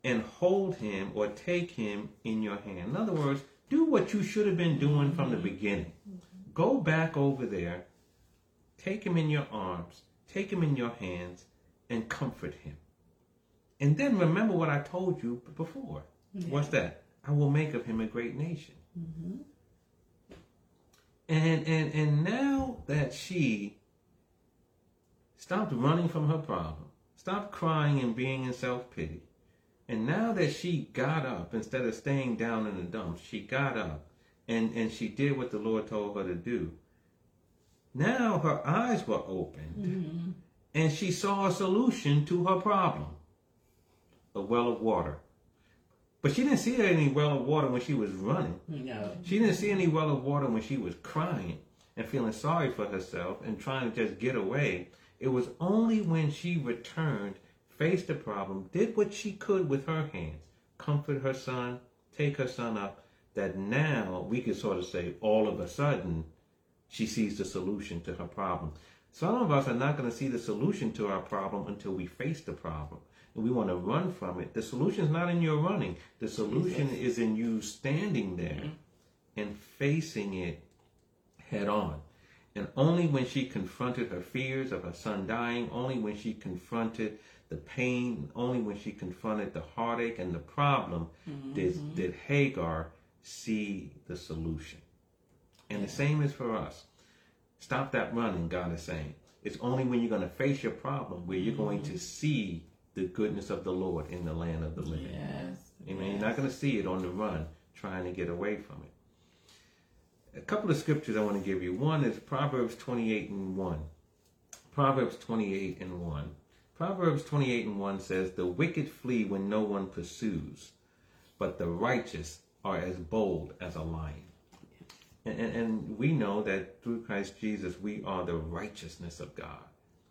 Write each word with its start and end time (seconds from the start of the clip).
and 0.03 0.23
hold 0.23 0.75
him 0.75 1.11
or 1.13 1.27
take 1.27 1.71
him 1.71 2.09
in 2.23 2.41
your 2.41 2.57
hand. 2.57 2.89
In 2.89 2.97
other 2.97 3.13
words, 3.13 3.41
do 3.69 3.85
what 3.85 4.13
you 4.13 4.23
should 4.23 4.47
have 4.47 4.57
been 4.57 4.79
doing 4.79 5.13
from 5.13 5.29
the 5.29 5.37
beginning. 5.37 5.91
Go 6.53 6.77
back 6.77 7.15
over 7.17 7.45
there, 7.45 7.85
take 8.77 9.03
him 9.03 9.17
in 9.17 9.29
your 9.29 9.45
arms, 9.51 10.01
take 10.27 10.51
him 10.51 10.63
in 10.63 10.75
your 10.75 10.91
hands, 10.91 11.45
and 11.89 12.09
comfort 12.09 12.55
him. 12.55 12.77
And 13.79 13.97
then 13.97 14.17
remember 14.17 14.55
what 14.55 14.69
I 14.69 14.79
told 14.79 15.21
you 15.21 15.41
before. 15.55 16.03
Yeah. 16.33 16.47
What's 16.49 16.69
that? 16.69 17.03
I 17.27 17.31
will 17.31 17.49
make 17.49 17.73
of 17.73 17.85
him 17.85 18.01
a 18.01 18.07
great 18.07 18.35
nation. 18.35 18.75
Mm-hmm. 18.97 19.41
And 21.29 21.67
and 21.67 21.93
and 21.93 22.23
now 22.23 22.77
that 22.87 23.13
she 23.13 23.77
stopped 25.35 25.73
running 25.73 26.07
from 26.07 26.29
her 26.29 26.37
problem, 26.37 26.86
stopped 27.27 27.51
crying 27.51 27.99
and 27.99 28.15
being 28.15 28.43
in 28.45 28.53
self 28.53 28.89
pity, 28.95 29.21
and 29.87 30.05
now 30.05 30.33
that 30.33 30.53
she 30.53 30.89
got 30.93 31.25
up 31.25 31.53
instead 31.53 31.81
of 31.81 31.95
staying 31.95 32.35
down 32.35 32.67
in 32.67 32.77
the 32.77 32.83
dumps, 32.83 33.21
she 33.21 33.41
got 33.41 33.77
up 33.77 34.05
and 34.47 34.73
and 34.75 34.91
she 34.91 35.07
did 35.07 35.37
what 35.37 35.51
the 35.51 35.59
Lord 35.59 35.87
told 35.87 36.17
her 36.17 36.23
to 36.23 36.35
do. 36.35 36.71
Now 37.93 38.39
her 38.39 38.65
eyes 38.65 39.07
were 39.07 39.23
opened. 39.27 39.75
Mm-hmm 39.77 40.31
and 40.77 40.93
she 40.93 41.11
saw 41.11 41.47
a 41.47 41.51
solution 41.51 42.23
to 42.23 42.45
her 42.45 42.57
problem 42.57 43.07
a 44.35 44.41
well 44.41 44.71
of 44.71 44.79
water. 44.79 45.17
But 46.21 46.35
she 46.35 46.43
didn't 46.43 46.59
see 46.59 46.79
any 46.79 47.07
well 47.07 47.37
of 47.37 47.45
water 47.45 47.67
when 47.67 47.81
she 47.81 47.95
was 47.95 48.11
running. 48.11 48.59
No. 48.67 49.17
She 49.23 49.39
didn't 49.39 49.55
see 49.55 49.71
any 49.71 49.87
well 49.87 50.11
of 50.11 50.23
water 50.23 50.45
when 50.45 50.61
she 50.61 50.77
was 50.77 50.93
crying 51.01 51.57
and 51.95 52.05
feeling 52.07 52.33
sorry 52.33 52.71
for 52.71 52.85
herself 52.85 53.37
and 53.43 53.59
trying 53.59 53.91
to 53.91 54.05
just 54.05 54.19
get 54.19 54.35
away. 54.35 54.89
It 55.19 55.29
was 55.29 55.49
only 55.59 56.01
when 56.01 56.31
she 56.31 56.57
returned, 56.57 57.35
faced 57.69 58.07
the 58.07 58.15
problem, 58.15 58.69
did 58.71 58.95
what 58.95 59.13
she 59.13 59.33
could 59.33 59.67
with 59.67 59.85
her 59.87 60.07
hands, 60.13 60.41
comfort 60.77 61.21
her 61.21 61.33
son, 61.33 61.79
take 62.15 62.37
her 62.37 62.47
son 62.47 62.77
up, 62.77 63.05
that 63.33 63.57
now 63.57 64.25
we 64.27 64.41
could 64.41 64.55
sort 64.55 64.77
of 64.77 64.85
say 64.85 65.13
all 65.21 65.47
of 65.47 65.59
a 65.59 65.67
sudden 65.67 66.25
she 66.87 67.05
sees 67.05 67.37
the 67.37 67.45
solution 67.45 68.01
to 68.01 68.13
her 68.15 68.25
problem. 68.27 68.73
Some 69.11 69.35
of 69.35 69.51
us 69.51 69.67
are 69.67 69.73
not 69.73 69.97
going 69.97 70.09
to 70.09 70.15
see 70.15 70.27
the 70.27 70.39
solution 70.39 70.91
to 70.93 71.07
our 71.07 71.21
problem 71.21 71.67
until 71.67 71.93
we 71.93 72.05
face 72.05 72.41
the 72.41 72.53
problem. 72.53 73.01
And 73.35 73.43
we 73.43 73.51
want 73.51 73.69
to 73.69 73.75
run 73.75 74.11
from 74.11 74.39
it. 74.39 74.53
The 74.53 74.61
solution 74.61 75.05
is 75.05 75.11
not 75.11 75.29
in 75.29 75.41
your 75.41 75.57
running. 75.57 75.97
The 76.19 76.27
solution 76.27 76.89
is 76.89 77.19
in 77.19 77.35
you 77.35 77.61
standing 77.61 78.35
there 78.35 78.71
and 79.35 79.55
facing 79.55 80.33
it 80.35 80.63
head 81.49 81.67
on. 81.67 82.01
And 82.57 82.67
only 82.75 83.05
when 83.05 83.27
she 83.27 83.45
confronted 83.45 84.09
her 84.09 84.21
fears 84.21 84.71
of 84.71 84.83
her 84.83 84.93
son 84.93 85.27
dying, 85.27 85.69
only 85.71 85.99
when 85.99 86.17
she 86.17 86.33
confronted 86.33 87.19
the 87.49 87.55
pain, 87.55 88.31
only 88.35 88.59
when 88.59 88.77
she 88.77 88.91
confronted 88.91 89.53
the 89.53 89.61
heartache 89.75 90.17
and 90.17 90.33
the 90.33 90.39
problem, 90.39 91.07
mm-hmm. 91.29 91.53
did, 91.53 91.95
did 91.95 92.15
Hagar 92.27 92.87
see 93.21 93.91
the 94.07 94.17
solution. 94.17 94.79
And 95.69 95.83
the 95.83 95.87
same 95.87 96.23
is 96.23 96.33
for 96.33 96.55
us. 96.55 96.85
Stop 97.59 97.91
that 97.91 98.15
running, 98.15 98.47
God 98.47 98.73
is 98.73 98.81
saying. 98.81 99.13
It's 99.43 99.57
only 99.61 99.83
when 99.83 99.99
you're 99.99 100.09
going 100.09 100.21
to 100.21 100.27
face 100.27 100.63
your 100.63 100.71
problem 100.71 101.27
where 101.27 101.37
you're 101.37 101.53
mm-hmm. 101.53 101.63
going 101.63 101.83
to 101.83 101.99
see 101.99 102.65
the 102.95 103.05
goodness 103.05 103.51
of 103.51 103.63
the 103.63 103.71
Lord 103.71 104.09
in 104.09 104.25
the 104.25 104.33
land 104.33 104.63
of 104.63 104.73
the 104.73 104.81
living. 104.81 105.11
Yes. 105.11 105.57
Amen. 105.87 106.05
Yes. 106.05 106.11
You're 106.13 106.27
not 106.27 106.35
going 106.35 106.49
to 106.49 106.53
see 106.53 106.79
it 106.79 106.87
on 106.87 107.03
the 107.03 107.09
run 107.09 107.45
trying 107.75 108.05
to 108.05 108.11
get 108.11 108.29
away 108.29 108.55
from 108.57 108.77
it. 108.83 108.91
A 110.35 110.41
couple 110.41 110.69
of 110.69 110.77
scriptures 110.77 111.15
I 111.15 111.23
want 111.23 111.37
to 111.37 111.43
give 111.43 111.63
you. 111.63 111.73
One 111.73 112.03
is 112.03 112.19
Proverbs 112.19 112.75
28 112.75 113.29
and 113.29 113.57
1. 113.57 113.79
Proverbs 114.71 115.17
28 115.17 115.81
and 115.81 116.05
1. 116.05 116.35
Proverbs 116.75 117.23
28 117.23 117.65
and 117.65 117.79
1 117.79 117.99
says, 117.99 118.31
The 118.31 118.45
wicked 118.45 118.89
flee 118.89 119.25
when 119.25 119.49
no 119.49 119.61
one 119.61 119.87
pursues, 119.87 120.71
but 121.39 121.57
the 121.57 121.67
righteous 121.67 122.39
are 122.63 122.77
as 122.77 122.95
bold 122.97 123.53
as 123.59 123.75
a 123.75 123.81
lion. 123.81 124.23
And, 125.25 125.39
and, 125.39 125.55
and, 125.55 125.97
we 125.97 126.11
know 126.11 126.43
that 126.43 126.83
through 126.83 127.03
Christ 127.03 127.39
Jesus, 127.39 127.79
we 127.79 128.03
are 128.05 128.23
the 128.23 128.35
righteousness 128.35 129.19
of 129.19 129.35
God. 129.35 129.63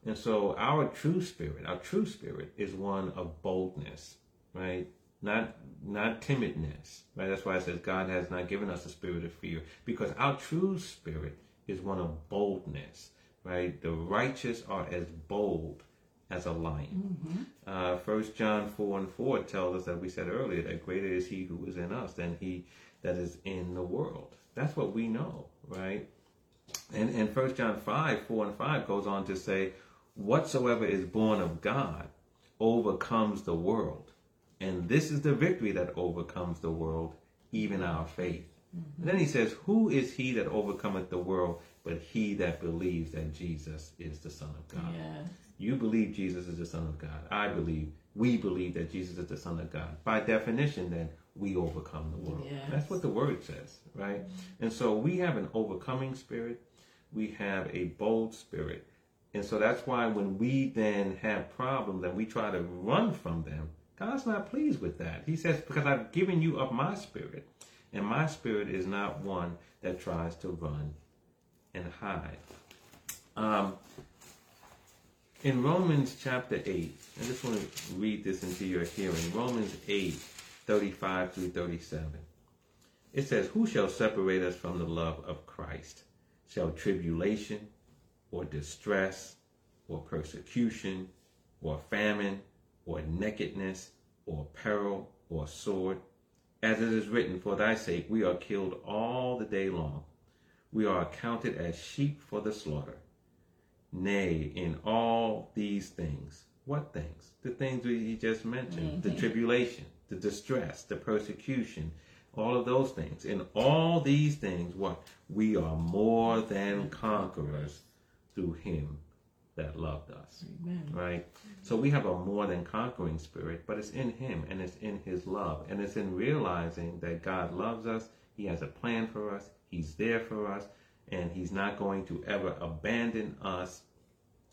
And 0.05 0.19
so 0.19 0.55
our 0.57 0.89
true 0.89 1.23
spirit, 1.23 1.65
our 1.67 1.79
true 1.79 2.07
spirit 2.07 2.53
is 2.57 2.75
one 2.75 3.13
of 3.17 3.41
boldness, 3.43 4.17
right? 4.53 4.89
Not 5.23 5.57
not 5.85 6.21
timidness, 6.21 7.03
right? 7.15 7.29
That's 7.29 7.45
why 7.45 7.57
it 7.57 7.63
says 7.63 7.79
God 7.79 8.09
has 8.11 8.31
not 8.31 8.49
given 8.49 8.71
us 8.71 8.87
a 8.87 8.89
spirit 8.89 9.25
of 9.25 9.33
fear, 9.33 9.63
because 9.85 10.11
our 10.19 10.37
true 10.37 10.79
spirit 10.79 11.39
is 11.67 11.81
one 11.81 11.99
of 11.99 12.29
boldness, 12.29 13.11
right? 13.45 13.81
The 13.81 13.93
righteous 13.93 14.63
are 14.69 14.87
as 14.91 15.07
bold 15.29 15.83
as 16.29 16.47
a 16.47 16.53
lion. 16.53 17.19
Mm-hmm. 17.25 17.43
Uh, 17.67 17.97
First 17.99 18.35
John 18.35 18.69
four 18.69 18.99
and 18.99 19.09
four 19.09 19.39
tells 19.41 19.77
us 19.77 19.85
that 19.87 20.01
we 20.01 20.09
said 20.09 20.29
earlier 20.29 20.63
that 20.63 20.85
greater 20.85 21.07
is 21.07 21.29
He 21.29 21.45
who 21.45 21.65
is 21.67 21.77
in 21.77 21.93
us 21.93 22.15
than 22.15 22.37
He 22.41 22.67
that 23.03 23.17
is 23.17 23.39
in 23.45 23.75
the 23.75 23.83
world. 23.83 24.35
That's 24.55 24.77
what 24.77 24.93
we 24.93 25.09
know, 25.09 25.47
right? 25.69 26.09
And 26.93 27.11
and 27.11 27.31
First 27.31 27.57
John 27.57 27.79
five 27.79 28.27
four 28.27 28.45
and 28.47 28.57
five 28.57 28.87
goes 28.87 29.07
on 29.07 29.25
to 29.27 29.37
say, 29.37 29.73
whatsoever 30.15 30.85
is 30.85 31.05
born 31.05 31.41
of 31.41 31.61
God 31.61 32.09
overcomes 32.59 33.43
the 33.43 33.55
world, 33.55 34.06
and 34.67 34.89
this 34.89 35.11
is 35.11 35.21
the 35.21 35.33
victory 35.33 35.73
that 35.73 35.93
overcomes 35.97 36.59
the 36.61 36.71
world, 36.71 37.15
even 37.53 37.83
our 37.83 38.07
faith. 38.07 38.45
Mm-hmm. 38.77 39.07
then 39.07 39.19
he 39.19 39.27
says, 39.27 39.55
Who 39.65 39.89
is 39.89 40.13
he 40.13 40.33
that 40.33 40.49
overcometh 40.49 41.09
the 41.09 41.19
world 41.19 41.61
but 41.85 41.99
he 41.99 42.35
that 42.35 42.61
believes 42.61 43.13
that 43.13 43.33
Jesus 43.33 43.93
is 43.99 44.19
the 44.19 44.31
Son 44.31 44.51
of 44.51 44.67
God? 44.69 44.93
Yes. 44.95 45.29
You 45.59 45.77
believe 45.77 46.15
Jesus 46.15 46.49
is 46.49 46.59
the 46.59 46.67
Son 46.67 46.83
of 46.83 46.99
God. 46.99 47.29
I 47.31 47.49
believe, 47.49 47.93
we 48.15 48.37
believe 48.37 48.75
that 48.75 48.91
Jesus 48.91 49.19
is 49.19 49.29
the 49.29 49.37
Son 49.37 49.61
of 49.61 49.73
God. 49.73 49.97
By 50.05 50.21
definition, 50.21 50.91
then, 50.91 51.09
we 51.37 51.55
overcome 51.55 52.11
the 52.11 52.31
world. 52.31 52.47
Yes. 52.51 52.63
That's 52.71 52.91
what 52.91 53.03
the 53.03 53.09
word 53.09 53.45
says, 53.45 53.79
right? 53.95 54.27
Mm-hmm. 54.27 54.65
And 54.65 54.73
so 54.73 54.95
we 54.95 55.19
have 55.19 55.37
an 55.37 55.49
overcoming 55.55 56.15
spirit, 56.15 56.63
we 57.13 57.37
have 57.39 57.71
a 57.75 57.85
bold 57.85 58.35
spirit. 58.35 58.87
And 59.33 59.45
so 59.45 59.59
that's 59.59 59.87
why 59.87 60.07
when 60.07 60.39
we 60.39 60.71
then 60.71 61.19
have 61.21 61.55
problems 61.55 62.05
and 62.05 62.17
we 62.17 62.25
try 62.25 62.51
to 62.51 62.63
run 62.63 63.13
from 63.13 63.43
them, 63.43 63.69
God's 63.99 64.27
not 64.27 64.51
pleased 64.51 64.81
with 64.81 64.99
that. 64.99 65.23
He 65.27 65.37
says, 65.37 65.61
Because 65.61 65.87
I've 65.87 66.13
given 66.13 66.43
you 66.43 66.59
of 66.59 66.73
my 66.73 66.95
spirit, 66.95 67.49
and 67.93 68.05
my 68.05 68.27
spirit 68.27 68.69
is 68.69 68.87
not 68.87 69.21
one 69.21 69.57
that 69.81 70.01
tries 70.01 70.37
to 70.37 70.49
run 70.49 70.95
and 71.75 71.91
hide. 72.01 72.39
Um, 73.37 73.75
in 75.43 75.63
Romans 75.63 76.17
chapter 76.21 76.61
8, 76.65 76.99
I 77.21 77.25
just 77.25 77.45
want 77.45 77.57
to 77.57 77.95
read 77.95 78.25
this 78.25 78.43
into 78.43 78.67
your 78.67 78.85
hearing. 78.85 79.33
Romans 79.35 79.77
8, 79.87 80.13
35 80.13 81.33
through 81.33 81.51
37. 81.51 82.07
It 83.13 83.29
says, 83.29 83.47
Who 83.49 83.67
shall 83.67 83.89
separate 83.89 84.43
us 84.43 84.57
from 84.57 84.79
the 84.79 84.85
love 84.85 85.25
of 85.27 85.47
Christ? 85.47 86.03
Shall 86.51 86.71
tribulation 86.71 87.61
or 88.31 88.45
distress 88.45 89.37
or 89.89 90.01
persecution 90.01 91.09
or 91.63 91.81
famine 91.91 92.41
or 92.87 93.03
nakedness 93.03 93.91
or 94.25 94.47
peril 94.55 95.11
or 95.29 95.47
sword? 95.47 95.99
As 96.63 96.81
it 96.81 96.93
is 96.93 97.09
written, 97.09 97.39
For 97.39 97.55
thy 97.57 97.75
sake 97.75 98.07
we 98.09 98.25
are 98.25 98.35
killed 98.35 98.81
all 98.87 99.39
the 99.39 99.45
day 99.45 99.69
long. 99.69 100.05
We 100.73 100.87
are 100.87 101.03
accounted 101.03 101.57
as 101.57 101.79
sheep 101.79 102.23
for 102.23 102.41
the 102.41 102.53
slaughter. 102.53 102.97
Nay, 103.93 104.53
in 104.55 104.79
all 104.85 105.51
these 105.55 105.91
things, 105.91 106.45
what 106.65 106.93
things? 106.93 107.33
The 107.43 107.51
things 107.51 107.85
we 107.85 108.17
just 108.17 108.45
mentioned 108.45 109.03
mm-hmm. 109.03 109.09
the 109.09 109.15
tribulation, 109.15 109.85
the 110.09 110.17
distress, 110.17 110.83
the 110.83 110.97
persecution, 110.97 111.93
all 112.35 112.57
of 112.57 112.67
those 112.67 112.91
things. 112.91 113.25
In 113.25 113.43
all 113.55 114.01
these 114.01 114.37
things, 114.37 114.75
what? 114.75 115.03
We 115.29 115.57
are 115.57 115.77
more 115.77 116.41
than 116.41 116.91
conquerors 116.91 117.83
through 118.35 118.55
him 118.55 118.99
that 119.57 119.79
loved 119.79 120.11
us. 120.11 120.45
Amen. 120.63 120.89
Right? 120.93 121.27
So 121.63 121.77
we 121.77 121.91
have 121.91 122.07
a 122.07 122.19
more 122.19 122.47
than 122.47 122.65
conquering 122.65 123.19
spirit, 123.19 123.65
but 123.67 123.79
it's 123.79 123.91
in 123.91 124.11
him 124.11 124.45
and 124.49 124.61
it's 124.61 124.77
in 124.77 125.01
his 125.05 125.27
love. 125.27 125.65
And 125.69 125.81
it's 125.81 125.97
in 125.97 126.15
realizing 126.15 126.99
that 127.01 127.23
God 127.23 127.55
loves 127.55 127.87
us, 127.87 128.09
he 128.37 128.47
has 128.47 128.63
a 128.63 128.67
plan 128.67 129.07
for 129.09 129.35
us, 129.35 129.51
he's 129.71 129.95
there 129.95 130.21
for 130.21 130.47
us, 130.47 130.65
and 131.09 131.31
he's 131.33 131.53
not 131.53 131.79
going 131.79 132.05
to 132.07 132.23
ever 132.27 132.55
abandon 132.61 133.37
us. 133.43 133.83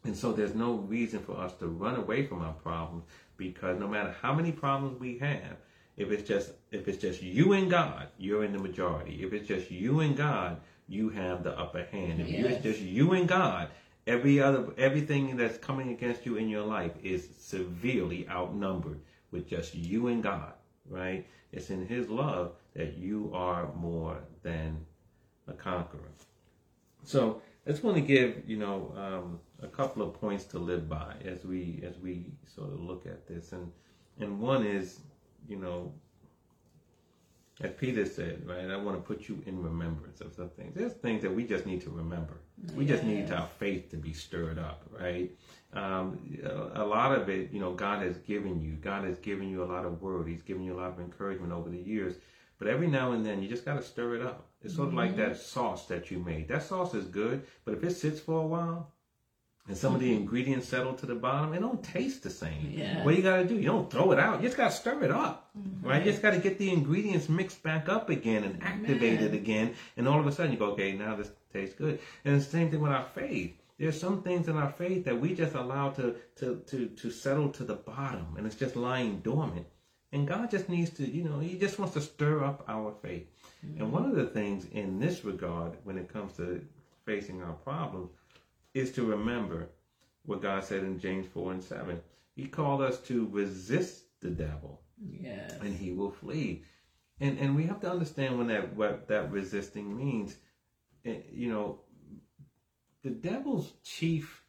And 0.05 0.15
so 0.15 0.33
there's 0.33 0.55
no 0.55 0.73
reason 0.73 1.19
for 1.19 1.37
us 1.37 1.53
to 1.55 1.67
run 1.67 1.95
away 1.95 2.25
from 2.25 2.41
our 2.41 2.53
problems 2.53 3.03
because 3.37 3.79
no 3.79 3.87
matter 3.87 4.15
how 4.21 4.33
many 4.33 4.51
problems 4.51 4.99
we 4.99 5.17
have, 5.19 5.57
if 5.95 6.11
it's 6.11 6.27
just 6.27 6.51
if 6.71 6.87
it's 6.87 6.97
just 6.97 7.21
you 7.21 7.53
and 7.53 7.69
God, 7.69 8.07
you're 8.17 8.43
in 8.43 8.51
the 8.51 8.59
majority. 8.59 9.23
If 9.23 9.31
it's 9.33 9.47
just 9.47 9.69
you 9.69 9.99
and 9.99 10.17
God, 10.17 10.59
you 10.87 11.09
have 11.09 11.43
the 11.43 11.57
upper 11.57 11.85
hand. 11.85 12.21
If 12.21 12.29
yes. 12.29 12.45
it's 12.45 12.63
just 12.63 12.79
you 12.79 13.13
and 13.13 13.27
God, 13.27 13.69
every 14.07 14.39
other 14.39 14.67
everything 14.77 15.37
that's 15.37 15.57
coming 15.57 15.89
against 15.89 16.25
you 16.25 16.35
in 16.37 16.49
your 16.49 16.65
life 16.65 16.91
is 17.03 17.29
severely 17.37 18.27
outnumbered 18.29 18.99
with 19.31 19.47
just 19.47 19.73
you 19.75 20.07
and 20.07 20.21
God, 20.21 20.53
right? 20.89 21.25
It's 21.51 21.69
in 21.69 21.85
his 21.85 22.09
love 22.09 22.53
that 22.75 22.97
you 22.97 23.31
are 23.33 23.71
more 23.75 24.17
than 24.41 24.85
a 25.47 25.53
conqueror. 25.53 26.11
So 27.03 27.41
I 27.65 27.71
just 27.71 27.83
want 27.83 27.95
to 27.97 28.01
give, 28.01 28.43
you 28.47 28.57
know, 28.57 28.93
um, 28.97 29.39
a 29.61 29.67
couple 29.67 30.01
of 30.03 30.13
points 30.19 30.45
to 30.45 30.59
live 30.59 30.89
by 30.89 31.15
as 31.25 31.45
we 31.45 31.83
as 31.87 31.97
we 31.97 32.31
sort 32.45 32.69
of 32.73 32.79
look 32.79 33.05
at 33.05 33.27
this. 33.27 33.51
And 33.51 33.71
and 34.19 34.39
one 34.39 34.65
is, 34.65 34.99
you 35.47 35.57
know, 35.57 35.93
as 37.61 37.71
Peter 37.71 38.05
said, 38.05 38.45
right, 38.45 38.69
I 38.69 38.77
want 38.77 38.97
to 38.97 39.01
put 39.01 39.29
you 39.29 39.41
in 39.45 39.61
remembrance 39.61 40.21
of 40.21 40.33
some 40.33 40.49
things. 40.49 40.73
There's 40.75 40.93
things 40.93 41.21
that 41.21 41.33
we 41.33 41.45
just 41.45 41.65
need 41.65 41.81
to 41.81 41.89
remember. 41.89 42.37
We 42.75 42.85
just 42.85 43.03
need 43.03 43.31
our 43.31 43.47
faith 43.59 43.89
to 43.91 43.97
be 43.97 44.13
stirred 44.13 44.57
up, 44.57 44.83
right? 44.99 45.31
Um, 45.73 46.37
a 46.75 46.83
lot 46.83 47.17
of 47.17 47.29
it, 47.29 47.51
you 47.51 47.59
know, 47.59 47.73
God 47.73 48.03
has 48.03 48.17
given 48.17 48.61
you. 48.61 48.73
God 48.73 49.05
has 49.05 49.17
given 49.19 49.49
you 49.49 49.63
a 49.63 49.65
lot 49.65 49.85
of 49.85 50.01
word. 50.01 50.27
He's 50.27 50.43
given 50.43 50.63
you 50.63 50.73
a 50.73 50.79
lot 50.79 50.91
of 50.91 50.99
encouragement 50.99 51.51
over 51.51 51.69
the 51.69 51.79
years. 51.79 52.15
But 52.59 52.67
every 52.67 52.87
now 52.87 53.11
and 53.13 53.25
then, 53.25 53.41
you 53.41 53.49
just 53.49 53.65
got 53.65 53.75
to 53.75 53.83
stir 53.83 54.15
it 54.15 54.21
up. 54.21 54.47
It's 54.61 54.75
sort 54.75 54.87
of 54.87 54.93
mm-hmm. 54.93 54.99
like 54.99 55.17
that 55.17 55.37
sauce 55.37 55.87
that 55.87 56.11
you 56.11 56.19
made. 56.19 56.47
That 56.47 56.63
sauce 56.63 56.93
is 56.93 57.05
good, 57.05 57.45
but 57.65 57.73
if 57.73 57.83
it 57.83 57.91
sits 57.91 58.19
for 58.19 58.39
a 58.39 58.47
while, 58.47 58.91
and 59.67 59.77
some 59.77 59.95
of 59.95 60.01
the 60.01 60.13
ingredients 60.13 60.67
settle 60.67 60.93
to 60.95 61.05
the 61.05 61.15
bottom, 61.15 61.53
it 61.53 61.61
don't 61.61 61.81
taste 61.81 62.23
the 62.23 62.29
same. 62.29 62.73
Yeah. 62.75 63.03
What 63.05 63.15
you 63.15 63.21
got 63.21 63.37
to 63.37 63.45
do? 63.45 63.55
You 63.55 63.67
don't 63.67 63.89
throw 63.89 64.11
it 64.11 64.19
out. 64.19 64.41
You 64.41 64.47
just 64.47 64.57
got 64.57 64.71
to 64.71 64.75
stir 64.75 65.03
it 65.03 65.11
up, 65.11 65.49
mm-hmm. 65.57 65.87
right? 65.87 66.03
You 66.03 66.11
just 66.11 66.21
got 66.21 66.31
to 66.31 66.39
get 66.39 66.57
the 66.57 66.69
ingredients 66.71 67.29
mixed 67.29 67.63
back 67.63 67.87
up 67.87 68.09
again 68.09 68.43
and 68.43 68.61
activated 68.61 69.33
again, 69.33 69.75
and 69.95 70.07
all 70.07 70.19
of 70.19 70.27
a 70.27 70.31
sudden 70.33 70.51
you 70.51 70.57
go, 70.57 70.71
okay, 70.71 70.91
now 70.93 71.15
this 71.15 71.31
tastes 71.53 71.75
good. 71.75 71.99
And 72.25 72.39
the 72.39 72.43
same 72.43 72.71
thing 72.71 72.81
with 72.81 72.91
our 72.91 73.05
faith. 73.15 73.55
There's 73.79 73.99
some 73.99 74.21
things 74.21 74.47
in 74.49 74.57
our 74.57 74.69
faith 74.69 75.05
that 75.05 75.19
we 75.19 75.33
just 75.33 75.55
allow 75.55 75.89
to 75.91 76.15
to 76.37 76.61
to 76.67 76.87
to 76.87 77.11
settle 77.11 77.49
to 77.49 77.63
the 77.63 77.73
bottom, 77.73 78.35
and 78.37 78.45
it's 78.45 78.55
just 78.55 78.75
lying 78.75 79.19
dormant. 79.21 79.65
And 80.11 80.27
God 80.27 80.51
just 80.51 80.69
needs 80.69 80.91
to, 80.91 81.09
you 81.09 81.23
know, 81.23 81.39
He 81.39 81.57
just 81.57 81.79
wants 81.79 81.95
to 81.95 82.01
stir 82.01 82.43
up 82.43 82.63
our 82.67 82.93
faith. 83.01 83.27
Mm-hmm. 83.65 83.81
And 83.81 83.91
one 83.91 84.05
of 84.05 84.15
the 84.15 84.27
things 84.27 84.65
in 84.71 84.99
this 84.99 85.25
regard, 85.25 85.77
when 85.85 85.97
it 85.97 86.07
comes 86.07 86.33
to 86.33 86.63
facing 87.05 87.41
our 87.41 87.53
problems 87.53 88.11
is 88.73 88.91
to 88.93 89.05
remember 89.05 89.69
what 90.25 90.41
God 90.41 90.63
said 90.63 90.83
in 90.83 90.99
James 90.99 91.27
4 91.33 91.53
and 91.53 91.63
7. 91.63 92.01
He 92.35 92.45
called 92.45 92.81
us 92.81 92.99
to 93.01 93.27
resist 93.31 94.05
the 94.21 94.29
devil. 94.29 94.81
Yes. 94.97 95.53
And 95.61 95.75
he 95.75 95.91
will 95.91 96.11
flee. 96.11 96.63
And 97.19 97.37
and 97.37 97.55
we 97.55 97.63
have 97.65 97.79
to 97.81 97.91
understand 97.91 98.37
when 98.37 98.47
that 98.47 98.75
what 98.75 99.07
that 99.07 99.31
resisting 99.31 99.95
means. 99.95 100.35
You 101.03 101.49
know, 101.49 101.79
the 103.03 103.11
devil's 103.11 103.73
chief 103.83 104.43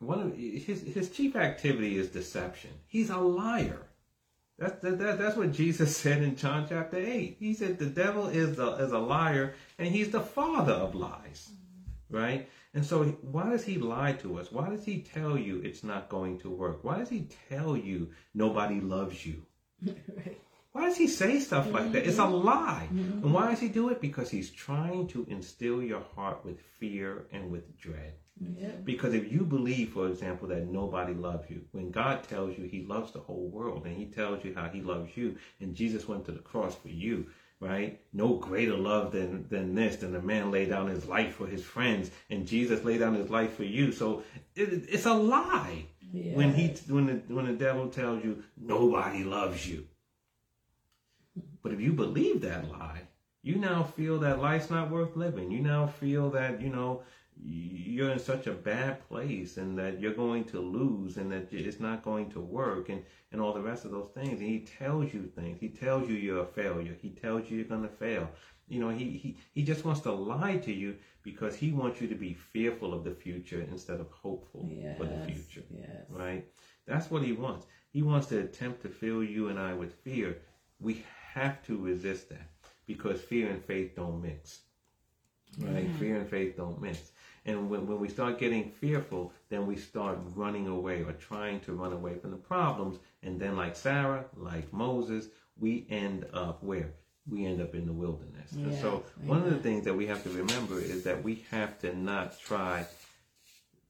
one 0.00 0.20
of 0.20 0.36
his 0.36 0.82
his 0.82 1.10
chief 1.10 1.36
activity 1.36 1.98
is 1.98 2.08
deception. 2.08 2.70
He's 2.86 3.10
a 3.10 3.18
liar. 3.18 3.86
That's 4.58 4.80
that, 4.82 5.18
that's 5.18 5.36
what 5.36 5.52
Jesus 5.52 5.96
said 6.02 6.22
in 6.22 6.36
John 6.36 6.66
chapter 6.68 6.98
eight. 6.98 7.36
He 7.38 7.54
said 7.54 7.78
the 7.78 7.86
devil 7.86 8.28
is 8.28 8.58
a 8.58 8.72
is 8.76 8.92
a 8.92 8.98
liar 8.98 9.54
and 9.78 9.88
he's 9.88 10.10
the 10.10 10.20
father 10.20 10.72
of 10.72 10.94
lies. 10.94 11.50
right? 12.10 12.48
And 12.74 12.84
so, 12.84 13.04
why 13.22 13.50
does 13.50 13.64
he 13.64 13.78
lie 13.78 14.12
to 14.14 14.38
us? 14.38 14.52
Why 14.52 14.68
does 14.68 14.84
he 14.84 15.00
tell 15.00 15.38
you 15.38 15.60
it's 15.60 15.82
not 15.82 16.08
going 16.08 16.38
to 16.40 16.50
work? 16.50 16.84
Why 16.84 16.98
does 16.98 17.08
he 17.08 17.28
tell 17.48 17.76
you 17.76 18.10
nobody 18.34 18.80
loves 18.80 19.24
you? 19.24 19.46
right. 19.86 20.38
Why 20.72 20.84
does 20.84 20.96
he 20.96 21.08
say 21.08 21.40
stuff 21.40 21.72
like 21.72 21.92
that? 21.92 22.06
It's 22.06 22.18
a 22.18 22.22
mm-hmm. 22.22 22.46
lie. 22.46 22.88
Mm-hmm. 22.92 23.24
And 23.24 23.34
why 23.34 23.50
does 23.50 23.58
he 23.58 23.68
do 23.68 23.88
it? 23.88 24.00
Because 24.00 24.30
he's 24.30 24.50
trying 24.50 25.08
to 25.08 25.26
instill 25.28 25.82
your 25.82 26.02
heart 26.14 26.44
with 26.44 26.60
fear 26.78 27.26
and 27.32 27.50
with 27.50 27.76
dread. 27.80 28.14
Yeah. 28.56 28.68
Because 28.84 29.14
if 29.14 29.32
you 29.32 29.44
believe, 29.44 29.90
for 29.90 30.06
example, 30.08 30.46
that 30.48 30.68
nobody 30.68 31.14
loves 31.14 31.50
you, 31.50 31.62
when 31.72 31.90
God 31.90 32.22
tells 32.22 32.56
you 32.56 32.64
he 32.64 32.84
loves 32.84 33.12
the 33.12 33.18
whole 33.18 33.48
world 33.48 33.86
and 33.86 33.96
he 33.96 34.06
tells 34.06 34.44
you 34.44 34.54
how 34.54 34.68
he 34.68 34.80
loves 34.80 35.16
you, 35.16 35.36
and 35.60 35.74
Jesus 35.74 36.06
went 36.06 36.24
to 36.26 36.32
the 36.32 36.38
cross 36.38 36.76
for 36.76 36.88
you, 36.88 37.26
right? 37.60 38.00
No 38.12 38.34
greater 38.34 38.76
love 38.76 39.12
than, 39.12 39.46
than 39.48 39.74
this, 39.74 39.96
than 39.96 40.14
a 40.14 40.22
man 40.22 40.50
lay 40.50 40.66
down 40.66 40.88
his 40.88 41.06
life 41.06 41.34
for 41.34 41.46
his 41.46 41.64
friends, 41.64 42.10
and 42.30 42.46
Jesus 42.46 42.84
laid 42.84 43.00
down 43.00 43.14
his 43.14 43.30
life 43.30 43.56
for 43.56 43.64
you. 43.64 43.92
So 43.92 44.22
it, 44.54 44.86
it's 44.88 45.06
a 45.06 45.14
lie 45.14 45.86
when 46.12 46.54
he 46.54 46.68
when 46.88 47.06
the 47.06 47.34
when 47.34 47.46
the 47.46 47.52
devil 47.52 47.88
tells 47.88 48.24
you 48.24 48.42
nobody 48.56 49.24
loves 49.24 49.66
you. 49.66 49.86
But 51.62 51.72
if 51.72 51.80
you 51.80 51.92
believe 51.92 52.40
that 52.42 52.70
lie, 52.70 53.02
you 53.42 53.56
now 53.56 53.82
feel 53.82 54.18
that 54.20 54.40
life's 54.40 54.70
not 54.70 54.90
worth 54.90 55.16
living. 55.16 55.50
You 55.50 55.60
now 55.60 55.86
feel 55.86 56.30
that 56.30 56.60
you 56.60 56.70
know 56.70 57.02
you're 57.44 58.10
in 58.10 58.18
such 58.18 58.46
a 58.46 58.52
bad 58.52 59.06
place 59.08 59.56
and 59.56 59.78
that 59.78 60.00
you're 60.00 60.14
going 60.14 60.44
to 60.44 60.60
lose 60.60 61.16
and 61.16 61.30
that 61.32 61.52
it's 61.52 61.80
not 61.80 62.02
going 62.02 62.30
to 62.30 62.40
work 62.40 62.88
and, 62.88 63.02
and 63.32 63.40
all 63.40 63.52
the 63.52 63.60
rest 63.60 63.84
of 63.84 63.90
those 63.90 64.10
things. 64.14 64.40
And 64.40 64.48
he 64.48 64.60
tells 64.60 65.12
you 65.12 65.30
things. 65.34 65.58
He 65.60 65.68
tells 65.68 66.08
you 66.08 66.14
you're 66.14 66.42
a 66.42 66.46
failure. 66.46 66.96
He 67.00 67.10
tells 67.10 67.50
you 67.50 67.58
you're 67.58 67.66
going 67.66 67.82
to 67.82 67.88
fail. 67.88 68.28
You 68.68 68.80
know, 68.80 68.90
he, 68.90 69.04
he, 69.04 69.36
he 69.54 69.62
just 69.62 69.84
wants 69.84 70.00
to 70.02 70.12
lie 70.12 70.58
to 70.58 70.72
you 70.72 70.96
because 71.22 71.56
he 71.56 71.72
wants 71.72 72.00
you 72.00 72.08
to 72.08 72.14
be 72.14 72.34
fearful 72.34 72.92
of 72.92 73.04
the 73.04 73.14
future 73.14 73.66
instead 73.70 74.00
of 74.00 74.10
hopeful 74.10 74.68
yes. 74.70 74.98
for 74.98 75.04
the 75.04 75.24
future. 75.26 75.64
Yes. 75.70 76.04
Right? 76.08 76.46
That's 76.86 77.10
what 77.10 77.22
he 77.22 77.32
wants. 77.32 77.66
He 77.90 78.02
wants 78.02 78.26
to 78.28 78.40
attempt 78.40 78.82
to 78.82 78.88
fill 78.88 79.24
you 79.24 79.48
and 79.48 79.58
I 79.58 79.74
with 79.74 79.94
fear. 79.94 80.38
We 80.80 81.04
have 81.32 81.64
to 81.66 81.76
resist 81.76 82.28
that 82.30 82.48
because 82.86 83.20
fear 83.20 83.50
and 83.50 83.64
faith 83.64 83.96
don't 83.96 84.22
mix. 84.22 84.60
Right? 85.58 85.88
Yeah. 85.88 85.98
Fear 85.98 86.16
and 86.20 86.28
faith 86.28 86.56
don't 86.56 86.80
mix. 86.80 87.12
And 87.48 87.70
when, 87.70 87.86
when 87.86 87.98
we 87.98 88.10
start 88.10 88.38
getting 88.38 88.70
fearful, 88.70 89.32
then 89.48 89.66
we 89.66 89.76
start 89.76 90.18
running 90.36 90.68
away 90.68 91.02
or 91.02 91.12
trying 91.12 91.60
to 91.60 91.72
run 91.72 91.94
away 91.94 92.14
from 92.18 92.30
the 92.30 92.36
problems. 92.36 92.98
And 93.22 93.40
then, 93.40 93.56
like 93.56 93.74
Sarah, 93.74 94.26
like 94.36 94.70
Moses, 94.70 95.28
we 95.58 95.86
end 95.88 96.26
up 96.34 96.62
where? 96.62 96.90
We 97.26 97.46
end 97.46 97.62
up 97.62 97.74
in 97.74 97.86
the 97.86 97.92
wilderness. 97.92 98.54
So, 98.82 99.02
one 99.24 99.42
of 99.42 99.50
the 99.50 99.58
things 99.58 99.86
that 99.86 99.94
we 99.94 100.06
have 100.06 100.22
to 100.24 100.30
remember 100.30 100.78
is 100.78 101.04
that 101.04 101.24
we 101.24 101.46
have 101.50 101.78
to 101.80 101.96
not 101.96 102.38
try 102.38 102.86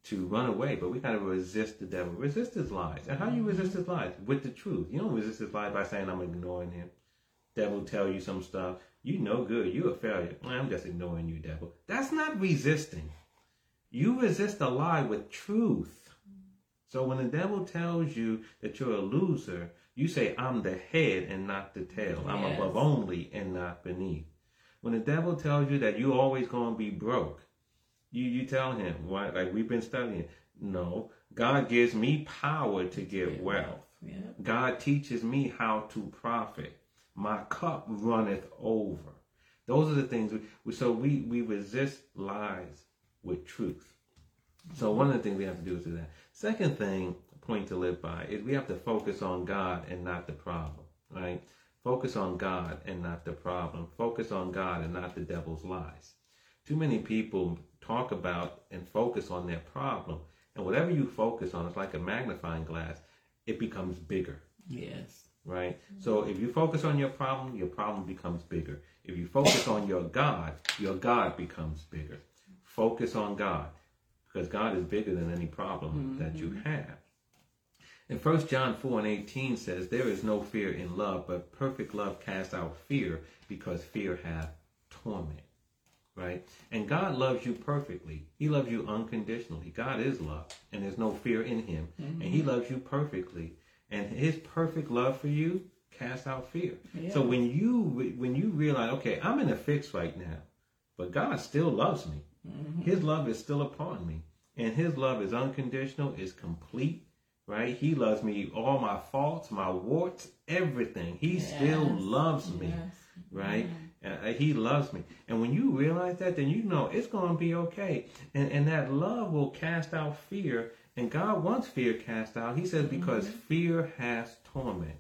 to 0.05 0.27
run 0.27 0.47
away, 0.47 0.77
but 0.77 0.91
we 0.91 1.01
got 1.01 1.13
to 1.13 1.19
resist 1.19 1.81
the 1.81 1.87
devil, 1.87 2.13
resist 2.13 2.55
his 2.55 2.71
lies. 2.71 3.03
And 3.09 3.19
how 3.19 3.27
do 3.27 3.35
you 3.35 3.43
mm-hmm. 3.43 3.51
resist 3.51 3.75
his 3.75 3.89
lies? 3.89 4.13
With 4.25 4.45
the 4.45 4.51
truth. 4.51 4.87
You 4.91 5.01
don't 5.01 5.15
resist 5.15 5.41
his 5.41 5.53
lies 5.53 5.73
by 5.73 5.85
saying, 5.85 6.09
I'm 6.09 6.23
ignoring 6.23 6.71
him. 6.71 6.91
Devil 7.57 7.83
tell 7.83 8.09
you 8.09 8.21
some 8.21 8.43
stuff. 8.43 8.77
You 9.03 9.19
know 9.19 9.45
good. 9.45 9.75
You 9.75 9.91
a 9.91 9.95
failure. 9.95 10.37
I'm 10.45 10.71
just 10.71 10.87
ignoring 10.87 11.29
you, 11.29 11.41
devil. 11.41 11.73
That's 11.89 12.13
not 12.13 12.41
resisting. 12.41 13.11
You 13.91 14.21
resist 14.21 14.61
a 14.61 14.69
lie 14.69 15.03
with 15.03 15.31
truth. 15.31 16.11
So 16.89 17.05
when 17.05 17.19
the 17.19 17.25
devil 17.25 17.65
tells 17.65 18.17
you 18.17 18.43
that 18.61 18.79
you're 18.79 18.93
a 18.93 19.01
loser, 19.01 19.73
you 19.95 20.09
say, 20.09 20.35
I'm 20.37 20.63
the 20.63 20.77
head 20.77 21.25
and 21.25 21.47
not 21.47 21.75
the 21.75 21.85
tail. 21.85 22.25
I'm 22.27 22.43
Yes. 22.43 22.59
above 22.59 22.77
only 22.77 23.31
and 23.33 23.55
not 23.55 23.83
beneath. 23.83 24.27
When 24.83 24.93
the 24.93 25.01
devil 25.01 25.37
tells 25.37 25.71
you 25.71 25.79
that 25.81 25.99
you're 25.99 26.13
always 26.13 26.47
going 26.47 26.75
to 26.75 26.79
be 26.79 26.91
broke, 26.91 27.41
you, 28.11 28.25
you 28.25 28.45
tell 28.47 28.73
him, 28.73 29.07
why, 29.07 29.31
like 29.31 29.53
we've 29.53 29.69
been 29.69 29.83
studying, 29.83 30.29
no, 30.61 31.11
God 31.35 31.69
gives 31.69 31.95
me 31.95 32.25
power 32.41 32.87
to 32.87 33.01
get 33.03 33.43
wealth. 33.43 33.87
Yeah. 34.03 34.15
God 34.43 34.81
teaches 34.81 35.23
me 35.25 35.53
how 35.59 35.81
to 35.91 36.01
profit. 36.21 36.79
My 37.15 37.39
cup 37.49 37.87
runneth 37.89 38.47
over. 38.61 39.15
Those 39.67 39.91
are 39.91 39.95
the 39.95 40.05
things. 40.05 40.33
We, 40.33 40.41
we, 40.65 40.73
so 40.73 40.93
we, 40.93 41.21
we 41.23 41.43
resist 41.43 42.01
lies 42.15 42.88
with 43.23 43.47
truth. 43.47 43.93
So 44.75 44.93
one 44.93 45.09
of 45.09 45.15
the 45.15 45.19
things 45.21 45.39
we 45.39 45.45
have 45.45 45.59
to 45.59 45.65
do 45.65 45.77
is 45.77 45.85
do 45.85 45.93
that. 45.97 46.11
Second 46.33 46.79
thing, 46.79 47.15
point 47.41 47.69
to 47.69 47.77
live 47.77 48.03
by, 48.03 48.27
is 48.29 48.43
we 48.43 48.53
have 48.55 48.67
to 48.69 48.75
focus 48.75 49.23
on 49.23 49.45
God 49.45 49.85
and 49.91 50.05
not 50.05 50.27
the 50.27 50.33
problem, 50.33 50.85
right? 51.11 51.43
Focus 51.83 52.17
on 52.17 52.37
God 52.37 52.81
and 52.85 53.03
not 53.03 53.25
the 53.25 53.33
problem. 53.33 53.87
Focus 53.97 54.31
on 54.33 54.53
God 54.53 54.83
and 54.85 54.93
not 54.93 55.15
the 55.15 55.23
devil's 55.23 55.65
lies. 55.65 56.13
Too 56.67 56.77
many 56.77 56.99
people 56.99 57.59
talk 57.81 58.13
about 58.13 58.65
and 58.71 58.87
focus 58.89 59.31
on 59.31 59.47
their 59.47 59.61
problem, 59.73 60.21
and 60.55 60.65
whatever 60.65 60.91
you 60.91 61.07
focus 61.07 61.55
on, 61.55 61.67
it's 61.67 61.77
like 61.77 61.95
a 61.95 61.99
magnifying 61.99 62.65
glass. 62.65 63.01
It 63.47 63.59
becomes 63.59 63.99
bigger 63.99 64.43
Yes. 64.69 65.29
right? 65.45 65.79
So 65.99 66.25
if 66.25 66.39
you 66.39 66.53
focus 66.53 66.85
on 66.85 66.99
your 66.99 67.09
problem, 67.09 67.57
your 67.57 67.69
problem 67.69 68.05
becomes 68.05 68.43
bigger. 68.43 68.83
If 69.05 69.17
you 69.17 69.27
focus 69.27 69.67
on 69.67 69.89
your 69.89 70.03
God, 70.03 70.53
your 70.79 70.95
God 70.95 71.37
becomes 71.37 71.85
bigger. 71.85 72.21
Focus 72.79 73.17
on 73.17 73.35
God 73.35 73.67
because 74.33 74.47
God 74.47 74.77
is 74.77 74.85
bigger 74.85 75.13
than 75.13 75.33
any 75.33 75.47
problem 75.47 75.93
mm-hmm. 75.93 76.23
that 76.23 76.37
you 76.37 76.53
have. 76.65 76.97
And 78.09 78.25
1 78.25 78.47
John 78.47 78.77
4 78.77 79.01
and 79.01 79.09
18 79.09 79.57
says, 79.57 79.89
There 79.89 80.07
is 80.07 80.23
no 80.23 80.43
fear 80.43 80.71
in 80.71 80.97
love, 80.97 81.27
but 81.27 81.51
perfect 81.51 81.93
love 81.93 82.21
casts 82.21 82.55
out 82.55 82.77
fear 82.87 83.23
because 83.49 83.83
fear 83.83 84.21
hath 84.23 84.51
torment. 84.91 85.41
Right? 86.15 86.49
And 86.71 86.89
God 86.89 87.17
loves 87.17 87.45
you 87.45 87.53
perfectly. 87.53 88.29
He 88.39 88.49
loves 88.49 88.71
you 88.71 88.87
unconditionally. 88.87 89.71
God 89.71 89.99
is 90.01 90.21
love, 90.21 90.47
and 90.73 90.85
there's 90.85 90.99
no 90.99 91.11
fear 91.13 91.43
in 91.43 91.67
Him. 91.67 91.89
And 91.99 92.23
He 92.23 92.39
mm-hmm. 92.39 92.49
loves 92.49 92.71
you 92.71 92.79
perfectly. 92.79 93.55
And 93.91 94.07
His 94.07 94.37
perfect 94.37 94.89
love 94.89 95.21
for 95.21 95.29
you 95.29 95.65
casts 95.99 96.29
out 96.29 96.49
fear. 96.49 96.75
Yeah. 96.95 97.13
So 97.13 97.23
when 97.23 97.51
you 97.51 98.15
when 98.17 98.37
you 98.37 98.51
realize, 98.51 98.93
okay, 98.95 99.19
I'm 99.21 99.41
in 99.41 99.51
a 99.51 99.57
fix 99.57 99.95
right 99.95 100.17
now, 100.17 100.39
but 100.97 101.11
God 101.11 101.41
still 101.41 101.71
loves 101.71 102.07
me. 102.07 102.23
Mm-hmm. 102.49 102.83
His 102.83 103.03
love 103.03 103.29
is 103.29 103.39
still 103.39 103.63
upon 103.63 104.07
me, 104.07 104.23
and 104.57 104.75
His 104.75 104.97
love 104.97 105.23
is 105.23 105.33
unconditional, 105.33 106.15
is 106.19 106.33
complete. 106.33 107.05
Right? 107.47 107.75
He 107.75 107.95
loves 107.95 108.23
me, 108.23 108.51
all 108.55 108.79
my 108.79 108.99
faults, 108.99 109.51
my 109.51 109.71
warts, 109.71 110.29
everything. 110.49 111.17
He 111.19 111.41
still 111.41 111.83
loves 111.99 112.53
me 112.53 112.67
Yes. 112.77 112.95
right? 113.31 113.67
Mm-hmm. 113.67 113.85
Uh, 114.05 114.29
uh, 114.29 114.33
he 114.35 114.53
loves 114.53 114.93
me. 114.93 115.03
And 115.29 115.41
when 115.41 115.55
you 115.55 115.71
realize 115.71 116.19
that, 116.19 116.37
then 116.37 116.49
you 116.51 116.63
know 116.63 116.87
it's 116.93 117.07
going 117.07 117.29
to 117.31 117.39
be 117.39 117.55
okay. 117.55 118.07
And, 118.35 118.53
and 118.53 118.69
that 118.69 118.93
love 118.93 119.33
will 119.33 119.49
cast 119.51 119.95
out 119.95 120.19
fear. 120.19 120.73
And 120.97 121.11
God 121.11 121.43
wants 121.43 121.67
fear 121.69 121.95
cast 121.95 122.37
out. 122.37 122.59
He 122.59 122.67
says, 122.67 122.85
mm-hmm. 122.85 123.01
because 123.01 123.27
fear 123.27 123.93
has 123.97 124.37
torment, 124.53 124.97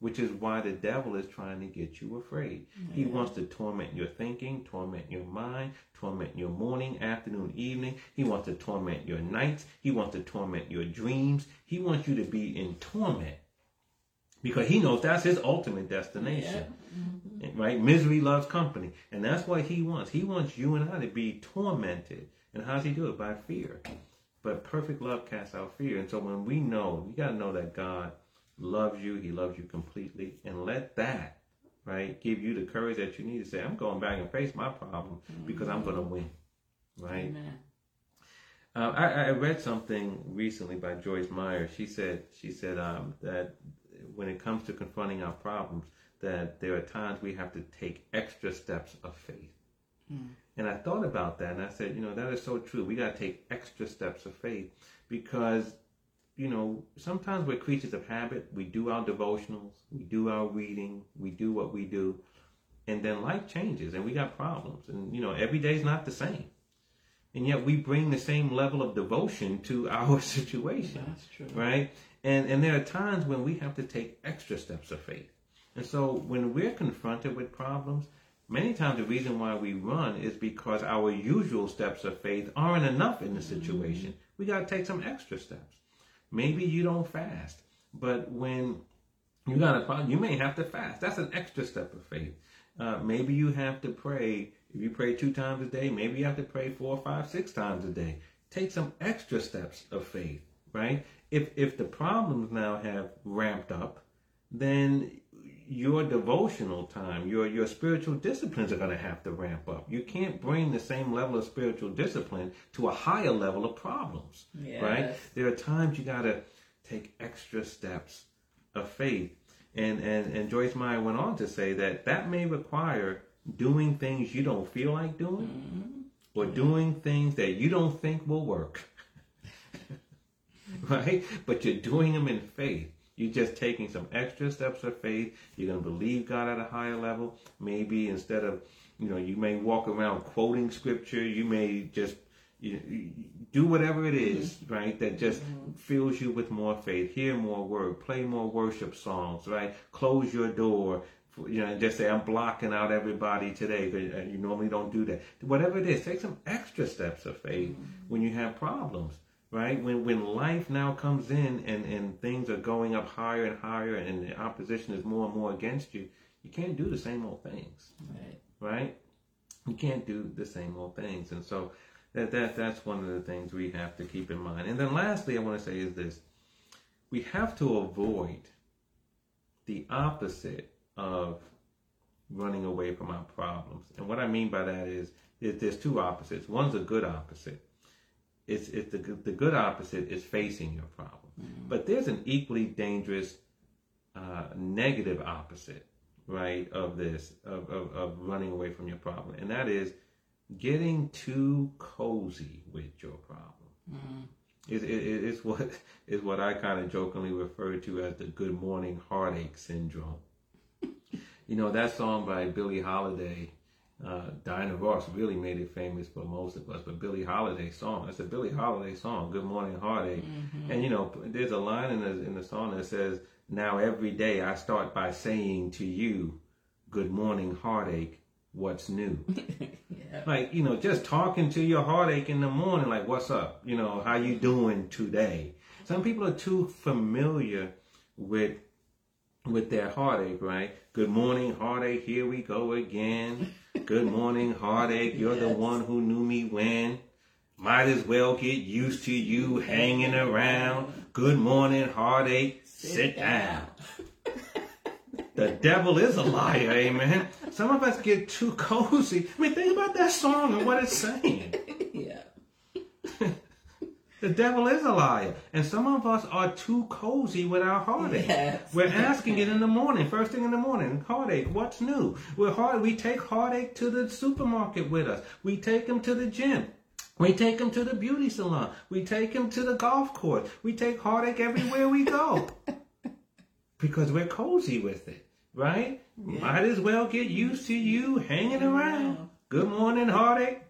which 0.00 0.18
is 0.18 0.30
why 0.32 0.60
the 0.60 0.72
devil 0.72 1.14
is 1.14 1.26
trying 1.26 1.60
to 1.60 1.66
get 1.66 2.00
you 2.00 2.16
afraid. 2.16 2.66
Mm-hmm. 2.78 2.92
He 2.94 3.04
wants 3.04 3.32
to 3.32 3.42
torment 3.42 3.94
your 3.94 4.06
thinking, 4.06 4.64
torment 4.64 5.10
your 5.10 5.24
mind, 5.24 5.72
torment 5.94 6.36
your 6.36 6.48
morning, 6.48 7.00
afternoon, 7.02 7.52
evening. 7.54 7.96
He 8.14 8.24
wants 8.24 8.46
to 8.46 8.54
torment 8.54 9.06
your 9.06 9.20
nights. 9.20 9.66
He 9.80 9.90
wants 9.90 10.16
to 10.16 10.22
torment 10.22 10.70
your 10.70 10.84
dreams. 10.84 11.46
He 11.66 11.78
wants 11.78 12.08
you 12.08 12.16
to 12.16 12.24
be 12.24 12.58
in 12.58 12.74
torment 12.76 13.36
because 14.42 14.68
he 14.68 14.80
knows 14.80 15.02
that's 15.02 15.24
his 15.24 15.38
ultimate 15.38 15.88
destination. 15.88 16.64
Mm-hmm. 16.96 17.60
Right? 17.60 17.80
Misery 17.80 18.20
loves 18.20 18.46
company. 18.46 18.92
And 19.12 19.24
that's 19.24 19.46
what 19.46 19.62
he 19.62 19.82
wants. 19.82 20.10
He 20.10 20.24
wants 20.24 20.56
you 20.56 20.76
and 20.76 20.90
I 20.90 20.98
to 20.98 21.06
be 21.06 21.40
tormented. 21.54 22.28
And 22.54 22.64
how 22.64 22.76
does 22.76 22.84
he 22.84 22.90
do 22.90 23.08
it? 23.08 23.18
By 23.18 23.34
fear. 23.34 23.80
But 24.42 24.64
perfect 24.64 25.02
love 25.02 25.28
casts 25.28 25.54
out 25.54 25.76
fear. 25.76 25.98
And 25.98 26.08
so 26.08 26.18
when 26.18 26.44
we 26.44 26.58
know, 26.60 27.06
you 27.08 27.22
got 27.22 27.28
to 27.28 27.34
know 27.34 27.52
that 27.52 27.74
God 27.74 28.12
loves 28.60 29.00
you, 29.00 29.16
he 29.16 29.30
loves 29.32 29.58
you 29.58 29.64
completely. 29.64 30.34
And 30.44 30.64
let 30.64 30.94
that, 30.96 31.38
right, 31.84 32.20
give 32.20 32.38
you 32.40 32.54
the 32.54 32.70
courage 32.70 32.98
that 32.98 33.18
you 33.18 33.24
need 33.24 33.42
to 33.42 33.50
say, 33.50 33.62
I'm 33.62 33.76
going 33.76 34.00
back 34.00 34.18
and 34.18 34.30
face 34.30 34.54
my 34.54 34.68
problem 34.68 35.20
because 35.46 35.68
I'm 35.68 35.82
going 35.82 35.96
to 35.96 36.02
win. 36.02 36.30
Right? 37.00 37.34
Uh, 38.76 38.92
I, 38.96 39.06
I 39.06 39.30
read 39.30 39.60
something 39.60 40.22
recently 40.26 40.76
by 40.76 40.94
Joyce 40.94 41.30
Meyer. 41.30 41.68
She 41.76 41.86
said 41.86 42.24
she 42.38 42.52
said 42.52 42.78
um, 42.78 43.14
that 43.20 43.56
when 44.14 44.28
it 44.28 44.38
comes 44.42 44.64
to 44.64 44.72
confronting 44.72 45.22
our 45.22 45.32
problems, 45.32 45.86
that 46.20 46.60
there 46.60 46.74
are 46.76 46.80
times 46.82 47.20
we 47.20 47.34
have 47.34 47.52
to 47.54 47.64
take 47.80 48.06
extra 48.12 48.52
steps 48.52 48.96
of 49.02 49.16
faith. 49.16 49.50
And 50.56 50.68
I 50.68 50.76
thought 50.76 51.04
about 51.04 51.38
that, 51.38 51.54
and 51.54 51.62
I 51.62 51.68
said, 51.68 51.94
you 51.94 52.02
know, 52.02 52.14
that 52.14 52.32
is 52.32 52.42
so 52.42 52.58
true. 52.58 52.84
We 52.84 52.96
got 52.96 53.14
to 53.14 53.18
take 53.18 53.46
extra 53.50 53.86
steps 53.86 54.26
of 54.26 54.34
faith 54.34 54.70
because, 55.08 55.74
you 56.40 56.48
know, 56.48 56.82
sometimes 56.96 57.46
we're 57.46 57.58
creatures 57.58 57.94
of 57.94 58.06
habit. 58.06 58.48
We 58.54 58.64
do 58.64 58.90
our 58.90 59.04
devotionals, 59.04 59.74
we 59.90 60.04
do 60.04 60.30
our 60.30 60.46
reading, 60.46 61.02
we 61.18 61.30
do 61.30 61.52
what 61.52 61.72
we 61.72 61.84
do, 61.84 62.06
and 62.86 63.02
then 63.02 63.22
life 63.22 63.46
changes, 63.46 63.94
and 63.94 64.04
we 64.04 64.12
got 64.12 64.36
problems, 64.36 64.88
and 64.88 65.14
you 65.14 65.20
know, 65.20 65.32
every 65.32 65.58
day's 65.58 65.84
not 65.84 66.04
the 66.04 66.10
same 66.24 66.44
and 67.32 67.46
yet 67.46 67.64
we 67.64 67.76
bring 67.76 68.10
the 68.10 68.18
same 68.18 68.52
level 68.52 68.82
of 68.82 68.92
devotion 68.96 69.60
to 69.60 69.88
our 70.00 70.20
situation 70.20 71.04
That's 71.06 71.26
true. 71.28 71.46
right 71.54 71.88
and 72.24 72.50
and 72.50 72.64
there 72.64 72.74
are 72.74 72.82
times 72.82 73.24
when 73.24 73.44
we 73.44 73.54
have 73.58 73.76
to 73.76 73.84
take 73.84 74.18
extra 74.24 74.58
steps 74.58 74.90
of 74.90 75.00
faith 75.00 75.30
and 75.76 75.86
so 75.86 76.12
when 76.26 76.52
we're 76.52 76.72
confronted 76.72 77.36
with 77.36 77.52
problems 77.52 78.06
Many 78.52 78.74
times 78.74 78.98
the 78.98 79.04
reason 79.04 79.38
why 79.38 79.54
we 79.54 79.74
run 79.74 80.16
is 80.16 80.34
because 80.34 80.82
our 80.82 81.08
usual 81.12 81.68
steps 81.68 82.02
of 82.02 82.20
faith 82.20 82.50
aren't 82.56 82.84
enough 82.84 83.22
in 83.22 83.34
the 83.34 83.40
mm-hmm. 83.40 83.60
situation. 83.60 84.14
We 84.38 84.44
got 84.44 84.66
to 84.66 84.66
take 84.66 84.86
some 84.86 85.04
extra 85.04 85.38
steps. 85.38 85.76
Maybe 86.32 86.64
you 86.64 86.82
don't 86.82 87.06
fast, 87.06 87.60
but 87.94 88.30
when 88.30 88.80
you 89.46 89.56
got 89.56 89.76
a 89.76 89.84
problem, 89.84 90.10
you 90.10 90.18
may 90.18 90.36
have 90.36 90.54
to 90.56 90.64
fast. 90.64 91.00
That's 91.00 91.18
an 91.18 91.30
extra 91.32 91.64
step 91.64 91.92
of 91.92 92.04
faith. 92.04 92.34
Uh, 92.78 92.98
maybe 92.98 93.34
you 93.34 93.52
have 93.52 93.80
to 93.82 93.88
pray. 93.88 94.52
If 94.72 94.80
you 94.80 94.90
pray 94.90 95.14
two 95.14 95.32
times 95.32 95.60
a 95.60 95.66
day, 95.66 95.90
maybe 95.90 96.18
you 96.18 96.24
have 96.24 96.36
to 96.36 96.42
pray 96.42 96.70
four, 96.70 96.96
five, 96.96 97.28
six 97.28 97.52
times 97.52 97.84
a 97.84 97.88
day. 97.88 98.18
Take 98.50 98.70
some 98.70 98.92
extra 99.00 99.40
steps 99.40 99.84
of 99.90 100.06
faith, 100.06 100.40
right? 100.72 101.04
If 101.30 101.50
if 101.56 101.76
the 101.76 101.84
problems 101.84 102.50
now 102.52 102.76
have 102.78 103.10
ramped 103.24 103.72
up, 103.72 104.04
then 104.50 105.10
your 105.70 106.02
devotional 106.02 106.82
time, 106.84 107.28
your 107.28 107.46
your 107.46 107.66
spiritual 107.68 108.14
disciplines 108.14 108.72
are 108.72 108.76
going 108.76 108.90
to 108.90 108.96
have 108.96 109.22
to 109.22 109.30
ramp 109.30 109.68
up. 109.68 109.86
You 109.88 110.02
can't 110.02 110.40
bring 110.40 110.72
the 110.72 110.80
same 110.80 111.12
level 111.12 111.38
of 111.38 111.44
spiritual 111.44 111.90
discipline 111.90 112.50
to 112.72 112.88
a 112.88 112.92
higher 112.92 113.30
level 113.30 113.64
of 113.64 113.76
problems, 113.76 114.46
Yes. 114.60 114.82
right? 114.82 115.14
There 115.36 115.46
are 115.46 115.54
times 115.54 115.96
you 115.96 116.04
got 116.04 116.22
to 116.22 116.42
take 116.82 117.14
extra 117.20 117.64
steps 117.64 118.24
of 118.74 118.88
faith. 118.88 119.30
And, 119.76 120.00
and 120.00 120.36
and 120.36 120.50
Joyce 120.50 120.74
Meyer 120.74 121.00
went 121.00 121.18
on 121.18 121.36
to 121.36 121.46
say 121.46 121.72
that 121.74 122.04
that 122.04 122.28
may 122.28 122.46
require 122.46 123.22
doing 123.56 123.96
things 123.96 124.34
you 124.34 124.42
don't 124.42 124.68
feel 124.68 124.92
like 124.92 125.18
doing, 125.18 125.46
mm-hmm. 125.46 126.00
or 126.34 126.46
doing 126.46 126.96
things 126.96 127.36
that 127.36 127.52
you 127.52 127.68
don't 127.68 128.00
think 128.02 128.26
will 128.26 128.44
work, 128.44 128.82
right? 130.82 131.24
But 131.46 131.64
you're 131.64 131.74
doing 131.74 132.12
them 132.12 132.26
in 132.26 132.40
faith. 132.40 132.90
You're 133.20 133.32
just 133.32 133.54
taking 133.56 133.86
some 133.90 134.08
extra 134.12 134.50
steps 134.50 134.82
of 134.82 134.96
faith. 134.96 135.36
You're 135.56 135.68
going 135.68 135.84
to 135.84 135.90
believe 135.90 136.26
God 136.26 136.48
at 136.48 136.58
a 136.58 136.64
higher 136.64 136.96
level. 136.96 137.38
Maybe 137.60 138.08
instead 138.08 138.44
of, 138.44 138.62
you 138.98 139.10
know, 139.10 139.18
you 139.18 139.36
may 139.36 139.56
walk 139.56 139.88
around 139.88 140.20
quoting 140.22 140.70
scripture. 140.70 141.22
You 141.22 141.44
may 141.44 141.82
just 141.92 142.16
you, 142.60 142.80
you 142.88 143.10
do 143.52 143.66
whatever 143.66 144.06
it 144.06 144.14
is, 144.14 144.54
mm-hmm. 144.54 144.72
right? 144.72 144.98
That 145.00 145.18
just 145.18 145.42
mm-hmm. 145.42 145.72
fills 145.72 146.18
you 146.18 146.30
with 146.30 146.50
more 146.50 146.74
faith. 146.74 147.14
Hear 147.14 147.34
more 147.34 147.62
word. 147.62 148.00
Play 148.00 148.22
more 148.22 148.50
worship 148.50 148.96
songs, 148.96 149.46
right? 149.46 149.74
Close 149.92 150.32
your 150.32 150.48
door. 150.48 151.02
You 151.46 151.60
know, 151.60 151.72
and 151.72 151.80
just 151.80 151.98
say 151.98 152.08
I'm 152.08 152.22
blocking 152.22 152.72
out 152.72 152.90
everybody 152.90 153.52
today. 153.52 153.90
Uh, 154.14 154.30
you 154.30 154.38
normally 154.38 154.68
don't 154.68 154.90
do 154.90 155.04
that. 155.04 155.22
Whatever 155.42 155.78
it 155.78 155.86
is, 155.86 156.04
take 156.04 156.20
some 156.20 156.38
extra 156.46 156.86
steps 156.86 157.26
of 157.26 157.36
faith 157.36 157.70
mm-hmm. 157.70 157.84
when 158.08 158.22
you 158.22 158.30
have 158.30 158.56
problems 158.56 159.14
right? 159.50 159.82
When 159.82 160.04
when 160.04 160.24
life 160.24 160.70
now 160.70 160.92
comes 160.92 161.30
in 161.30 161.64
and 161.66 161.84
and 161.84 162.20
things 162.20 162.48
are 162.50 162.56
going 162.56 162.94
up 162.94 163.08
higher 163.08 163.44
and 163.44 163.58
higher, 163.58 163.96
and 163.96 164.26
the 164.26 164.38
opposition 164.38 164.94
is 164.94 165.04
more 165.04 165.26
and 165.26 165.34
more 165.34 165.52
against 165.52 165.94
you, 165.94 166.08
you 166.42 166.50
can't 166.50 166.76
do 166.76 166.84
the 166.84 166.98
same 166.98 167.24
old 167.26 167.42
things, 167.42 167.92
Right. 168.08 168.40
right? 168.60 168.96
You 169.66 169.74
can't 169.74 170.06
do 170.06 170.30
the 170.34 170.46
same 170.46 170.76
old 170.76 170.96
things, 170.96 171.32
and 171.32 171.44
so 171.44 171.72
that 172.12 172.30
that 172.30 172.56
that's 172.56 172.84
one 172.86 172.98
of 173.00 173.06
the 173.06 173.20
things 173.20 173.52
we 173.52 173.70
have 173.72 173.96
to 173.96 174.04
keep 174.04 174.30
in 174.30 174.38
mind. 174.38 174.68
And 174.68 174.78
then 174.78 174.94
lastly, 174.94 175.36
I 175.36 175.40
want 175.40 175.58
to 175.58 175.64
say 175.64 175.78
is 175.78 175.94
this: 175.94 176.20
we 177.10 177.22
have 177.22 177.56
to 177.58 177.78
avoid 177.78 178.42
the 179.66 179.86
opposite 179.90 180.72
of 180.96 181.40
running 182.30 182.64
away 182.64 182.94
from 182.94 183.10
our 183.10 183.24
problems. 183.36 183.86
And 183.96 184.08
what 184.08 184.18
I 184.18 184.26
mean 184.26 184.48
by 184.48 184.62
that 184.64 184.88
is, 184.88 185.10
is 185.40 185.60
there's 185.60 185.76
two 185.76 186.00
opposites. 186.00 186.48
One's 186.48 186.74
a 186.74 186.80
good 186.80 187.04
opposite 187.04 187.62
it's, 188.50 188.68
it's 188.68 188.90
the, 188.92 188.98
good- 188.98 189.24
the 189.24 189.32
good 189.32 189.54
opposite 189.54 190.08
is 190.08 190.22
facing 190.24 190.72
your 190.74 190.88
problem. 190.96 191.16
But 191.68 191.86
there's 191.86 192.08
an 192.08 192.20
equally 192.24 192.66
dangerous 192.66 193.36
uh, 194.16 194.44
negative 194.56 195.22
opposite, 195.24 195.86
right, 196.26 196.70
of 196.72 196.96
this, 196.96 197.32
of, 197.44 197.68
of, 197.70 197.94
of 197.94 198.18
running 198.18 198.50
away 198.52 198.70
from 198.72 198.88
your 198.88 198.96
problem. 198.98 199.36
And 199.40 199.48
that 199.50 199.68
is 199.68 199.92
getting 200.58 201.08
too 201.10 201.70
cozy 201.78 202.62
with 202.72 202.92
your 203.02 203.18
problem. 203.30 203.70
It, 204.68 204.82
it, 204.84 204.90
it- 204.90 205.24
it's 205.24 205.44
what 205.44 205.70
is 206.06 206.22
what 206.22 206.40
I 206.40 206.54
kind 206.54 206.78
of 206.80 206.90
jokingly 206.92 207.32
refer 207.32 207.76
to 207.76 208.02
as 208.04 208.16
the 208.16 208.24
good 208.24 208.60
morning 208.60 209.00
heartache 209.08 209.56
syndrome. 209.56 210.16
you 210.82 211.56
know, 211.56 211.70
that 211.72 211.96
song 211.96 212.26
by 212.26 212.46
Billie 212.46 212.80
Holiday, 212.80 213.50
uh, 214.06 214.30
Diana 214.44 214.76
Ross 214.76 215.08
really 215.10 215.36
made 215.36 215.60
it 215.60 215.74
famous 215.74 216.08
for 216.08 216.24
most 216.24 216.56
of 216.56 216.68
us, 216.70 216.82
but 216.84 216.98
Billie 216.98 217.24
Holiday 217.24 217.70
song, 217.70 218.08
it's 218.08 218.20
a 218.20 218.24
Billie 218.24 218.50
Holiday 218.50 218.94
song, 218.94 219.30
Good 219.30 219.44
Morning 219.44 219.78
Heartache. 219.78 220.24
And 220.70 220.82
you 220.82 220.88
know, 220.90 221.12
there's 221.24 221.50
a 221.50 221.58
line 221.58 221.90
in 221.92 222.00
the, 222.00 222.10
in 222.26 222.34
the 222.34 222.42
song 222.44 222.76
that 222.76 222.86
says, 222.86 223.20
Now 223.48 223.78
every 223.78 224.10
day 224.12 224.40
I 224.40 224.54
start 224.54 224.94
by 224.94 225.10
saying 225.10 225.72
to 225.72 225.84
you, 225.84 226.40
Good 226.90 227.10
morning 227.10 227.56
heartache, 227.62 228.20
what's 228.52 228.88
new? 228.88 229.18
Yeah. 230.10 230.22
like 230.26 230.52
you 230.52 230.64
know 230.64 230.74
just 230.76 231.04
talking 231.04 231.50
to 231.50 231.60
your 231.62 231.84
heartache 231.84 232.28
in 232.30 232.40
the 232.40 232.48
morning 232.48 232.88
like 232.88 233.06
what's 233.06 233.30
up 233.30 233.60
you 233.64 233.76
know 233.76 234.00
how 234.04 234.16
you 234.16 234.34
doing 234.34 234.88
today 234.88 235.54
some 235.84 236.02
people 236.02 236.26
are 236.26 236.32
too 236.32 236.66
familiar 236.66 237.70
with 238.16 238.56
with 239.46 239.70
their 239.70 239.90
heartache 239.90 240.40
right 240.42 240.74
good 240.94 241.10
morning 241.10 241.54
heartache 241.54 242.02
here 242.04 242.26
we 242.26 242.42
go 242.42 242.72
again 242.72 243.52
good 243.90 244.06
morning 244.06 244.54
heartache 244.54 245.14
you're 245.16 245.34
the 245.34 245.48
one 245.48 245.84
who 245.84 246.00
knew 246.00 246.22
me 246.22 246.44
when 246.44 246.96
might 247.56 247.88
as 247.88 248.04
well 248.04 248.36
get 248.36 248.58
used 248.58 249.04
to 249.04 249.12
you 249.12 249.56
hanging 249.58 250.14
around 250.14 251.08
good 251.12 251.36
morning 251.36 251.88
heartache 251.88 252.62
sit, 252.64 253.16
down. 253.16 253.66
The 255.34 255.50
devil 255.50 255.98
is 255.98 256.16
a 256.16 256.22
liar, 256.22 256.70
amen. 256.70 257.28
Some 257.50 257.70
of 257.70 257.82
us 257.82 258.00
get 258.00 258.28
too 258.28 258.52
cozy. 258.52 259.28
I 259.36 259.42
mean, 259.42 259.54
think 259.54 259.76
about 259.76 259.94
that 259.94 260.12
song 260.12 260.54
and 260.54 260.66
what 260.66 260.82
it's 260.82 260.96
saying. 260.96 261.54
Yeah. 264.20 264.28
The 264.28 264.34
devil 264.34 264.68
is 264.68 264.84
a 264.84 264.92
liar. 264.92 265.34
And 265.52 265.64
some 265.64 265.86
of 265.86 266.06
us 266.06 266.24
are 266.30 266.52
too 266.52 266.84
cozy 266.88 267.44
with 267.46 267.62
our 267.62 267.80
heartache. 267.80 268.28
Yes. 268.28 268.74
We're 268.74 268.88
asking 268.88 269.38
it 269.38 269.48
in 269.48 269.60
the 269.60 269.66
morning, 269.66 270.08
first 270.08 270.32
thing 270.32 270.44
in 270.44 270.50
the 270.50 270.56
morning. 270.56 271.04
Heartache, 271.06 271.48
what's 271.52 271.80
new? 271.80 272.16
We're 272.36 272.52
hard, 272.52 272.82
we 272.82 272.96
take 272.96 273.20
heartache 273.20 273.74
to 273.76 273.90
the 273.90 274.08
supermarket 274.08 274.90
with 274.90 275.08
us. 275.08 275.24
We 275.42 275.56
take 275.56 275.86
him 275.86 276.00
to 276.00 276.14
the 276.14 276.26
gym. 276.26 276.68
We 277.18 277.34
take 277.34 277.60
him 277.60 277.70
to 277.72 277.84
the 277.84 277.94
beauty 277.94 278.30
salon. 278.30 278.70
We 278.88 279.04
take 279.04 279.34
him 279.34 279.50
to 279.50 279.62
the 279.62 279.74
golf 279.74 280.14
course. 280.14 280.48
We 280.62 280.72
take 280.72 281.00
heartache 281.00 281.38
everywhere 281.40 281.88
we 281.88 282.04
go. 282.04 282.48
because 283.78 284.12
we're 284.12 284.26
cozy 284.26 284.78
with 284.78 285.08
it, 285.08 285.26
right? 285.54 286.02
Might 286.16 286.64
as 286.64 286.80
well 286.80 287.06
get 287.06 287.28
used 287.28 287.66
to 287.66 287.74
you 287.74 288.18
hanging 288.18 288.62
around. 288.62 289.30
Good 289.48 289.68
morning, 289.68 290.08
heartache. 290.08 290.62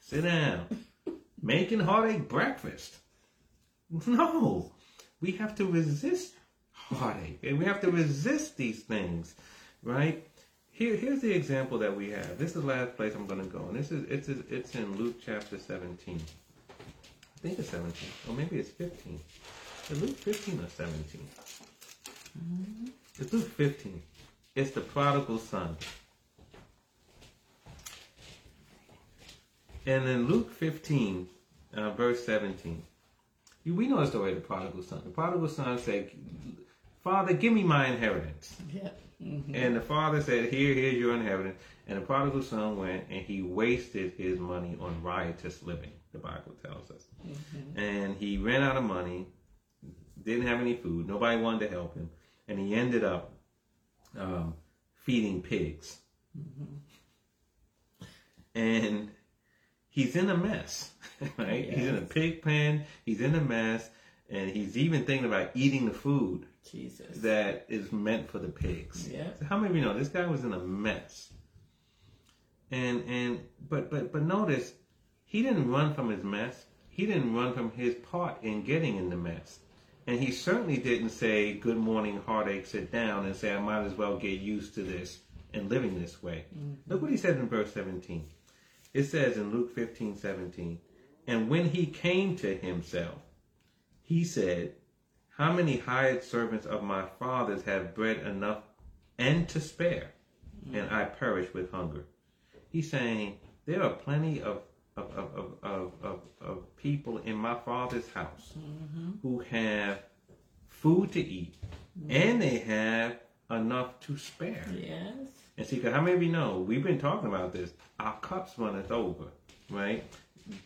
Sit 0.00 0.24
down. 0.24 0.66
Making 1.44 1.80
heartache 1.80 2.26
breakfast. 2.26 2.96
No, 4.06 4.72
we 5.20 5.32
have 5.32 5.54
to 5.56 5.66
resist 5.66 6.32
heartache, 6.72 7.40
and 7.42 7.58
we 7.58 7.66
have 7.66 7.82
to 7.82 7.90
resist 7.90 8.56
these 8.56 8.82
things, 8.82 9.34
right? 9.82 10.26
Here, 10.70 10.96
here's 10.96 11.20
the 11.20 11.30
example 11.32 11.78
that 11.78 11.94
we 11.94 12.10
have. 12.10 12.38
This 12.38 12.56
is 12.56 12.62
the 12.62 12.66
last 12.66 12.96
place 12.96 13.14
I'm 13.14 13.26
going 13.26 13.42
to 13.42 13.46
go, 13.46 13.66
and 13.66 13.76
this 13.76 13.92
is 13.92 14.04
it's 14.08 14.28
it's 14.28 14.74
in 14.74 14.96
Luke 14.96 15.16
chapter 15.22 15.58
17. 15.58 16.18
I 16.18 17.40
think 17.40 17.58
it's 17.58 17.68
17, 17.68 17.92
or 18.26 18.34
maybe 18.34 18.58
it's 18.58 18.70
15. 18.70 19.20
Is 19.90 20.00
Luke 20.00 20.16
15 20.16 20.60
or 20.60 20.68
17? 20.68 21.28
Mm-hmm. 22.38 22.86
It's 23.20 23.32
Luke 23.34 23.50
15. 23.50 24.02
It's 24.54 24.70
the 24.70 24.80
prodigal 24.80 25.38
son. 25.38 25.76
And 29.86 30.08
in 30.08 30.26
Luke 30.26 30.50
15, 30.50 31.28
uh, 31.76 31.90
verse 31.90 32.24
17, 32.24 32.82
we 33.66 33.86
know 33.86 34.00
the 34.00 34.06
story 34.06 34.32
of 34.32 34.36
the 34.36 34.46
prodigal 34.46 34.82
son. 34.82 35.02
The 35.04 35.10
prodigal 35.10 35.48
son 35.48 35.78
said, 35.78 36.10
Father, 37.02 37.32
give 37.32 37.52
me 37.52 37.62
my 37.62 37.88
inheritance. 37.88 38.56
Yeah. 38.72 38.90
And 39.20 39.74
the 39.76 39.80
father 39.80 40.20
said, 40.20 40.52
Here, 40.52 40.74
here's 40.74 40.96
your 40.96 41.14
inheritance. 41.14 41.58
And 41.86 41.98
the 41.98 42.02
prodigal 42.02 42.42
son 42.42 42.78
went 42.78 43.04
and 43.10 43.20
he 43.20 43.42
wasted 43.42 44.12
his 44.16 44.38
money 44.38 44.76
on 44.80 45.02
riotous 45.02 45.62
living, 45.62 45.92
the 46.12 46.18
Bible 46.18 46.54
tells 46.62 46.90
us. 46.90 47.04
And 47.76 48.16
he 48.16 48.38
ran 48.38 48.62
out 48.62 48.76
of 48.76 48.84
money, 48.84 49.26
didn't 50.22 50.46
have 50.46 50.60
any 50.60 50.74
food, 50.74 51.06
nobody 51.06 51.40
wanted 51.40 51.66
to 51.66 51.72
help 51.72 51.94
him, 51.94 52.10
and 52.48 52.58
he 52.58 52.74
ended 52.74 53.04
up 53.04 53.32
um, 54.18 54.54
feeding 54.94 55.42
pigs. 55.42 55.98
And 58.54 59.10
he's 59.94 60.16
in 60.16 60.28
a 60.28 60.36
mess, 60.36 60.90
right? 61.38 61.68
Oh, 61.70 61.76
he's 61.76 61.86
in 61.86 61.96
a 61.96 62.00
pig 62.02 62.42
pen, 62.42 62.84
he's 63.06 63.20
in 63.20 63.34
a 63.34 63.40
mess, 63.40 63.88
and 64.28 64.50
he's 64.50 64.76
even 64.76 65.04
thinking 65.04 65.26
about 65.26 65.52
eating 65.54 65.86
the 65.86 65.94
food 65.94 66.46
Jesus. 66.68 67.18
that 67.18 67.66
is 67.68 67.92
meant 67.92 68.28
for 68.28 68.40
the 68.40 68.48
pigs. 68.48 69.08
Yeah. 69.08 69.28
So 69.38 69.46
how 69.46 69.56
many 69.56 69.70
of 69.70 69.76
you 69.76 69.82
know 69.82 69.96
this 69.96 70.08
guy 70.08 70.26
was 70.26 70.42
in 70.44 70.52
a 70.52 70.58
mess? 70.58 71.32
And 72.70 73.04
and 73.08 73.40
but 73.68 73.88
but 73.88 74.12
but 74.12 74.22
notice 74.22 74.72
he 75.24 75.42
didn't 75.42 75.70
run 75.70 75.94
from 75.94 76.10
his 76.10 76.24
mess. 76.24 76.66
He 76.88 77.06
didn't 77.06 77.34
run 77.34 77.54
from 77.54 77.70
his 77.72 77.94
part 77.94 78.42
in 78.42 78.64
getting 78.64 78.96
in 78.96 79.10
the 79.10 79.16
mess. 79.16 79.60
And 80.06 80.20
he 80.20 80.32
certainly 80.32 80.76
didn't 80.76 81.10
say, 81.10 81.54
Good 81.54 81.76
morning, 81.76 82.20
heartache, 82.26 82.66
sit 82.66 82.90
down 82.90 83.26
and 83.26 83.36
say, 83.36 83.54
I 83.54 83.60
might 83.60 83.84
as 83.84 83.94
well 83.94 84.18
get 84.18 84.40
used 84.40 84.74
to 84.74 84.82
this 84.82 85.20
and 85.52 85.70
living 85.70 86.00
this 86.00 86.22
way. 86.22 86.44
Mm-hmm. 86.56 86.74
Look 86.88 87.02
what 87.02 87.10
he 87.10 87.16
said 87.16 87.36
in 87.36 87.48
verse 87.48 87.72
17. 87.72 88.24
It 88.94 89.04
says 89.04 89.36
in 89.36 89.50
Luke 89.50 89.74
15, 89.74 90.16
17, 90.16 90.78
and 91.26 91.50
when 91.50 91.68
he 91.68 91.86
came 91.86 92.36
to 92.36 92.56
himself, 92.56 93.18
he 94.02 94.24
said, 94.24 94.74
How 95.36 95.52
many 95.52 95.78
hired 95.78 96.22
servants 96.22 96.64
of 96.64 96.82
my 96.82 97.04
father's 97.18 97.64
have 97.64 97.94
bread 97.94 98.18
enough 98.18 98.62
and 99.18 99.48
to 99.48 99.60
spare, 99.60 100.12
and 100.72 100.88
I 100.90 101.04
perish 101.04 101.52
with 101.52 101.72
hunger? 101.72 102.04
He's 102.68 102.90
saying, 102.90 103.38
There 103.66 103.82
are 103.82 103.94
plenty 103.94 104.40
of 104.40 104.62
of, 104.96 105.10
of, 105.16 105.54
of, 105.62 105.92
of, 106.02 106.20
of 106.40 106.76
people 106.76 107.18
in 107.18 107.34
my 107.34 107.56
father's 107.64 108.08
house 108.12 108.52
mm-hmm. 108.56 109.10
who 109.22 109.40
have 109.40 110.02
food 110.68 111.12
to 111.12 111.20
eat 111.20 111.56
and 112.08 112.40
they 112.40 112.58
have 112.58 113.18
enough 113.50 113.98
to 114.00 114.16
spare. 114.16 114.64
Yes. 114.72 115.28
And 115.56 115.66
see, 115.66 115.80
how 115.80 116.00
many 116.00 116.16
of 116.16 116.22
you 116.22 116.32
know 116.32 116.58
we've 116.58 116.82
been 116.82 116.98
talking 116.98 117.28
about 117.28 117.52
this? 117.52 117.72
Our 118.00 118.16
cups 118.20 118.58
runneth 118.58 118.90
over, 118.90 119.26
right? 119.70 120.04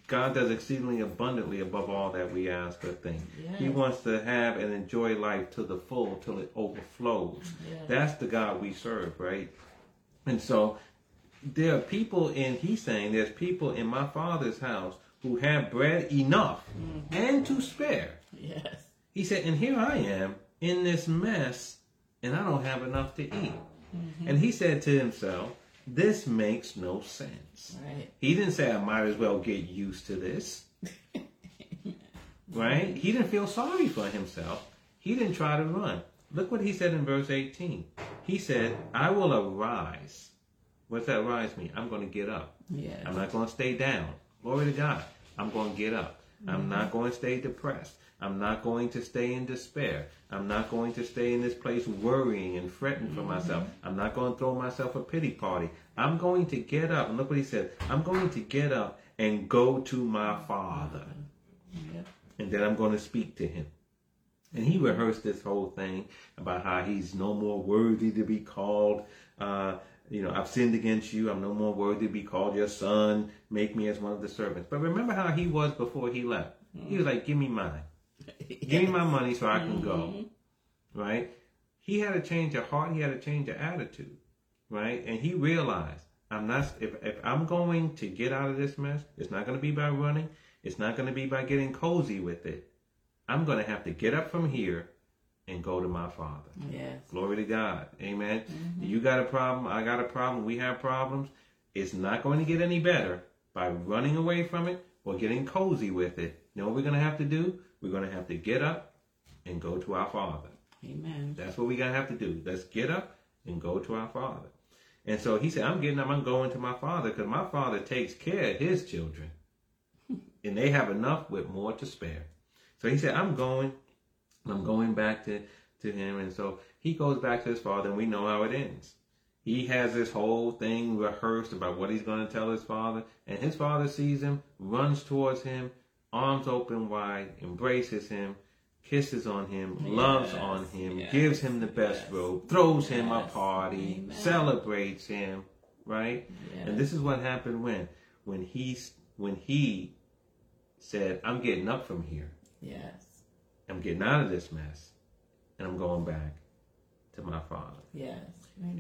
God 0.09 0.35
does 0.35 0.51
exceedingly 0.51 1.01
abundantly 1.01 1.61
above 1.61 1.89
all 1.89 2.11
that 2.13 2.33
we 2.33 2.51
ask 2.51 2.83
or 2.85 2.93
think. 2.93 3.23
He 3.59 3.69
wants 3.69 4.01
to 4.01 4.23
have 4.25 4.57
and 4.57 4.73
enjoy 4.73 5.17
life 5.17 5.51
to 5.53 5.63
the 5.63 5.77
full 5.77 6.17
till 6.25 6.39
it 6.39 6.51
overflows. 6.57 7.53
Yes. 7.71 7.83
That's 7.87 8.15
the 8.15 8.27
God 8.27 8.61
we 8.61 8.73
serve, 8.73 9.21
right? 9.21 9.49
And 10.27 10.41
so 10.41 10.79
there 11.43 11.77
are 11.77 11.81
people 11.81 12.31
in, 12.31 12.57
he's 12.57 12.83
saying, 12.83 13.13
there's 13.13 13.31
people 13.31 13.71
in 13.71 13.87
my 13.87 14.07
father's 14.09 14.59
house 14.59 14.95
who 15.23 15.37
have 15.37 15.71
bread 15.71 16.11
enough 16.13 16.65
mm-hmm. 16.71 17.15
and 17.15 17.47
to 17.47 17.61
spare. 17.61 18.19
Yes. 18.33 18.85
He 19.13 19.23
said, 19.23 19.45
and 19.45 19.57
here 19.57 19.77
I 19.77 19.97
am 19.99 20.37
in 20.61 20.83
this 20.83 21.07
mess, 21.07 21.77
and 22.23 22.35
I 22.35 22.43
don't 22.43 22.65
have 22.65 22.83
enough 22.83 23.15
to 23.17 23.23
eat. 23.23 23.53
Mm-hmm. 23.97 24.29
And 24.29 24.39
he 24.39 24.53
said 24.53 24.83
to 24.83 24.99
himself, 24.99 25.53
this 25.87 26.27
makes 26.27 26.77
no 26.77 27.01
sense. 27.01 27.77
Right. 27.85 28.11
He 28.21 28.35
didn't 28.35 28.53
say, 28.53 28.71
I 28.71 28.79
might 28.79 29.07
as 29.07 29.17
well 29.17 29.39
get 29.39 29.69
used 29.69 30.07
to 30.09 30.17
this. 30.17 30.65
right? 32.53 32.97
He 32.97 33.13
didn't 33.13 33.29
feel 33.29 33.47
sorry 33.47 33.89
for 33.89 34.07
himself. 34.07 34.67
He 34.99 35.15
didn't 35.15 35.35
try 35.35 35.57
to 35.57 35.65
run. 35.65 36.03
Look 36.33 36.53
what 36.53 36.61
he 36.61 36.75
said 36.75 36.93
in 36.93 37.07
verse 37.07 37.31
18. 37.31 37.85
He 38.25 38.39
said, 38.39 38.77
I 38.93 39.11
will 39.11 39.33
arise. 39.33 40.29
What's 40.89 41.07
that 41.07 41.25
rise 41.25 41.57
mean? 41.57 41.73
I'm 41.75 41.89
going 41.89 42.03
to 42.03 42.13
get 42.13 42.29
up. 42.29 42.57
Yes. 42.69 43.03
I'm 43.07 43.17
not 43.17 43.33
going 43.33 43.47
to 43.47 43.51
stay 43.51 43.77
down. 43.77 44.09
Glory 44.43 44.67
to 44.67 44.73
God. 44.73 45.03
I'm 45.39 45.51
going 45.51 45.71
to 45.71 45.77
get 45.77 45.95
up. 45.95 46.21
I'm 46.47 46.61
mm-hmm. 46.61 46.69
not 46.69 46.91
going 46.91 47.11
to 47.11 47.17
stay 47.17 47.41
depressed. 47.41 47.95
I'm 48.21 48.39
not 48.39 48.63
going 48.63 48.89
to 48.91 49.03
stay 49.03 49.35
in 49.35 49.47
despair. 49.47 50.09
I'm 50.31 50.49
not 50.49 50.71
going 50.71 50.93
to 50.95 51.05
stay 51.05 51.35
in 51.35 51.41
this 51.41 51.55
place 51.55 51.87
worrying 51.87 52.57
and 52.57 52.71
fretting 52.71 53.15
for 53.15 53.23
myself. 53.23 53.63
Mm-hmm. 53.63 53.89
I'm 53.89 53.97
not 53.97 54.15
going 54.15 54.33
to 54.33 54.39
throw 54.39 54.55
myself 54.55 54.97
a 54.97 55.01
pity 55.01 55.31
party. 55.31 55.71
I'm 55.97 56.19
going 56.19 56.47
to 56.47 56.57
get 56.57 56.91
up. 56.91 57.09
And 57.09 57.17
look 57.17 57.31
what 57.31 57.39
he 57.39 57.45
said. 57.45 57.73
I'm 57.89 58.03
going 58.03 58.29
to 58.31 58.41
get 58.41 58.73
up 58.73 59.01
and 59.19 59.49
go 59.49 59.81
to 59.81 59.97
my 59.97 60.37
father. 60.47 61.07
Mm-hmm. 61.77 61.97
Yep. 61.97 62.07
And 62.41 62.51
then 62.51 62.63
I'm 62.65 62.75
going 62.75 62.93
to 62.93 62.99
speak 62.99 63.37
to 63.37 63.47
him. 63.47 63.67
And 64.55 64.65
he 64.65 64.79
rehearsed 64.79 65.23
this 65.23 65.43
whole 65.43 65.71
thing 65.71 66.07
about 66.39 66.65
how 66.65 66.83
he's 66.83 67.15
no 67.15 67.35
more 67.35 67.63
worthy 67.63 68.11
to 68.13 68.25
be 68.25 68.41
called, 68.41 69.05
uh, 69.39 69.77
you 70.11 70.23
know, 70.23 70.33
I've 70.33 70.49
sinned 70.49 70.75
against 70.75 71.13
you. 71.13 71.31
I'm 71.31 71.43
no 71.43 71.53
more 71.53 71.75
worthy 71.75 72.07
to 72.07 72.13
be 72.13 72.23
called 72.23 72.57
your 72.57 72.69
son. 72.69 73.31
Make 73.51 73.77
me 73.77 73.89
as 73.89 74.01
one 74.01 74.13
of 74.13 74.23
the 74.23 74.29
servants. 74.29 74.67
But 74.71 74.81
remember 74.81 75.13
how 75.13 75.29
he 75.29 75.47
was 75.47 75.73
before 75.73 76.09
he 76.09 76.25
left. 76.25 76.57
He 76.75 76.97
was 76.97 77.07
mm-hmm. 77.07 77.15
like, 77.15 77.27
give 77.27 77.37
me 77.37 77.49
mine. 77.49 77.83
Give 78.49 78.83
me 78.83 78.89
my 78.89 79.05
money 79.05 79.35
so 79.35 79.49
I 79.49 79.59
can 79.61 79.81
go. 79.81 80.15
Mm-hmm. 80.15 81.01
Right? 81.01 81.31
He 81.81 82.01
had 82.01 82.17
a 82.17 82.21
change 82.21 82.55
of 82.55 82.69
heart. 82.69 82.93
He 82.93 83.01
had 83.01 83.11
a 83.11 83.19
change 83.19 83.49
of 83.49 83.57
attitude. 83.57 84.17
Right? 84.71 85.05
And 85.07 85.19
he 85.19 85.35
realized, 85.35 86.05
I'm 86.31 86.47
not, 86.47 86.73
if, 86.81 87.03
if 87.03 87.17
I'm 87.25 87.47
going 87.47 87.95
to 87.97 88.09
get 88.09 88.33
out 88.33 88.51
of 88.51 88.57
this 88.57 88.77
mess, 88.77 89.03
it's 89.17 89.31
not 89.31 89.47
going 89.47 89.57
to 89.57 89.63
be 89.63 89.71
by 89.71 89.89
running. 89.89 90.29
It's 90.63 90.79
not 90.79 90.97
going 90.97 91.09
to 91.09 91.15
be 91.15 91.27
by 91.27 91.45
getting 91.45 91.73
cozy 91.73 92.21
with 92.21 92.45
it. 92.45 92.71
I'm 93.29 93.45
going 93.45 93.59
to 93.59 93.71
have 93.71 93.85
to 93.85 93.91
get 93.91 94.15
up 94.15 94.31
from 94.31 94.49
here 94.51 94.91
and 95.47 95.65
go 95.65 95.81
to 95.81 95.89
my 95.89 96.11
father. 96.11 96.51
Yes. 96.71 97.01
Glory 97.11 97.37
to 97.37 97.45
God. 97.45 97.87
Amen. 98.03 98.41
Mm-hmm. 98.41 98.85
You 98.85 99.01
got 99.01 99.21
a 99.21 99.25
problem. 99.25 99.67
I 99.67 99.83
got 99.83 100.01
a 100.01 100.05
problem. 100.05 100.45
We 100.45 100.59
have 100.59 100.81
problems. 100.81 101.31
It's 101.75 101.95
not 101.95 102.23
going 102.23 102.39
to 102.39 102.45
get 102.45 102.61
any 102.61 102.81
better 102.81 103.23
by 103.55 103.69
running 103.69 104.17
away 104.17 104.45
from 104.45 104.69
it 104.69 104.85
or 105.05 105.15
getting 105.15 105.47
cozy 105.47 105.91
with 105.91 106.19
it. 106.19 106.43
You 106.55 106.63
know 106.63 106.69
what 106.69 106.77
we're 106.77 106.83
going 106.83 106.95
to 106.95 107.01
have 107.01 107.19
to 107.19 107.25
do? 107.25 107.61
We're 107.81 107.91
going 107.91 108.09
to 108.09 108.15
have 108.15 108.27
to 108.29 108.35
get 108.37 108.63
up 108.63 108.95
and 109.47 109.61
go 109.61 109.79
to 109.79 109.95
our 109.95 110.09
Father. 110.11 110.49
Amen. 110.85 111.35
That's 111.37 111.57
what 111.57 111.67
we're 111.67 111.79
going 111.79 111.93
to 111.93 111.97
have 111.97 112.09
to 112.09 112.15
do. 112.15 112.41
Let's 112.45 112.65
get 112.65 112.91
up 112.91 113.19
and 113.47 113.61
go 113.61 113.79
to 113.79 113.95
our 113.95 114.09
Father. 114.09 114.49
And 115.07 115.21
so 115.21 115.39
he 115.39 115.51
said, 115.51 115.65
I'm 115.65 115.81
getting 115.81 115.99
up, 115.99 116.09
I'm 116.09 116.23
going 116.23 116.51
to 116.53 116.59
my 116.59 116.75
Father 116.75 117.11
because 117.11 117.27
my 117.27 117.45
Father 117.47 117.81
takes 117.81 118.15
care 118.15 118.53
of 118.53 118.59
his 118.59 118.85
children. 118.85 119.31
and 120.45 120.57
they 120.57 120.71
have 120.71 120.91
enough 120.91 121.31
with 121.31 121.49
more 121.49 121.73
to 121.73 121.87
spare. 121.87 122.27
So 122.81 122.89
he 122.89 122.99
said, 122.99 123.15
I'm 123.15 123.35
going. 123.35 123.73
I'm 124.47 124.65
going 124.65 124.95
back 124.95 125.25
to, 125.25 125.43
to 125.83 125.93
him. 125.93 126.19
And 126.19 126.33
so 126.33 126.61
he 126.81 126.95
goes 126.95 127.19
back 127.19 127.43
to 127.45 127.51
his 127.51 127.59
father, 127.59 127.89
and 127.89 127.99
we 127.99 128.07
know 128.07 128.27
how 128.27 128.43
it 128.45 128.55
ends. 128.55 128.95
He 129.41 129.67
has 129.67 129.95
this 129.95 130.13
whole 130.13 130.53
thing 130.53 130.99
rehearsed 130.99 131.53
about 131.53 131.79
what 131.79 131.91
he's 131.91 132.03
going 132.03 132.27
to 132.27 132.33
tell 132.33 132.51
his 132.51 132.63
father. 132.63 133.05
And 133.27 133.39
his 133.39 133.57
father 133.57 133.89
sees 133.89 134.23
him, 134.23 134.43
runs 134.59 135.03
towards 135.03 135.43
him, 135.43 135.71
arms 136.13 136.49
open 136.49 136.89
wide, 136.89 137.35
embraces 137.43 138.09
him, 138.09 138.37
kisses 138.83 139.27
on 139.27 139.47
him, 139.47 139.77
loves 139.95 140.33
on 140.35 140.65
him, 140.67 140.99
yes, 140.99 141.13
gives 141.13 141.41
him 141.41 141.61
the 141.61 141.67
best 141.67 142.03
yes, 142.05 142.13
robe, 142.13 142.49
throws 142.49 142.89
him 142.89 143.13
a 143.13 143.23
party, 143.25 144.03
Amen. 144.05 144.17
celebrates 144.17 145.07
him, 145.07 145.45
right? 145.85 146.29
Yes. 146.57 146.69
And 146.69 146.79
this 146.79 146.93
is 146.93 147.01
what 147.01 147.21
happened 147.21 147.63
when 147.63 147.89
when 148.25 148.43
he 148.43 148.79
when 149.17 149.37
he 149.37 149.97
said, 150.79 151.21
"I'm 151.25 151.41
getting 151.41 151.69
up 151.69 151.87
from 151.87 152.03
here. 152.03 152.31
Yes. 152.61 153.05
I'm 153.69 153.81
getting 153.81 154.03
out 154.03 154.25
of 154.25 154.31
this 154.31 154.51
mess, 154.51 154.91
and 155.59 155.69
I'm 155.69 155.77
going 155.77 156.05
back 156.05 156.37
to 157.17 157.23
my 157.23 157.41
Father." 157.41 157.83
Yes. 157.93 158.21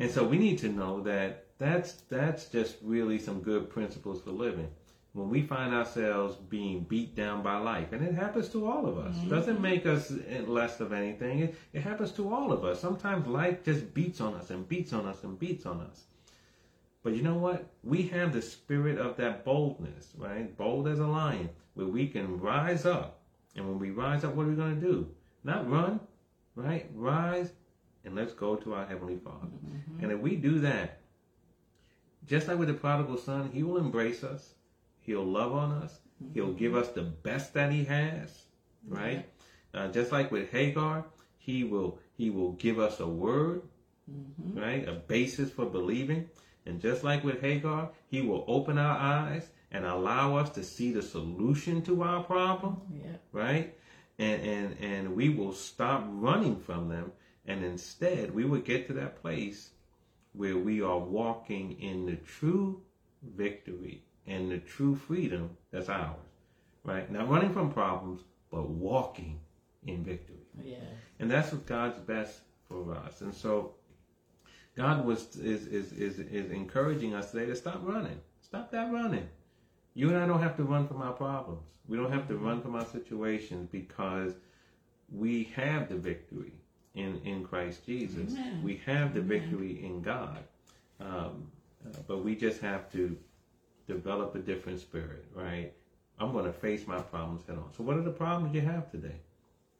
And 0.00 0.10
so 0.10 0.24
we 0.26 0.38
need 0.38 0.58
to 0.58 0.68
know 0.68 1.02
that 1.02 1.46
that's 1.58 1.92
that's 2.08 2.46
just 2.46 2.76
really 2.82 3.18
some 3.18 3.40
good 3.40 3.68
principles 3.68 4.22
for 4.22 4.30
living. 4.30 4.70
When 5.18 5.30
we 5.30 5.42
find 5.42 5.74
ourselves 5.74 6.36
being 6.36 6.84
beat 6.84 7.16
down 7.16 7.42
by 7.42 7.56
life, 7.56 7.92
and 7.92 8.06
it 8.06 8.14
happens 8.14 8.48
to 8.50 8.68
all 8.68 8.86
of 8.86 8.98
us, 8.98 9.16
mm-hmm. 9.16 9.30
doesn't 9.30 9.60
make 9.60 9.84
us 9.84 10.12
less 10.46 10.78
of 10.78 10.92
anything. 10.92 11.40
It, 11.40 11.56
it 11.72 11.80
happens 11.80 12.12
to 12.12 12.32
all 12.32 12.52
of 12.52 12.64
us. 12.64 12.80
Sometimes 12.80 13.26
life 13.26 13.64
just 13.64 13.92
beats 13.92 14.20
on 14.20 14.34
us 14.34 14.50
and 14.50 14.68
beats 14.68 14.92
on 14.92 15.06
us 15.06 15.24
and 15.24 15.36
beats 15.36 15.66
on 15.66 15.80
us. 15.80 16.04
But 17.02 17.16
you 17.16 17.22
know 17.22 17.34
what? 17.34 17.66
We 17.82 18.02
have 18.08 18.32
the 18.32 18.40
spirit 18.40 18.98
of 18.98 19.16
that 19.16 19.44
boldness, 19.44 20.12
right? 20.16 20.56
Bold 20.56 20.86
as 20.86 21.00
a 21.00 21.06
lion, 21.06 21.50
where 21.74 21.88
we 21.88 22.06
can 22.06 22.38
rise 22.38 22.86
up. 22.86 23.18
And 23.56 23.66
when 23.66 23.80
we 23.80 23.90
rise 23.90 24.22
up, 24.22 24.36
what 24.36 24.46
are 24.46 24.50
we 24.50 24.54
going 24.54 24.80
to 24.80 24.86
do? 24.86 25.08
Not 25.42 25.68
run, 25.68 25.98
right? 26.54 26.88
Rise 26.94 27.50
and 28.04 28.14
let's 28.14 28.32
go 28.32 28.54
to 28.54 28.74
our 28.74 28.86
Heavenly 28.86 29.16
Father. 29.16 29.46
Mm-hmm. 29.46 30.04
And 30.04 30.12
if 30.12 30.20
we 30.20 30.36
do 30.36 30.60
that, 30.60 31.00
just 32.26 32.46
like 32.46 32.58
with 32.58 32.68
the 32.68 32.74
prodigal 32.74 33.18
son, 33.18 33.50
he 33.52 33.64
will 33.64 33.78
embrace 33.78 34.22
us. 34.22 34.54
He'll 35.08 35.24
love 35.24 35.54
on 35.54 35.72
us. 35.72 36.00
He'll 36.34 36.52
give 36.52 36.74
us 36.76 36.88
the 36.88 37.02
best 37.02 37.54
that 37.54 37.72
he 37.72 37.84
has, 37.84 38.42
right? 38.86 39.26
Uh, 39.72 39.88
just 39.88 40.12
like 40.12 40.30
with 40.30 40.50
Hagar, 40.50 41.06
he 41.38 41.64
will 41.64 41.98
he 42.12 42.28
will 42.28 42.52
give 42.52 42.78
us 42.78 43.00
a 43.00 43.06
word, 43.08 43.62
right? 44.52 44.86
A 44.86 44.92
basis 44.92 45.50
for 45.50 45.64
believing. 45.64 46.28
And 46.66 46.78
just 46.78 47.04
like 47.04 47.24
with 47.24 47.40
Hagar, 47.40 47.88
he 48.08 48.20
will 48.20 48.44
open 48.46 48.76
our 48.76 48.98
eyes 48.98 49.48
and 49.70 49.86
allow 49.86 50.36
us 50.36 50.50
to 50.50 50.62
see 50.62 50.92
the 50.92 51.00
solution 51.02 51.80
to 51.82 52.02
our 52.02 52.22
problem 52.22 52.76
Yeah. 52.92 53.16
right? 53.32 53.74
And 54.18 54.42
and 54.42 54.76
and 54.78 55.16
we 55.16 55.30
will 55.30 55.54
stop 55.54 56.04
running 56.10 56.60
from 56.60 56.90
them, 56.90 57.12
and 57.46 57.64
instead 57.64 58.34
we 58.34 58.44
will 58.44 58.60
get 58.60 58.86
to 58.88 58.92
that 58.94 59.22
place 59.22 59.70
where 60.34 60.58
we 60.58 60.82
are 60.82 60.98
walking 60.98 61.80
in 61.80 62.04
the 62.04 62.16
true 62.16 62.82
victory 63.22 64.04
and 64.28 64.50
the 64.50 64.58
true 64.58 64.94
freedom 64.94 65.56
that's 65.70 65.88
ours, 65.88 66.16
right? 66.84 67.10
Not 67.10 67.28
running 67.28 67.52
from 67.52 67.72
problems, 67.72 68.20
but 68.50 68.68
walking 68.68 69.40
in 69.86 70.04
victory. 70.04 70.36
Yes. 70.62 70.80
And 71.18 71.30
that's 71.30 71.52
what 71.52 71.66
God's 71.66 71.98
best 71.98 72.40
for 72.68 72.94
us. 72.94 73.20
And 73.20 73.34
so 73.34 73.74
God 74.76 75.04
was 75.04 75.36
is 75.36 75.66
is 75.66 75.92
is, 75.92 76.18
is 76.18 76.50
encouraging 76.50 77.14
us 77.14 77.30
today 77.30 77.46
to 77.46 77.56
stop 77.56 77.80
running. 77.82 78.20
Stop 78.40 78.70
that 78.72 78.92
running. 78.92 79.28
You 79.94 80.08
and 80.08 80.18
I 80.18 80.26
don't 80.26 80.42
have 80.42 80.56
to 80.56 80.62
run 80.62 80.86
from 80.86 81.02
our 81.02 81.12
problems. 81.12 81.66
We 81.88 81.96
don't 81.96 82.12
have 82.12 82.28
to 82.28 82.36
run 82.36 82.62
from 82.62 82.76
our 82.76 82.84
situations 82.84 83.68
because 83.72 84.34
we 85.10 85.44
have 85.56 85.88
the 85.88 85.96
victory 85.96 86.52
in, 86.94 87.20
in 87.24 87.44
Christ 87.44 87.84
Jesus. 87.86 88.32
Amen. 88.32 88.62
We 88.62 88.80
have 88.86 89.14
the 89.14 89.20
victory 89.20 89.84
in 89.84 90.02
God. 90.02 90.38
Um, 91.00 91.50
uh, 91.84 91.98
but 92.06 92.24
we 92.24 92.34
just 92.34 92.60
have 92.60 92.90
to 92.92 93.16
develop 93.88 94.34
a 94.34 94.38
different 94.38 94.80
spirit, 94.80 95.24
right? 95.34 95.72
I'm 96.20 96.32
going 96.32 96.44
to 96.44 96.52
face 96.52 96.86
my 96.86 97.00
problems 97.00 97.42
head 97.46 97.58
on. 97.58 97.72
So, 97.76 97.82
what 97.82 97.96
are 97.96 98.02
the 98.02 98.10
problems 98.10 98.54
you 98.54 98.60
have 98.60 98.90
today? 98.90 99.16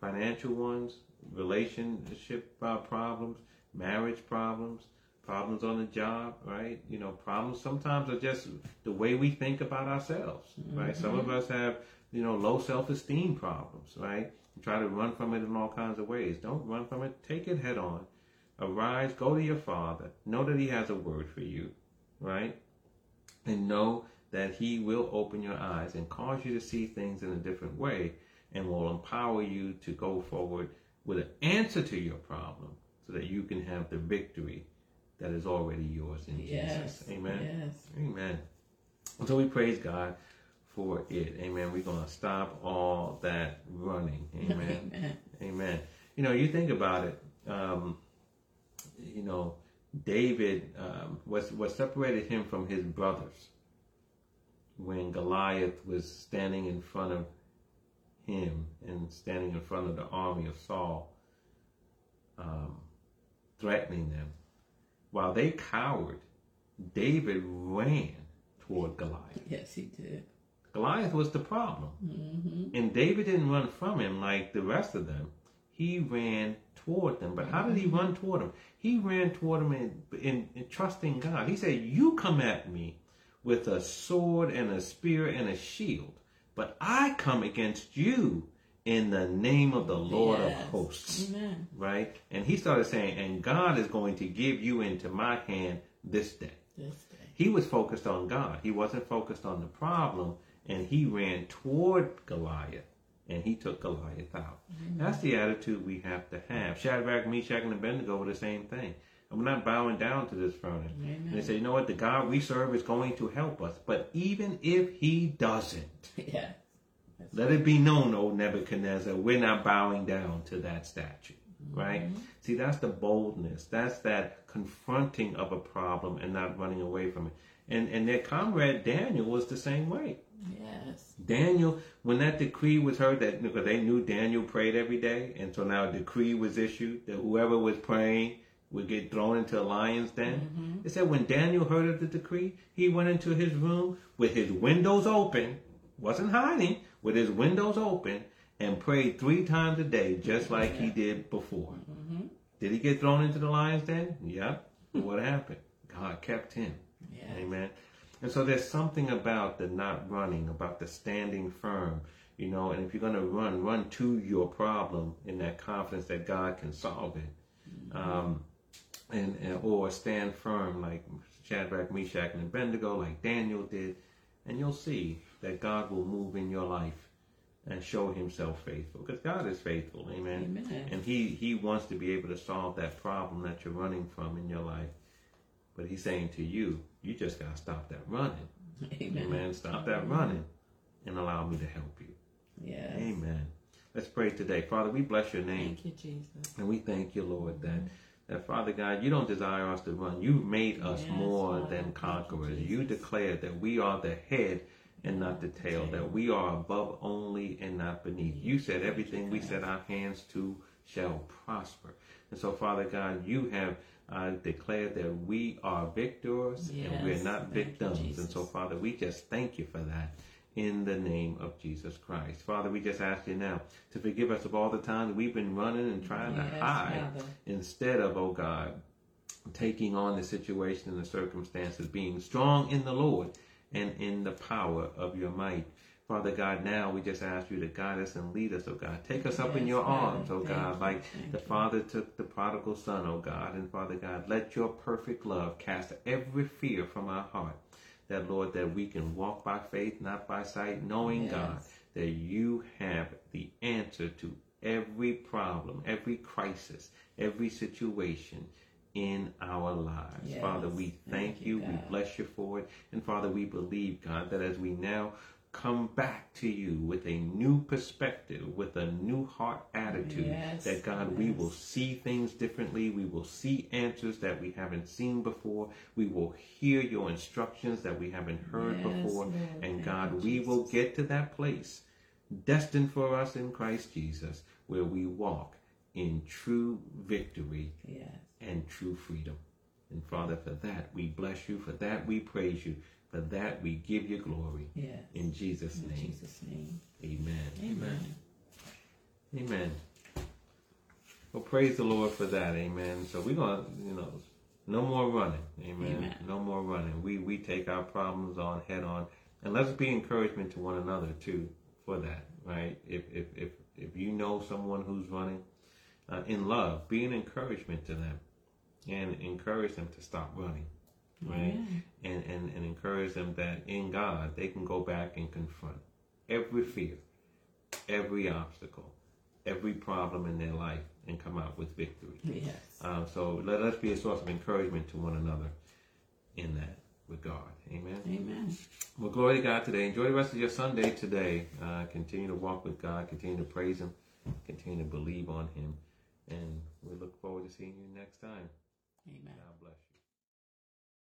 Financial 0.01 0.53
ones, 0.53 0.95
relationship 1.33 2.57
uh, 2.63 2.79
problems, 2.79 3.39
marriage 3.75 4.25
problems, 4.27 4.83
problems 5.25 5.63
on 5.63 5.79
the 5.79 5.87
job, 5.87 6.35
right? 6.45 6.81
You 6.89 6.99
know, 6.99 7.11
problems 7.11 7.61
sometimes 7.61 8.09
are 8.09 8.19
just 8.19 8.49
the 8.85 8.93
way 8.93 9.15
we 9.15 9.31
think 9.31 9.61
about 9.61 9.87
ourselves, 9.87 10.53
right? 10.73 10.97
Some 10.97 11.19
of 11.19 11.29
us 11.29 11.49
have, 11.49 11.77
you 12.13 12.23
know, 12.23 12.35
low 12.35 12.59
self 12.59 12.91
esteem 12.91 13.37
problems, 13.37 13.93
right? 13.97 14.33
try 14.63 14.79
to 14.79 14.89
run 14.89 15.15
from 15.15 15.35
it 15.35 15.39
in 15.39 15.57
all 15.57 15.69
kinds 15.69 15.99
of 15.99 16.09
ways. 16.09 16.37
Don't 16.39 16.67
run 16.67 16.87
from 16.87 17.03
it. 17.03 17.17
Take 17.27 17.49
it 17.49 17.59
head 17.59 17.79
on. 17.79 18.07
Arise, 18.61 19.13
go 19.13 19.35
to 19.37 19.43
your 19.43 19.57
father. 19.57 20.11
Know 20.27 20.45
that 20.45 20.59
he 20.59 20.67
has 20.69 20.91
a 20.91 20.95
word 20.95 21.29
for 21.29 21.41
you, 21.41 21.71
right? 22.21 22.57
And 23.47 23.67
know 23.69 24.05
that 24.31 24.55
he 24.55 24.79
will 24.81 25.09
open 25.13 25.43
your 25.43 25.57
eyes 25.59 25.95
and 25.95 26.09
cause 26.09 26.45
you 26.45 26.53
to 26.55 26.61
see 26.61 26.87
things 26.87 27.23
in 27.23 27.33
a 27.33 27.37
different 27.37 27.79
way 27.79 28.13
and 28.53 28.69
will 28.69 28.91
empower 28.91 29.43
you 29.43 29.73
to 29.85 29.93
go 29.93 30.21
forward 30.21 30.69
with 31.05 31.19
an 31.19 31.29
answer 31.43 31.83
to 31.83 31.97
your 31.99 32.17
problem 32.17 32.71
so 33.07 33.13
that 33.15 33.25
you 33.25 33.43
can 33.43 33.65
have 33.65 33.89
the 33.89 33.97
victory 33.97 34.67
that 35.19 35.31
is 35.31 35.47
already 35.47 35.83
yours 35.85 36.23
in 36.29 36.39
Yes. 36.39 36.83
Jesus. 36.83 37.09
Amen. 37.11 37.61
Yes. 37.65 37.75
Amen. 37.99 38.39
So 39.27 39.37
we 39.37 39.45
praise 39.47 39.79
God 39.79 40.15
for 40.69 41.05
it. 41.11 41.35
Amen. 41.41 41.73
We're 41.73 41.83
going 41.83 42.05
to 42.05 42.11
stop 42.11 42.61
all 42.63 43.19
that 43.23 43.63
running. 43.71 44.29
Amen. 44.37 44.93
Amen. 44.95 45.17
Amen. 45.43 45.81
You 46.17 46.23
know, 46.23 46.33
you 46.33 46.49
think 46.49 46.71
about 46.71 47.07
it. 47.07 47.23
Um, 47.49 47.97
you 48.99 49.23
know, 49.23 49.55
David 50.05 50.75
um, 50.79 51.19
was 51.27 51.51
what 51.53 51.71
separated 51.71 52.31
him 52.31 52.45
from 52.45 52.69
his 52.69 52.85
brothers 52.85 53.49
when 54.77 55.11
Goliath 55.11 55.85
was 55.87 56.11
standing 56.11 56.67
in 56.67 56.81
front 56.81 57.13
of 57.13 57.27
him 58.27 58.67
and 58.87 59.11
standing 59.11 59.53
in 59.53 59.61
front 59.61 59.89
of 59.89 59.97
the 59.97 60.05
army 60.05 60.47
of 60.47 60.59
Saul, 60.59 61.13
um, 62.39 62.77
threatening 63.59 64.11
them. 64.11 64.29
While 65.11 65.33
they 65.33 65.53
cowered, 65.53 66.21
David 66.95 67.43
ran 67.45 68.15
toward 68.61 68.97
Goliath. 68.97 69.43
Yes, 69.49 69.75
he 69.75 69.91
did. 69.97 70.25
Goliath 70.73 71.13
was 71.13 71.31
the 71.31 71.39
problem. 71.39 71.91
Mm-hmm. 72.05 72.77
And 72.77 72.93
David 72.93 73.27
didn't 73.27 73.49
run 73.49 73.69
from 73.69 73.99
him 73.99 74.21
like 74.21 74.53
the 74.53 74.63
rest 74.63 74.95
of 74.95 75.07
them. 75.07 75.33
He 75.79 76.01
ran 76.01 76.57
toward 76.85 77.21
them. 77.21 77.35
But 77.37 77.49
how 77.49 77.69
did 77.69 77.77
he 77.79 77.87
run 77.87 78.15
toward 78.17 78.41
them? 78.41 78.53
He 78.79 78.99
ran 78.99 79.31
toward 79.31 79.61
them 79.63 79.73
in, 79.73 80.03
in, 80.21 80.49
in 80.57 80.69
trusting 80.69 81.21
God. 81.21 81.49
He 81.49 81.57
said, 81.57 81.81
You 81.81 82.13
come 82.17 82.41
at 82.41 82.71
me 82.71 82.97
with 83.45 83.69
a 83.69 83.81
sword 83.81 84.51
and 84.51 84.71
a 84.73 84.81
spear 84.81 85.29
and 85.29 85.49
a 85.49 85.57
shield, 85.57 86.13
but 86.57 86.77
I 86.81 87.15
come 87.17 87.43
against 87.45 87.97
you 87.97 88.49
in 88.85 89.11
the 89.11 89.29
name 89.29 89.73
of 89.73 89.87
the 89.87 89.97
Lord 89.97 90.41
Yes. 90.41 90.61
of 90.65 90.69
hosts. 90.71 91.29
Amen. 91.31 91.69
Right? 91.77 92.17
And 92.33 92.45
he 92.45 92.57
started 92.57 92.87
saying, 92.87 93.17
And 93.19 93.41
God 93.43 93.79
is 93.79 93.87
going 93.87 94.17
to 94.17 94.27
give 94.27 94.61
you 94.61 94.81
into 94.81 95.09
my 95.09 95.37
hand 95.47 95.81
this 96.03 96.33
day. 96.33 96.51
This 96.77 97.05
day. 97.05 97.17
He 97.35 97.49
was 97.51 97.67
focused 97.67 98.07
on 98.09 98.27
God. 98.27 98.59
He 98.65 98.73
wasn't 98.73 99.09
focused 99.09 99.45
on 99.47 99.61
the 99.61 99.67
problem, 99.69 100.35
and 100.67 100.87
he 100.89 101.05
ran 101.07 101.47
toward 101.47 102.11
Goliath, 102.27 102.85
and 103.29 103.43
he 103.45 103.55
took 103.55 103.81
Goliath 103.81 104.35
out. 104.35 104.61
That's 104.97 105.19
the 105.21 105.37
attitude 105.37 105.85
we 105.85 106.01
have 106.01 106.29
to 106.31 106.41
have. 106.49 106.79
Shadrach, 106.79 107.27
Meshach, 107.27 107.63
and 107.63 107.73
Abednego 107.73 108.17
were 108.17 108.27
the 108.27 108.35
same 108.35 108.65
thing. 108.65 108.95
And 109.31 109.39
we're 109.39 109.45
not 109.45 109.65
bowing 109.65 109.99
down 109.99 110.27
to 110.31 110.35
this 110.35 110.55
furnace. 110.55 110.93
And 111.03 111.33
they 111.35 111.43
say, 111.43 111.55
you 111.55 111.61
know 111.61 111.73
what? 111.73 111.87
The 111.87 111.93
God 111.93 112.29
we 112.31 112.41
serve 112.41 112.75
is 112.75 112.83
going 112.83 113.17
to 113.17 113.29
help 113.29 113.61
us. 113.61 113.77
But 113.85 114.09
even 114.15 114.59
if 114.63 114.95
he 114.95 115.27
doesn't, 115.27 116.11
Yeah. 116.17 116.53
let 117.33 117.53
it 117.53 117.63
be 117.65 117.77
known, 117.79 118.15
O 118.15 118.31
Nebuchadnezzar, 118.31 119.15
we're 119.15 119.39
not 119.41 119.65
bowing 119.65 120.07
down 120.07 120.43
to 120.47 120.57
that 120.61 120.87
statue. 120.87 121.35
Right? 121.73 122.05
Mm-hmm. 122.05 122.23
See, 122.41 122.55
that's 122.55 122.79
the 122.79 122.89
boldness. 122.89 123.65
That's 123.65 123.99
that 123.99 124.47
confronting 124.47 125.37
of 125.37 125.53
a 125.53 125.59
problem 125.59 126.17
and 126.19 126.33
not 126.33 126.59
running 126.59 126.81
away 126.81 127.11
from 127.11 127.27
it. 127.27 127.33
And 127.69 127.89
and 127.89 128.09
their 128.09 128.21
comrade 128.21 128.85
Daniel 128.85 129.27
was 129.27 129.47
the 129.47 129.57
same 129.57 129.89
way. 129.89 130.19
Yes. 130.61 131.15
Daniel, 131.25 131.81
when 132.03 132.19
that 132.19 132.39
decree 132.39 132.79
was 132.79 132.99
heard, 132.99 133.21
that 133.21 133.43
because 133.43 133.65
they 133.65 133.81
knew 133.81 134.01
Daniel 134.01 134.43
prayed 134.43 134.77
every 134.77 135.01
day, 135.01 135.35
and 135.39 135.55
so 135.55 135.65
now 135.65 135.89
a 135.89 135.93
decree 135.93 136.35
was 136.35 136.59
issued 136.59 137.07
that 137.07 137.17
whoever 137.17 137.59
was 137.59 137.77
praying 137.77 138.39
would 138.71 138.87
get 138.87 139.11
thrown 139.11 139.37
into 139.37 139.61
a 139.61 139.63
lion's 139.63 140.11
den. 140.11 140.41
Mm-hmm. 140.41 140.87
It 140.87 140.93
said 140.93 141.09
when 141.09 141.25
Daniel 141.25 141.65
heard 141.65 141.89
of 141.89 142.01
the 142.01 142.07
decree, 142.07 142.57
he 142.75 142.89
went 142.89 143.09
into 143.09 143.31
his 143.31 143.55
room 143.55 143.99
with 144.17 144.35
his 144.35 144.53
windows 144.53 145.07
open, 145.07 145.59
wasn't 145.99 146.31
hiding, 146.31 146.79
with 147.03 147.17
his 147.17 147.31
windows 147.31 147.77
open, 147.77 148.25
and 148.61 148.79
prayed 148.79 149.19
three 149.19 149.45
times 149.45 149.79
a 149.79 149.85
day, 149.85 150.17
just 150.17 150.51
like 150.51 150.77
he 150.77 150.91
did 150.91 151.31
before. 151.31 151.75
Mm-hmm. 151.91 152.27
Did 152.61 152.73
he 152.73 152.79
get 152.79 153.01
thrown 153.01 153.23
into 153.25 153.39
the 153.39 153.49
lion's 153.49 153.85
den? 153.85 154.17
Yep. 154.25 154.71
What 154.93 155.23
happened? 155.23 155.61
God 155.89 156.21
kept 156.21 156.53
him. 156.53 156.75
Yes. 157.21 157.31
Amen. 157.39 157.71
And 158.23 158.31
so 158.31 158.45
there's 158.45 158.69
something 158.69 159.11
about 159.11 159.59
the 159.59 159.69
not 159.69 160.11
running, 160.11 160.49
about 160.49 160.79
the 160.79 160.87
standing 160.87 161.51
firm, 161.51 162.01
you 162.37 162.49
know, 162.49 162.73
and 162.73 162.85
if 162.85 162.93
you're 162.93 163.01
going 163.01 163.15
to 163.15 163.21
run, 163.21 163.63
run 163.63 163.89
to 163.91 164.19
your 164.19 164.47
problem 164.47 165.15
in 165.27 165.39
that 165.39 165.59
confidence 165.59 166.07
that 166.07 166.27
God 166.27 166.59
can 166.59 166.73
solve 166.73 167.17
it. 167.17 167.33
Um, 167.93 168.45
and, 169.11 169.37
and 169.43 169.61
or 169.63 169.91
stand 169.91 170.35
firm 170.35 170.83
like 170.83 171.05
Shadrach, 171.45 171.91
Meshach, 171.91 172.35
and 172.35 172.43
Abednego, 172.43 172.99
like 172.99 173.23
Daniel 173.23 173.63
did, 173.63 173.97
and 174.47 174.59
you'll 174.59 174.73
see 174.73 175.23
that 175.41 175.61
God 175.61 175.91
will 175.91 176.05
move 176.05 176.37
in 176.37 176.51
your 176.51 176.65
life 176.65 177.09
and 177.67 177.83
show 177.83 178.13
Himself 178.13 178.63
faithful, 178.65 179.03
because 179.03 179.21
God 179.21 179.47
is 179.47 179.59
faithful, 179.61 180.09
Amen. 180.15 180.65
Amen. 180.67 180.89
And 180.91 181.05
He 181.05 181.29
He 181.29 181.55
wants 181.55 181.87
to 181.87 181.95
be 181.95 182.13
able 182.13 182.29
to 182.29 182.37
solve 182.37 182.77
that 182.77 183.01
problem 183.03 183.43
that 183.43 183.65
you're 183.65 183.75
running 183.75 184.07
from 184.15 184.37
in 184.37 184.49
your 184.49 184.63
life, 184.63 184.91
but 185.79 185.87
He's 185.87 186.03
saying 186.03 186.31
to 186.37 186.43
you, 186.45 186.81
you 187.01 187.15
just 187.15 187.39
gotta 187.39 187.57
stop 187.57 187.89
that 187.89 188.01
running, 188.07 188.49
Amen. 189.01 189.23
Amen. 189.25 189.55
Stop 189.55 189.87
that 189.87 190.07
running, 190.09 190.45
and 191.07 191.17
allow 191.17 191.47
me 191.47 191.57
to 191.57 191.67
help 191.67 191.97
you, 192.01 192.09
Yes. 192.63 192.93
Amen. 192.97 193.47
Let's 193.95 194.09
pray 194.09 194.31
today, 194.31 194.61
Father. 194.61 194.91
We 194.91 195.01
bless 195.01 195.33
Your 195.33 195.43
name. 195.45 195.77
Thank 195.77 195.85
you, 195.87 195.91
Jesus. 195.93 196.59
And 196.59 196.69
we 196.69 196.79
thank 196.79 197.15
you, 197.17 197.23
Lord, 197.23 197.63
that, 197.63 197.81
that 198.29 198.47
Father 198.47 198.73
God, 198.73 199.03
you 199.03 199.09
don't 199.11 199.27
desire 199.27 199.67
us 199.69 199.81
to 199.83 199.93
run. 199.93 200.21
You've 200.21 200.45
made 200.45 200.83
us 200.83 201.01
Yes, 201.03 201.11
more 201.11 201.55
Father. 201.61 201.71
than 201.71 201.85
Thank 201.85 201.87
you, 201.87 201.93
conquerors. 202.01 202.59
You, 202.59 202.83
Jesus. 202.83 202.99
declared 202.99 203.41
that 203.41 203.59
we 203.61 203.79
are 203.79 204.01
the 204.01 204.17
head 204.29 204.61
and 205.05 205.19
not 205.21 205.41
the 205.41 205.49
tail, 205.49 205.87
that 205.93 206.13
we 206.13 206.29
are 206.31 206.57
above 206.57 206.99
only 207.01 207.57
and 207.61 207.79
not 207.79 208.05
beneath. 208.05 208.35
You 208.43 208.59
said 208.59 208.83
everything 208.83 209.31
we 209.31 209.41
set 209.41 209.63
our 209.65 209.81
hands 209.89 210.23
to 210.33 210.57
shall 210.85 211.21
prosper. 211.47 211.95
And 212.31 212.39
so, 212.39 212.53
Father 212.53 212.85
God, 212.85 213.27
you 213.27 213.49
have 213.51 213.77
uh, 214.11 214.31
declare 214.43 214.89
that 214.89 215.27
we 215.27 215.59
are 215.63 215.87
victors 215.95 216.71
and 216.71 217.05
we're 217.05 217.23
not 217.23 217.49
victims. 217.49 217.99
and 218.19 218.31
so, 218.31 218.45
Father, 218.45 218.77
we 218.77 218.93
just 218.93 219.29
thank 219.29 219.59
you 219.59 219.67
for 219.67 219.79
that 219.79 220.15
in 220.57 220.85
the 220.85 220.97
name 220.97 221.37
of 221.41 221.59
Jesus 221.61 221.97
Christ. 221.97 222.43
Father, 222.43 222.69
we 222.71 222.81
just 222.81 223.01
ask 223.01 223.27
you 223.29 223.35
now 223.35 223.61
to 223.93 223.99
forgive 223.99 224.31
us 224.31 224.45
of 224.45 224.55
all 224.55 224.71
the 224.71 224.79
times 224.79 225.15
we've 225.15 225.35
been 225.35 225.55
running 225.55 225.93
and 225.93 226.05
trying 226.05 226.35
to 226.35 226.43
hide 226.43 227.11
Father. 227.13 227.25
instead 227.47 228.01
of, 228.01 228.17
oh 228.17 228.33
God, 228.33 228.81
taking 229.53 229.95
on 229.95 230.17
the 230.17 230.23
situation 230.25 230.93
and 230.93 231.03
the 231.03 231.07
circumstances, 231.07 231.87
being 231.87 232.19
strong 232.19 232.71
in 232.71 232.85
the 232.85 232.93
Lord 232.93 233.29
and 233.73 233.93
in 234.01 234.25
the 234.25 234.33
power 234.33 234.89
of 234.97 235.17
your 235.17 235.31
might. 235.31 235.67
Father 236.09 236.31
God, 236.31 236.65
now 236.65 236.89
we 236.91 237.03
just 237.03 237.23
ask 237.23 237.51
you 237.51 237.61
to 237.61 237.67
guide 237.67 237.99
us 237.99 238.17
and 238.17 238.33
lead 238.33 238.55
us, 238.55 238.63
oh 238.67 238.75
God. 238.75 239.05
Take 239.07 239.27
us 239.27 239.39
up 239.39 239.55
in 239.57 239.67
your 239.67 239.85
arms, 239.85 240.31
oh 240.31 240.37
Thank 240.39 240.49
God, 240.49 240.75
you, 240.77 240.81
like 240.81 241.05
thank 241.05 241.33
the 241.33 241.39
you. 241.39 241.45
Father 241.45 241.81
took 241.81 242.17
the 242.17 242.23
prodigal 242.23 242.77
son, 242.77 243.07
oh 243.07 243.19
God. 243.19 243.55
And 243.55 243.71
Father 243.71 243.95
God, 243.97 244.25
let 244.27 244.57
your 244.57 244.69
perfect 244.69 245.27
love 245.27 245.59
cast 245.59 245.93
every 246.07 246.45
fear 246.47 246.87
from 246.87 247.09
our 247.11 247.25
heart. 247.25 247.57
That, 248.09 248.31
Lord, 248.31 248.55
that 248.55 248.75
we 248.75 248.87
can 248.87 249.15
walk 249.15 249.45
by 249.45 249.59
faith, 249.59 250.01
not 250.01 250.27
by 250.27 250.45
sight, 250.45 250.83
knowing, 250.83 251.25
Yes. 251.25 251.33
God, 251.33 251.59
that 251.93 252.09
you 252.09 252.65
have 252.79 253.09
the 253.33 253.51
answer 253.61 254.09
to 254.09 254.35
every 254.63 255.13
problem, 255.13 255.83
every 255.85 256.17
crisis, 256.17 256.89
every 257.19 257.51
situation 257.51 258.47
in 258.95 259.31
our 259.43 259.73
lives. 259.73 260.25
Yes. 260.25 260.41
Father, 260.41 260.71
we 260.71 260.95
thank, 261.11 261.37
Thank 261.37 261.47
you. 261.47 261.59
you, 261.59 261.65
We 261.67 261.79
bless 261.91 262.19
you 262.19 262.25
for 262.25 262.61
it. 262.61 262.71
And 262.93 263.05
Father, 263.05 263.29
we 263.29 263.45
believe, 263.45 264.01
God, 264.01 264.31
that 264.31 264.41
as 264.41 264.57
we 264.59 264.71
now 264.71 265.13
come 265.63 265.89
back 265.97 266.33
to 266.35 266.49
you 266.49 266.75
with 266.87 267.05
a 267.07 267.19
new 267.19 267.61
perspective, 267.63 268.57
with 268.57 268.77
a 268.77 268.87
new 268.93 269.27
heart 269.27 269.65
attitude, 269.75 270.27
Yes, 270.27 270.63
that 270.65 270.85
God, 270.85 271.19
we 271.19 271.33
will 271.33 271.51
see 271.51 271.95
things 271.95 272.33
differently. 272.33 272.91
We 272.91 273.07
will 273.07 273.25
see 273.25 273.69
answers 273.73 274.19
that 274.19 274.41
we 274.41 274.53
haven't 274.53 274.89
seen 274.89 275.23
before. 275.23 275.69
We 275.97 276.07
will 276.07 276.33
hear 276.39 276.81
your 276.81 277.11
instructions 277.11 277.83
that 277.83 277.99
we 277.99 278.09
haven't 278.09 278.41
heard 278.53 278.77
Yes, 278.79 278.85
before. 278.87 279.25
Lord. 279.27 279.35
And 279.63 279.85
God, 279.85 280.23
we 280.23 280.41
will 280.41 280.65
get 280.65 280.95
to 280.95 281.03
that 281.05 281.35
place 281.37 281.83
destined 282.45 282.93
for 282.93 283.17
us 283.17 283.35
in 283.35 283.51
Christ 283.51 283.93
Jesus 283.93 284.43
where 284.69 284.85
we 284.85 285.07
walk 285.07 285.57
in 285.95 286.23
true 286.29 286.79
victory 287.07 287.73
Yes. 287.85 288.05
and 288.41 288.69
true 288.69 288.95
freedom. 288.95 289.37
And 289.91 290.05
Father, 290.05 290.37
for 290.37 290.51
that 290.51 290.91
we 290.95 291.07
bless 291.07 291.49
you, 291.49 291.59
for 291.59 291.73
that 291.73 292.07
we 292.07 292.21
praise 292.21 292.65
you, 292.65 292.77
for 293.11 293.21
that 293.21 293.63
we 293.63 293.75
give 293.77 294.09
you 294.09 294.19
glory. 294.19 294.69
Yes. 294.75 294.99
In 295.15 295.33
Jesus' 295.33 295.79
In 295.81 295.89
name, 295.89 295.99
Jesus' 295.99 296.41
name. 296.43 296.81
amen. 297.05 297.51
Amen. 297.63 298.15
Amen. 299.37 299.71
Well, 301.33 301.43
praise 301.43 301.77
the 301.77 301.85
Lord 301.85 302.11
for 302.13 302.27
that. 302.27 302.55
Amen. 302.55 303.07
So 303.11 303.21
we're 303.21 303.35
going 303.35 303.65
to, 303.65 303.71
you 303.83 303.95
know, 303.95 304.13
No 304.67 304.83
more 304.83 305.09
running. 305.11 305.43
Amen. 305.65 305.97
Amen. 305.97 306.15
No 306.27 306.39
more 306.39 306.63
running. 306.63 307.03
We 307.03 307.19
we 307.19 307.39
take 307.39 307.69
our 307.69 307.83
problems 307.83 308.39
on 308.39 308.61
head 308.69 308.85
on, 308.85 309.07
and 309.43 309.53
let's 309.55 309.71
be 309.71 309.89
encouragement 309.89 310.53
to 310.53 310.61
one 310.61 310.77
another 310.79 311.09
too 311.21 311.49
for 311.85 311.99
that. 311.99 312.25
Right? 312.45 312.79
If 312.87 313.03
if 313.13 313.27
if 313.37 313.51
if 313.77 313.97
you 313.97 314.13
know 314.13 314.43
someone 314.49 314.83
who's 314.83 315.09
running 315.09 315.43
uh, 316.11 316.23
in 316.27 316.49
love, 316.49 316.89
be 316.89 317.05
an 317.05 317.13
encouragement 317.13 317.87
to 317.87 317.95
them, 317.95 318.21
and 318.89 319.15
encourage 319.21 319.75
them 319.77 319.89
to 319.97 320.03
stop 320.03 320.33
running. 320.37 320.67
Right? 321.23 321.37
Amen. 321.37 321.83
And, 322.05 322.25
and 322.25 322.53
and 322.55 322.65
encourage 322.65 323.15
them 323.15 323.35
that 323.37 323.63
in 323.67 323.91
God 323.91 324.37
they 324.37 324.49
can 324.49 324.65
go 324.65 324.81
back 324.81 325.17
and 325.17 325.31
confront 325.33 325.79
every 326.29 326.63
fear, 326.63 326.95
every 327.89 328.29
obstacle, 328.29 328.93
every 329.47 329.73
problem 329.73 330.27
in 330.27 330.39
their 330.39 330.55
life, 330.55 330.85
and 331.09 331.23
come 331.23 331.39
out 331.39 331.59
with 331.59 331.77
victory. 331.77 332.21
Yes. 332.23 332.55
Um, 332.83 333.07
so 333.13 333.43
let 333.45 333.61
us 333.63 333.75
be 333.77 333.93
a 333.93 333.97
source 333.97 334.21
of 334.21 334.29
encouragement 334.29 334.89
to 334.91 334.97
one 334.97 335.17
another 335.17 335.51
in 336.37 336.55
that 336.55 336.79
regard. 337.09 337.43
Amen. 337.73 338.01
Amen. 338.07 338.57
Well, 338.99 339.11
glory 339.11 339.37
to 339.37 339.43
God 339.43 339.65
today. 339.65 339.87
Enjoy 339.89 340.05
the 340.05 340.13
rest 340.13 340.33
of 340.33 340.39
your 340.39 340.49
Sunday 340.49 340.91
today. 340.91 341.47
Uh, 341.63 341.85
continue 341.87 342.29
to 342.29 342.35
walk 342.35 342.65
with 342.65 342.81
God. 342.81 343.09
Continue 343.09 343.39
to 343.39 343.45
praise 343.45 343.81
Him. 343.81 343.93
Continue 344.47 344.79
to 344.79 344.85
believe 344.85 345.29
on 345.29 345.49
Him. 345.55 345.75
And 346.31 346.61
we 346.83 346.95
look 346.95 347.21
forward 347.21 347.45
to 347.49 347.51
seeing 347.51 347.75
you 347.79 347.99
next 347.99 348.21
time. 348.21 348.49
Amen. 349.09 349.35
God 349.37 349.61
bless 349.61 349.73
you. 349.73 349.88